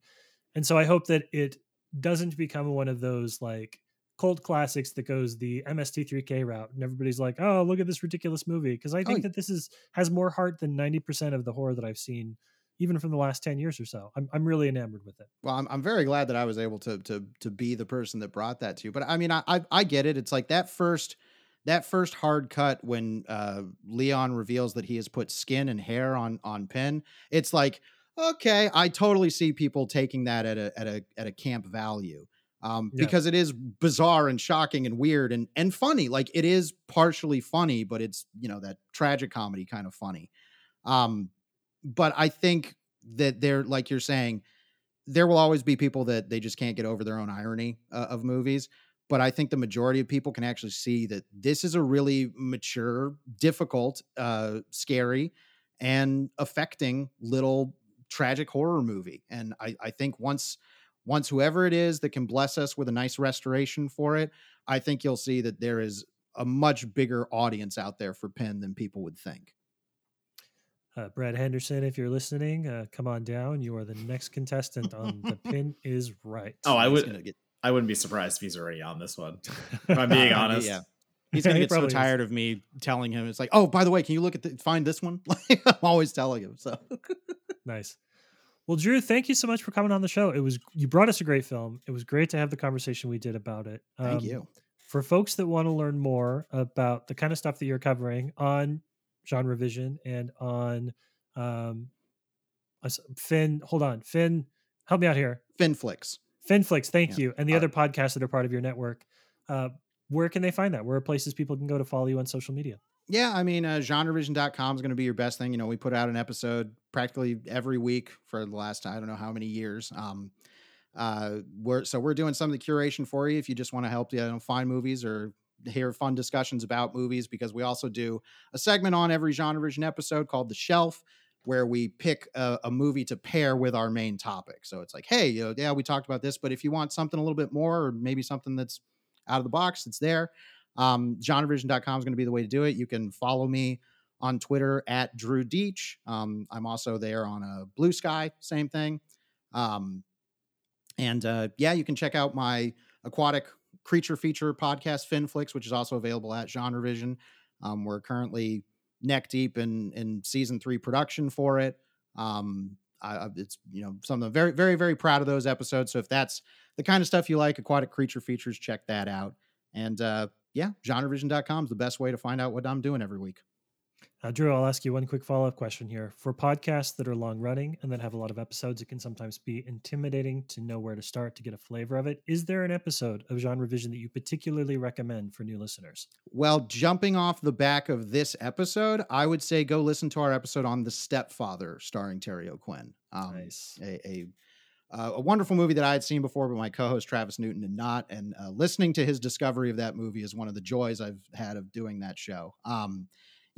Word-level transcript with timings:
And 0.56 0.66
so 0.66 0.78
I 0.78 0.86
hope 0.86 1.08
that 1.08 1.24
it 1.34 1.58
doesn't 2.00 2.38
become 2.38 2.70
one 2.70 2.88
of 2.88 3.00
those 3.00 3.42
like 3.42 3.80
cult 4.20 4.44
classics 4.44 4.92
that 4.94 5.04
goes 5.04 5.38
the 5.38 5.64
MST3K 5.68 6.46
route 6.46 6.70
and 6.74 6.84
everybody's 6.84 7.20
like, 7.20 7.40
"Oh, 7.40 7.64
look 7.64 7.80
at 7.80 7.88
this 7.88 8.04
ridiculous 8.04 8.48
movie." 8.48 8.74
Because 8.74 8.94
I 8.94 9.00
oh, 9.00 9.04
think 9.04 9.20
oh. 9.20 9.22
that 9.24 9.36
this 9.36 9.50
is 9.50 9.70
has 9.94 10.12
more 10.12 10.30
heart 10.30 10.60
than 10.60 10.76
90% 10.76 11.34
of 11.34 11.46
the 11.46 11.54
horror 11.54 11.74
that 11.74 11.86
I've 11.86 11.98
seen 11.98 12.38
even 12.82 12.98
from 12.98 13.12
the 13.12 13.18
last 13.18 13.44
10 13.44 13.60
years 13.60 13.80
or 13.80 13.86
so. 13.86 14.12
I'm 14.16 14.30
I'm 14.32 14.46
really 14.46 14.70
enamored 14.70 15.06
with 15.06 15.20
it. 15.20 15.28
Well, 15.42 15.56
I'm 15.56 15.68
I'm 15.70 15.82
very 15.82 16.06
glad 16.06 16.28
that 16.28 16.36
I 16.36 16.46
was 16.46 16.58
able 16.58 16.80
to 16.80 17.00
to 17.00 17.26
to 17.40 17.50
be 17.50 17.76
the 17.76 17.86
person 17.86 18.20
that 18.20 18.32
brought 18.32 18.60
that 18.60 18.78
to 18.78 18.88
you. 18.88 18.92
But 18.92 19.04
I 19.08 19.18
mean, 19.18 19.32
I 19.32 19.44
I, 19.48 19.62
I 19.72 19.84
get 19.84 20.06
it. 20.06 20.18
It's 20.18 20.32
like 20.32 20.50
that 20.50 20.70
first 20.70 21.18
that 21.70 21.86
first 21.86 22.16
hard 22.16 22.50
cut 22.50 22.84
when 22.84 23.24
uh, 23.30 23.62
Leon 23.88 24.34
reveals 24.34 24.74
that 24.74 24.86
he 24.86 24.96
has 24.96 25.08
put 25.08 25.30
skin 25.32 25.70
and 25.70 25.80
hair 25.80 26.16
on 26.16 26.40
on 26.44 26.68
Pin, 26.68 27.04
it's 27.32 27.54
like 27.54 27.82
okay, 28.18 28.70
I 28.74 28.90
totally 28.90 29.30
see 29.30 29.54
people 29.54 29.88
taking 29.88 30.26
that 30.26 30.46
at 30.46 30.58
a 30.58 30.74
at 30.78 30.88
a 30.88 31.06
at 31.18 31.28
a 31.28 31.32
camp 31.32 31.66
value. 31.66 32.26
Um, 32.62 32.92
Yeah. 32.94 33.06
because 33.06 33.26
it 33.26 33.34
is 33.34 33.54
bizarre 33.54 34.28
and 34.28 34.42
shocking 34.42 34.86
and 34.86 34.98
weird 34.98 35.32
and 35.32 35.48
and 35.56 35.74
funny. 35.74 36.10
Like 36.10 36.30
it 36.34 36.44
is 36.44 36.74
partially 36.88 37.40
funny, 37.40 37.86
but 37.86 38.02
it's 38.02 38.26
you 38.38 38.50
know 38.50 38.60
that 38.60 38.78
tragic 38.92 39.32
comedy 39.32 39.66
kind 39.66 39.88
of 39.88 39.96
funny. 39.96 40.30
Um, 40.84 41.30
but 41.84 42.14
I 42.18 42.28
think 42.30 42.76
that 43.16 43.40
they're 43.40 43.64
like 43.64 43.90
you're 43.90 44.02
saying, 44.02 44.42
there 45.08 45.26
will 45.26 45.38
always 45.38 45.64
be 45.64 45.76
people 45.78 46.06
that 46.06 46.30
they 46.30 46.40
just 46.42 46.58
can't 46.58 46.76
get 46.76 46.86
over 46.86 47.04
their 47.04 47.20
own 47.20 47.30
irony 47.30 47.80
uh, 47.92 48.08
of 48.10 48.24
movies. 48.24 48.68
But 49.10 49.22
I 49.22 49.32
think 49.32 49.50
the 49.50 49.58
majority 49.58 50.00
of 50.00 50.08
people 50.08 50.32
can 50.32 50.44
actually 50.44 50.70
see 50.70 51.06
that 51.08 51.26
this 51.34 51.64
is 51.64 51.74
a 51.76 51.82
really 51.82 52.32
mature, 52.36 53.16
difficult, 53.40 54.02
uh, 54.18 54.60
scary, 54.70 55.34
and 55.80 56.30
affecting 56.38 57.10
little 57.20 57.76
tragic 58.10 58.50
horror 58.50 58.82
movie. 58.84 59.24
And 59.30 59.54
I, 59.60 59.76
I 59.82 59.90
think 59.92 60.20
once 60.20 60.58
once 61.06 61.28
whoever 61.28 61.66
it 61.66 61.74
is 61.74 62.00
that 62.02 62.10
can 62.10 62.28
bless 62.28 62.58
us 62.60 62.78
with 62.78 62.88
a 62.88 62.92
nice 62.92 63.18
restoration 63.18 63.90
for 63.90 64.16
it, 64.18 64.30
I 64.68 64.78
think 64.78 65.04
you'll 65.04 65.18
see 65.18 65.42
that 65.42 65.60
there 65.60 65.80
is 65.80 66.06
a 66.36 66.46
much 66.46 66.92
bigger 66.94 67.28
audience 67.32 67.80
out 67.80 67.98
there 67.98 68.14
for 68.14 68.30
Pin 68.30 68.60
than 68.60 68.76
people 68.76 69.02
would 69.04 69.18
think. 69.18 69.56
Uh, 70.96 71.08
Brad 71.10 71.36
Henderson, 71.36 71.84
if 71.84 71.98
you're 71.98 72.10
listening, 72.10 72.68
uh, 72.68 72.86
come 72.92 73.08
on 73.08 73.24
down. 73.24 73.62
You 73.62 73.76
are 73.78 73.86
the 73.86 73.96
next 73.96 74.30
contestant 74.30 74.94
on 74.94 75.22
The 75.24 75.36
Pin 75.50 75.74
is 75.84 76.14
Right. 76.24 76.56
Oh, 76.66 76.76
I 76.78 76.86
He's 76.86 76.94
would. 76.94 77.06
gonna 77.08 77.22
get- 77.24 77.36
I 77.64 77.72
wouldn't 77.72 77.88
be 77.88 77.96
surprised 77.96 78.38
if 78.38 78.42
he's 78.42 78.58
already 78.58 78.82
on 78.82 79.00
this 79.00 79.18
one. 79.18 79.40
If 79.88 79.98
I'm 79.98 80.10
being 80.10 80.32
Uh, 80.34 80.38
honest. 80.40 80.68
yeah. 80.68 80.82
He's 81.32 81.44
gonna 81.44 81.56
He 81.60 81.62
get 81.62 81.70
so 81.70 81.76
probably 81.76 81.88
is. 81.88 81.94
tired 81.94 82.22
of 82.22 82.32
me 82.32 82.64
telling 82.82 83.12
him. 83.12 83.28
It's 83.28 83.40
like, 83.40 83.50
oh, 83.52 83.68
by 83.68 83.84
the 83.84 83.92
way, 83.92 84.02
can 84.04 84.14
you 84.14 84.22
look 84.22 84.36
at 84.36 84.42
the 84.44 84.58
find 84.58 84.86
this 84.86 85.02
one? 85.02 85.22
Like 85.50 85.62
I'm 85.66 85.76
always 85.84 86.12
telling 86.14 86.42
him. 86.44 86.56
So 86.58 86.78
Nice. 87.66 87.98
Well, 88.68 88.78
Drew, 88.78 89.02
thank 89.02 89.30
you 89.30 89.36
so 89.36 89.48
much 89.48 89.64
for 89.64 89.72
coming 89.72 89.92
on 89.92 90.02
the 90.02 90.08
show. 90.08 90.30
It 90.30 90.40
was 90.42 90.60
you 90.74 90.88
brought 90.88 91.10
us 91.10 91.22
a 91.22 91.24
great 91.24 91.44
film. 91.46 91.82
It 91.88 91.92
was 91.92 92.04
great 92.04 92.30
to 92.32 92.38
have 92.38 92.50
the 92.52 92.58
conversation 92.58 93.10
we 93.10 93.18
did 93.20 93.36
about 93.36 93.68
it. 93.68 93.82
thank 93.98 94.22
Um, 94.22 94.26
you. 94.28 94.48
For 94.78 95.02
folks 95.04 95.36
that 95.36 95.46
want 95.48 95.68
to 95.68 95.72
learn 95.72 96.00
more 96.00 96.48
about 96.52 97.08
the 97.08 97.14
kind 97.16 97.32
of 97.32 97.38
stuff 97.38 97.60
that 97.60 97.66
you're 97.66 97.78
covering 97.80 98.32
on 98.38 98.82
Genre 99.28 99.56
Vision 99.56 100.00
and 100.06 100.32
on 100.40 100.94
um, 101.36 101.90
Finn, 103.18 103.62
hold 103.64 103.84
on, 103.84 104.02
Finn, 104.02 104.46
help 104.86 105.02
me 105.02 105.08
out 105.08 105.16
here. 105.16 105.42
Finflix. 105.60 106.18
Finflix, 106.48 106.90
thank 106.90 107.12
Yeah. 107.12 107.18
you, 107.18 107.34
and 107.38 107.48
the 107.48 107.54
Uh, 107.54 107.58
other 107.58 107.70
podcasts 107.70 108.14
that 108.14 108.24
are 108.24 108.28
part 108.28 108.46
of 108.46 108.52
your 108.52 108.62
network. 108.62 109.06
Uh, 109.48 109.70
where 110.10 110.30
can 110.30 110.42
they 110.42 110.52
find 110.52 110.74
that? 110.74 110.86
Where 110.86 110.98
are 110.98 111.02
places 111.02 111.34
people 111.34 111.56
can 111.58 111.68
go 111.68 111.78
to 111.78 111.86
follow 111.86 112.08
you 112.08 112.20
on 112.20 112.26
social 112.26 112.54
media? 112.54 112.80
Yeah, 113.08 113.32
I 113.36 113.44
mean, 113.44 113.66
uh, 113.66 113.78
genrevision.com 113.80 114.76
is 114.76 114.82
going 114.82 114.90
to 114.92 114.96
be 114.96 115.04
your 115.04 115.14
best 115.16 115.38
thing. 115.38 115.52
You 115.52 115.58
know, 115.58 115.66
we 115.68 115.78
put 115.78 115.94
out 115.94 116.10
an 116.10 116.16
episode 116.16 116.76
practically 116.92 117.40
every 117.48 117.78
week 117.78 118.12
for 118.26 118.46
the 118.46 118.56
last, 118.56 118.86
I 118.86 118.96
don't 118.96 119.08
know 119.08 119.16
how 119.16 119.32
many 119.32 119.48
years. 119.48 119.92
Um, 119.96 120.32
uh, 120.96 121.40
we're, 121.60 121.86
so 121.86 122.00
we're 122.00 122.14
doing 122.14 122.34
some 122.34 122.52
of 122.52 122.60
the 122.60 122.64
curation 122.64 123.08
for 123.08 123.28
you 123.30 123.38
if 123.40 123.50
you 123.50 123.56
just 123.56 123.74
want 123.74 123.86
to 123.86 123.90
help 123.90 124.14
you 124.14 124.20
know, 124.20 124.40
find 124.40 124.70
movies 124.70 125.04
or 125.06 125.34
hear 125.66 125.92
fun 125.92 126.16
discussions 126.16 126.64
about 126.64 126.96
movies, 126.96 127.28
because 127.28 127.54
we 127.54 127.64
also 127.64 127.90
do 127.90 128.22
a 128.54 128.58
segment 128.58 128.96
on 128.96 129.12
every 129.12 129.32
Genre 129.34 129.62
Vision 129.62 129.84
episode 129.84 130.28
called 130.28 130.50
The 130.50 130.56
Shelf, 130.56 131.04
where 131.44 131.66
we 131.66 131.88
pick 131.88 132.28
a, 132.36 132.60
a 132.66 132.72
movie 132.72 133.06
to 133.06 133.16
pair 133.16 133.56
with 133.56 133.74
our 133.74 133.90
main 133.90 134.18
topic. 134.18 134.60
So 134.64 134.82
it's 134.82 134.94
like, 134.94 135.06
hey, 135.08 135.28
you 135.30 135.44
know, 135.44 135.54
yeah, 135.58 135.72
we 135.72 135.84
talked 135.84 136.06
about 136.06 136.22
this, 136.22 136.38
but 136.38 136.52
if 136.52 136.64
you 136.64 136.72
want 136.72 136.94
something 136.94 137.20
a 137.20 137.24
little 137.24 137.36
bit 137.36 137.52
more, 137.52 137.86
or 137.86 137.92
maybe 137.92 138.22
something 138.22 138.56
that's 138.56 138.82
out 139.28 139.38
of 139.38 139.44
the 139.44 139.50
box, 139.50 139.86
it's 139.88 140.00
there. 140.00 140.32
Um, 140.78 141.18
genrevision.com 141.22 142.00
is 142.00 142.06
going 142.06 142.14
to 142.14 142.18
be 142.18 142.26
the 142.26 142.32
way 142.32 142.42
to 142.42 142.48
do 142.48 142.64
it. 142.64 142.76
You 142.76 142.88
can 142.88 143.12
follow 143.12 143.48
me 143.48 143.80
on 144.22 144.40
Twitter 144.40 144.84
at 144.88 145.16
Drew 145.16 145.44
Dietsch. 145.44 145.96
Um, 146.06 146.48
I'm 146.52 146.66
also 146.66 146.98
there 146.98 147.26
on 147.26 147.44
a 147.44 147.66
Blue 147.76 147.92
Sky, 147.92 148.32
same 148.40 148.70
thing. 148.70 149.00
Um, 149.54 150.04
and 150.98 151.26
uh, 151.26 151.50
yeah, 151.58 151.74
you 151.74 151.84
can 151.84 151.96
check 151.96 152.16
out 152.16 152.36
my 152.36 152.74
aquatic 153.04 153.46
creature 153.84 154.18
feature 154.18 154.54
podcast, 154.54 155.10
Finflix, 155.10 155.54
which 155.54 155.66
is 155.66 155.74
also 155.74 155.96
available 155.96 156.34
at 156.34 156.50
Genre 156.50 156.82
Vision. 156.82 157.18
Um, 157.62 157.86
we're 157.86 158.02
currently 158.02 158.64
neck 159.02 159.30
deep 159.30 159.58
in 159.58 159.92
in 159.94 160.24
season 160.24 160.60
three 160.60 160.78
production 160.78 161.30
for 161.30 161.60
it. 161.60 161.78
Um, 162.16 162.78
I, 163.02 163.30
it's 163.36 163.58
you 163.72 163.84
know 163.84 163.96
something 164.04 164.32
very 164.32 164.52
very 164.52 164.76
very 164.76 164.96
proud 164.96 165.22
of 165.22 165.28
those 165.28 165.48
episodes. 165.48 165.92
So 165.92 166.00
if 166.00 166.10
that's 166.10 166.42
the 166.78 166.84
kind 166.84 167.02
of 167.02 167.08
stuff 167.08 167.30
you 167.30 167.38
like, 167.38 167.60
aquatic 167.60 167.92
creature 167.92 168.22
features, 168.22 168.58
check 168.58 168.86
that 168.88 169.08
out. 169.08 169.36
And 169.74 170.00
uh, 170.02 170.28
yeah, 170.54 170.72
genrevision.com 170.86 171.66
is 171.66 171.70
the 171.70 171.76
best 171.76 172.00
way 172.00 172.12
to 172.12 172.18
find 172.18 172.42
out 172.42 172.54
what 172.54 172.66
I'm 172.66 172.82
doing 172.82 173.02
every 173.02 173.20
week. 173.20 173.42
Uh, 174.22 174.32
Drew, 174.32 174.54
I'll 174.54 174.66
ask 174.66 174.84
you 174.84 174.92
one 174.92 175.08
quick 175.08 175.24
follow 175.24 175.48
up 175.48 175.56
question 175.56 175.90
here. 175.90 176.14
For 176.18 176.34
podcasts 176.34 176.94
that 176.98 177.08
are 177.08 177.16
long 177.16 177.40
running 177.40 177.78
and 177.82 177.92
that 177.92 178.02
have 178.02 178.14
a 178.14 178.18
lot 178.18 178.32
of 178.32 178.38
episodes, 178.38 178.82
it 178.82 178.90
can 178.90 179.00
sometimes 179.00 179.38
be 179.38 179.64
intimidating 179.66 180.44
to 180.50 180.60
know 180.60 180.78
where 180.78 180.96
to 180.96 181.02
start 181.02 181.38
to 181.38 181.44
get 181.44 181.54
a 181.54 181.58
flavor 181.58 181.96
of 181.96 182.06
it. 182.06 182.22
Is 182.28 182.44
there 182.44 182.66
an 182.66 182.72
episode 182.72 183.24
of 183.30 183.38
Genre 183.38 183.66
Vision 183.66 183.92
that 183.92 183.98
you 183.98 184.10
particularly 184.10 184.76
recommend 184.76 185.34
for 185.34 185.46
new 185.46 185.58
listeners? 185.58 186.08
Well, 186.32 186.62
jumping 186.62 187.16
off 187.16 187.40
the 187.40 187.54
back 187.54 187.88
of 187.88 188.12
this 188.12 188.36
episode, 188.42 189.04
I 189.10 189.26
would 189.26 189.42
say 189.42 189.64
go 189.64 189.80
listen 189.80 190.10
to 190.10 190.20
our 190.20 190.34
episode 190.34 190.66
on 190.66 190.84
The 190.84 190.92
Stepfather, 190.92 191.80
starring 191.80 192.20
Terry 192.20 192.50
O'Quinn. 192.50 192.94
Um, 193.14 193.36
nice. 193.36 193.80
a, 193.82 194.06
a 194.06 194.26
uh, 194.92 195.12
a 195.16 195.22
wonderful 195.22 195.56
movie 195.56 195.76
that 195.76 195.84
I 195.84 195.94
had 195.94 196.04
seen 196.04 196.22
before, 196.22 196.48
but 196.48 196.58
my 196.58 196.70
co-host 196.70 197.08
Travis 197.08 197.38
Newton 197.38 197.62
did 197.62 197.76
not. 197.76 198.08
And 198.10 198.34
uh, 198.42 198.50
listening 198.50 198.92
to 198.94 199.06
his 199.06 199.20
discovery 199.20 199.70
of 199.70 199.78
that 199.78 199.96
movie 199.96 200.24
is 200.24 200.34
one 200.34 200.48
of 200.48 200.56
the 200.56 200.62
joys 200.62 201.00
I've 201.00 201.22
had 201.36 201.58
of 201.58 201.72
doing 201.72 202.00
that 202.00 202.18
show. 202.18 202.56
Um, 202.66 203.08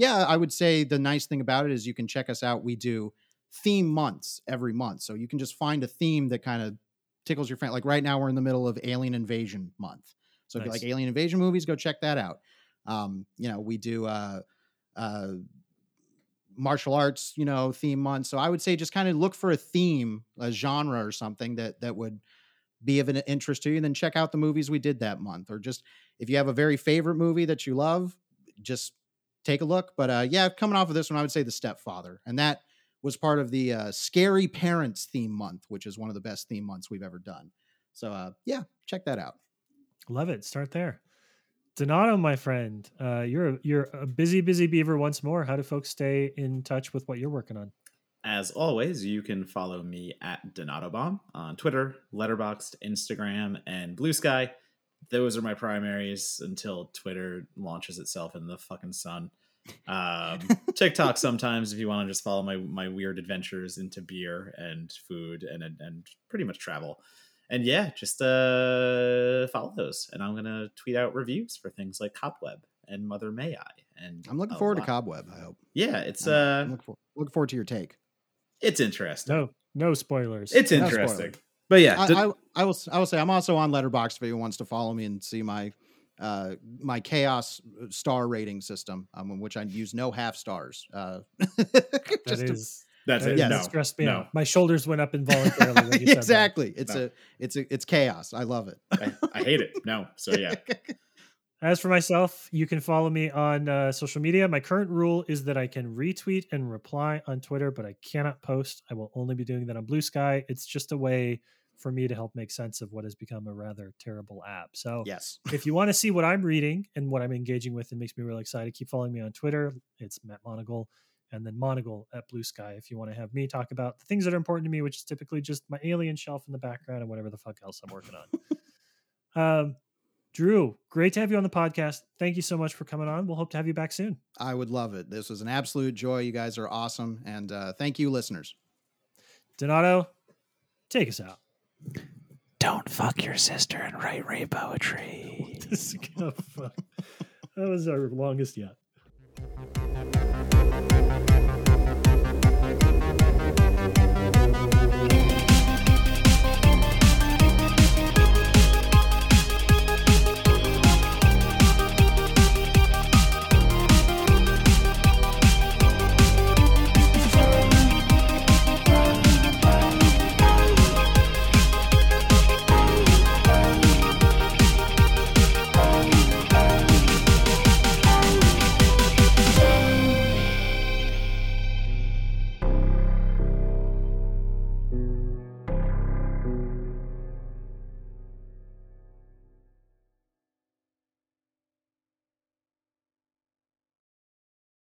yeah, 0.02 0.26
I 0.28 0.36
would 0.36 0.52
say 0.52 0.84
the 0.84 0.98
nice 0.98 1.28
thing 1.28 1.41
about 1.41 1.65
it 1.65 1.72
is 1.72 1.86
you 1.86 1.94
can 1.94 2.07
check 2.07 2.28
us 2.28 2.41
out. 2.41 2.64
We 2.64 2.76
do 2.76 3.14
theme 3.53 3.88
months 3.88 4.41
every 4.48 4.73
month, 4.73 5.02
so 5.03 5.14
you 5.14 5.28
can 5.28 5.38
just 5.38 5.56
find 5.56 5.84
a 5.84 5.88
theme 5.88 6.30
that 6.30 6.40
kind 6.40 6.64
of 6.64 6.76
tickles 7.23 7.49
your 7.49 7.57
fan. 7.57 7.72
Like 7.72 7.86
right 7.86 8.03
now, 8.03 8.19
we're 8.19 8.30
in 8.30 8.36
the 8.36 8.41
middle 8.41 8.68
of 8.68 8.80
Alien 8.84 9.14
Invasion 9.14 9.72
month, 9.78 10.15
so 10.48 10.57
if 10.57 10.65
you 10.65 10.72
like 10.72 10.84
Alien 10.84 11.07
Invasion 11.07 11.38
movies, 11.40 11.65
go 11.65 11.76
check 11.76 12.02
that 12.02 12.18
out. 12.18 12.40
Um, 12.88 13.28
you 13.38 13.48
know, 13.48 13.60
we 13.60 13.78
do. 13.78 14.07
Uh, 14.07 14.41
uh, 14.95 15.34
martial 16.56 16.94
arts, 16.94 17.34
you 17.38 17.45
know, 17.45 17.72
theme 17.72 17.99
month. 17.99 18.28
So 18.28 18.38
I 18.38 18.49
would 18.49 18.61
say 18.61 18.76
just 18.76 18.91
kind 18.94 19.07
of 19.07 19.15
look 19.15 19.34
for 19.34 19.52
a 19.52 19.57
theme, 19.57 20.26
a 20.40 20.52
genre 20.52 21.06
or 21.06 21.11
something 21.11 21.56
that 21.56 21.82
that 21.82 21.95
would 21.95 22.19
be 22.84 22.99
of 22.99 23.10
an 23.10 23.18
interest 23.28 23.64
to 23.64 23.69
you, 23.69 23.78
and 23.78 23.86
then 23.86 23.94
check 23.94 24.15
out 24.15 24.32
the 24.32 24.38
movies 24.38 24.69
we 24.69 24.80
did 24.80 24.99
that 24.99 25.19
month. 25.19 25.49
Or 25.49 25.60
just 25.60 25.84
if 26.19 26.30
you 26.30 26.38
have 26.38 26.48
a 26.48 26.53
very 26.53 26.78
favorite 26.78 27.15
movie 27.15 27.45
that 27.45 27.65
you 27.65 27.76
love, 27.76 28.18
just 28.61 28.94
take 29.43 29.61
a 29.61 29.65
look. 29.65 29.93
But 29.97 30.09
uh 30.09 30.27
yeah, 30.30 30.49
coming 30.49 30.76
off 30.76 30.89
of 30.89 30.95
this 30.95 31.09
one, 31.09 31.18
I 31.18 31.22
would 31.22 31.31
say 31.31 31.43
The 31.43 31.51
Stepfather. 31.51 32.22
And 32.26 32.39
that 32.39 32.61
was 33.03 33.18
part 33.18 33.39
of 33.39 33.49
the 33.49 33.73
uh, 33.73 33.91
Scary 33.91 34.47
Parents 34.47 35.05
theme 35.05 35.31
month, 35.31 35.65
which 35.69 35.85
is 35.85 35.97
one 35.97 36.09
of 36.09 36.15
the 36.15 36.22
best 36.22 36.47
theme 36.47 36.63
months 36.63 36.89
we've 36.89 37.03
ever 37.03 37.19
done. 37.19 37.51
So 37.93 38.11
uh 38.11 38.31
yeah, 38.45 38.63
check 38.85 39.05
that 39.05 39.19
out. 39.19 39.35
Love 40.09 40.30
it. 40.30 40.43
Start 40.43 40.72
there. 40.72 41.01
Donato, 41.77 42.18
my 42.18 42.35
friend, 42.35 42.89
uh, 42.99 43.22
you're 43.22 43.49
a, 43.49 43.59
you're 43.63 43.89
a 43.93 44.05
busy, 44.05 44.41
busy 44.41 44.68
beaver 44.68 44.97
once 44.97 45.23
more. 45.23 45.45
How 45.45 45.55
do 45.55 45.63
folks 45.63 45.89
stay 45.89 46.34
in 46.35 46.63
touch 46.63 46.93
with 46.93 47.07
what 47.07 47.18
you're 47.18 47.30
working 47.30 47.55
on? 47.55 47.72
As 48.26 48.51
always, 48.51 49.05
you 49.05 49.22
can 49.22 49.45
follow 49.45 49.81
me 49.81 50.13
at 50.22 50.53
Donato 50.53 50.89
Bomb 50.89 51.22
on 51.34 51.55
Twitter, 51.55 51.95
Letterboxd, 52.13 52.76
Instagram, 52.85 53.61
and 53.65 53.95
Blue 53.95 54.13
Sky. 54.13 54.51
Those 55.10 55.36
are 55.38 55.41
my 55.41 55.53
primaries 55.53 56.40
until 56.44 56.86
Twitter 56.94 57.45
launches 57.57 57.99
itself 57.99 58.36
in 58.36 58.48
the 58.48 58.57
fucking 58.57 58.94
sun. 58.94 59.30
Um, 59.88 60.40
TikTok 60.76 61.18
sometimes 61.18 61.73
if 61.73 61.80
you 61.80 61.88
want 61.88 62.07
to 62.07 62.11
just 62.11 62.23
follow 62.23 62.41
my 62.44 62.56
my 62.57 62.88
weird 62.88 63.19
adventures 63.19 63.78
into 63.78 64.02
beer 64.02 64.53
and 64.57 64.91
food 65.07 65.44
and 65.44 65.64
and, 65.64 65.76
and 65.80 66.06
pretty 66.30 66.45
much 66.45 66.60
travel. 66.60 66.99
And 67.49 67.65
yeah, 67.65 67.90
just 67.95 68.22
uh, 68.22 69.48
follow 69.48 69.73
those, 69.76 70.10
and 70.14 70.23
I'm 70.23 70.36
gonna 70.36 70.69
tweet 70.78 70.95
out 70.95 71.14
reviews 71.14 71.57
for 71.57 71.69
things 71.69 71.99
like 71.99 72.14
Cobweb 72.14 72.64
and 72.88 73.06
Mother 73.07 73.32
May 73.32 73.56
I. 73.56 73.72
And 74.03 74.26
I'm 74.30 74.38
looking 74.38 74.56
a 74.56 74.60
forward 74.60 74.76
to 74.78 74.84
Cobweb. 74.84 75.28
I 75.36 75.41
hope. 75.41 75.57
Yeah, 75.73 75.98
it's 75.99 76.26
I'm- 76.28 76.36
uh, 76.36 76.61
I'm 76.64 76.72
looking, 76.72 76.84
for, 76.84 76.95
looking 77.18 77.32
forward 77.32 77.49
to 77.49 77.56
your 77.57 77.65
take. 77.65 77.98
it's 78.61 78.80
interesting. 78.80 79.36
No, 79.36 79.49
no 79.76 79.94
spoilers. 79.94 80.53
It's 80.53 80.72
No 80.72 80.78
interesting. 80.86 81.15
spoilers. 81.18 81.36
But 81.72 81.80
yeah, 81.80 82.02
I, 82.02 82.07
d- 82.07 82.14
I, 82.15 82.23
I 82.56 82.65
will. 82.65 82.77
I 82.91 82.99
will 82.99 83.06
say 83.06 83.18
I'm 83.18 83.30
also 83.30 83.56
on 83.56 83.72
Letterboxd 83.72 84.18
if 84.18 84.23
anyone 84.23 84.41
wants 84.41 84.57
to 84.57 84.65
follow 84.65 84.93
me 84.93 85.06
and 85.06 85.23
see 85.23 85.41
my 85.41 85.72
uh, 86.19 86.56
my 86.81 86.99
chaos 86.99 87.61
star 87.89 88.27
rating 88.27 88.60
system, 88.60 89.07
um, 89.14 89.31
in 89.31 89.39
which 89.39 89.56
I 89.56 89.61
use 89.64 89.93
no 89.93 90.11
half 90.11 90.35
stars. 90.35 90.85
Uh, 90.93 91.19
that 91.39 92.19
just 92.27 92.45
to- 92.45 92.52
is 92.52 92.85
that's 93.07 93.26
it. 93.26 93.30
it. 93.30 93.34
is- 93.35 93.39
yeah, 93.39 93.48
that 93.48 93.56
no, 93.56 93.61
stressed 93.64 93.98
me 93.98 94.03
no. 94.06 94.11
out. 94.18 94.34
My 94.34 94.43
shoulders 94.43 94.85
went 94.85 94.99
up 94.99 95.15
involuntarily. 95.15 95.89
when 95.89 96.02
you 96.02 96.07
said 96.07 96.07
that. 96.07 96.18
exactly. 96.18 96.73
It's 96.76 96.93
No. 96.93 97.06
a 97.06 97.11
it's 97.39 97.56
a 97.56 97.73
it's 97.73 97.85
chaos. 97.85 98.34
I 98.34 98.43
love 98.43 98.68
it. 98.68 98.77
I, 98.91 99.14
I 99.34 99.43
hate 99.43 99.61
it. 99.61 99.72
No. 99.85 100.07
So 100.18 100.34
yeah. 100.34 100.56
As 101.64 101.80
for 101.80 101.89
myself, 101.89 102.49
you 102.52 102.65
can 102.65 102.80
follow 102.81 103.07
me 103.10 103.30
on 103.30 103.69
uh, 103.69 103.91
social 103.91 104.19
media. 104.22 104.48
My 104.48 104.60
current 104.60 104.89
rule 104.89 105.23
is 105.27 105.43
that 105.45 105.57
I 105.57 105.68
can 105.68 105.95
retweet 105.95 106.45
and 106.52 106.69
reply 106.69 107.22
on 107.27 107.39
Twitter, 107.39 107.69
but 107.72 107.85
I 107.85 107.95
cannot 108.03 108.41
post. 108.41 108.81
I 108.89 108.95
will 108.95 109.11
only 109.14 109.35
be 109.35 109.45
doing 109.45 109.68
that 109.68 109.77
on 109.77 109.85
Blue 109.85 110.02
Sky. 110.02 110.43
It's 110.49 110.65
just 110.65 110.91
a 110.91 110.98
way 110.98 111.39
for 111.82 111.91
me 111.91 112.08
to 112.08 112.16
help 112.16 112.36
make 112.36 112.52
sense 112.52 112.82
of 112.82 112.91
what 112.91 113.03
has 113.03 113.16
become 113.16 113.48
a 113.48 113.53
rather 113.53 113.94
terrible 113.99 114.44
app. 114.48 114.72
So 114.74 115.03
Yes. 115.06 115.40
if 115.53 115.66
you 115.66 115.74
want 115.74 115.90
to 115.90 115.94
see 115.94 116.12
what 116.12 116.26
I'm 116.26 116.41
reading 116.41 116.88
and 116.95 117.10
what 117.10 117.22
I'm 117.22 117.32
engaging 117.32 117.74
with, 117.74 117.91
it 117.91 117.98
makes 117.98 118.18
me 118.18 118.24
really 118.24 118.41
excited. 118.41 118.74
Keep 118.74 118.90
following 118.90 119.14
me 119.14 119.22
on 119.22 119.32
Twitter. 119.32 119.74
It's 119.99 120.20
Matt 120.24 120.40
Monagle 120.45 120.86
and 121.32 121.45
then 121.45 121.56
Monagle 121.56 122.06
at 122.14 122.28
Blue 122.28 122.44
Sky 122.44 122.76
if 122.78 122.91
you 122.91 122.98
want 122.98 123.12
to 123.12 123.16
have 123.16 123.34
me 123.34 123.48
talk 123.48 123.72
about 123.72 123.99
the 123.99 124.06
things 124.06 124.26
that 124.26 124.34
are 124.34 124.38
important 124.38 124.66
to 124.66 124.72
me, 124.72 124.82
which 124.82 124.98
is 124.98 125.03
typically 125.03 125.41
just 125.41 125.64
my 125.70 125.80
alien 125.84 126.16
shelf 126.16 126.44
in 126.48 126.52
the 126.52 126.60
background 126.60 127.02
and 127.02 127.10
whatever 127.10 127.30
the 127.30 127.38
fuck 127.38 127.58
else 127.64 127.82
I'm 127.84 127.94
working 127.94 128.14
on. 129.36 129.60
um, 129.66 129.76
Drew, 130.34 130.78
great 130.90 131.14
to 131.14 131.20
have 131.20 131.30
you 131.30 131.38
on 131.38 131.44
the 131.44 131.49
podcast. 131.49 132.02
Thank 132.18 132.38
you 132.38 132.41
so 132.41 132.58
much 132.58 132.74
for 132.74 132.86
coming 132.86 133.10
on. 133.10 133.28
We'll 133.28 133.36
hope 133.36 133.49
to 133.52 133.58
have 133.58 133.68
you 133.68 133.74
back 133.74 133.91
soon. 133.91 134.18
I 134.38 134.53
would 134.53 134.70
love 134.70 134.94
it. 134.94 135.10
This 135.10 135.30
was 135.30 135.41
an 135.41 135.49
absolute 135.49 135.94
joy. 135.94 136.20
You 136.20 136.32
guys 136.32 136.58
are 136.58 136.70
awesome. 136.70 137.22
And 137.26 137.52
uh, 137.52 137.74
thank 137.74 137.99
you, 137.99 138.10
listeners. 138.10 138.56
Donato, 139.58 140.08
take 140.90 141.10
us 141.10 141.20
out. 141.20 141.40
Don't 142.60 142.88
fuck 142.90 143.24
your 143.26 143.38
sister 143.38 143.78
and 143.78 143.95
write 143.95 144.26
Ray 144.28 144.45
poetry. 144.45 145.58
this 145.70 145.88
is 145.88 145.94
gonna 145.95 146.32
fuck. 146.32 146.76
that 147.56 147.68
was 147.68 147.88
our 147.88 148.10
longest 148.10 148.58
yet. 148.58 148.76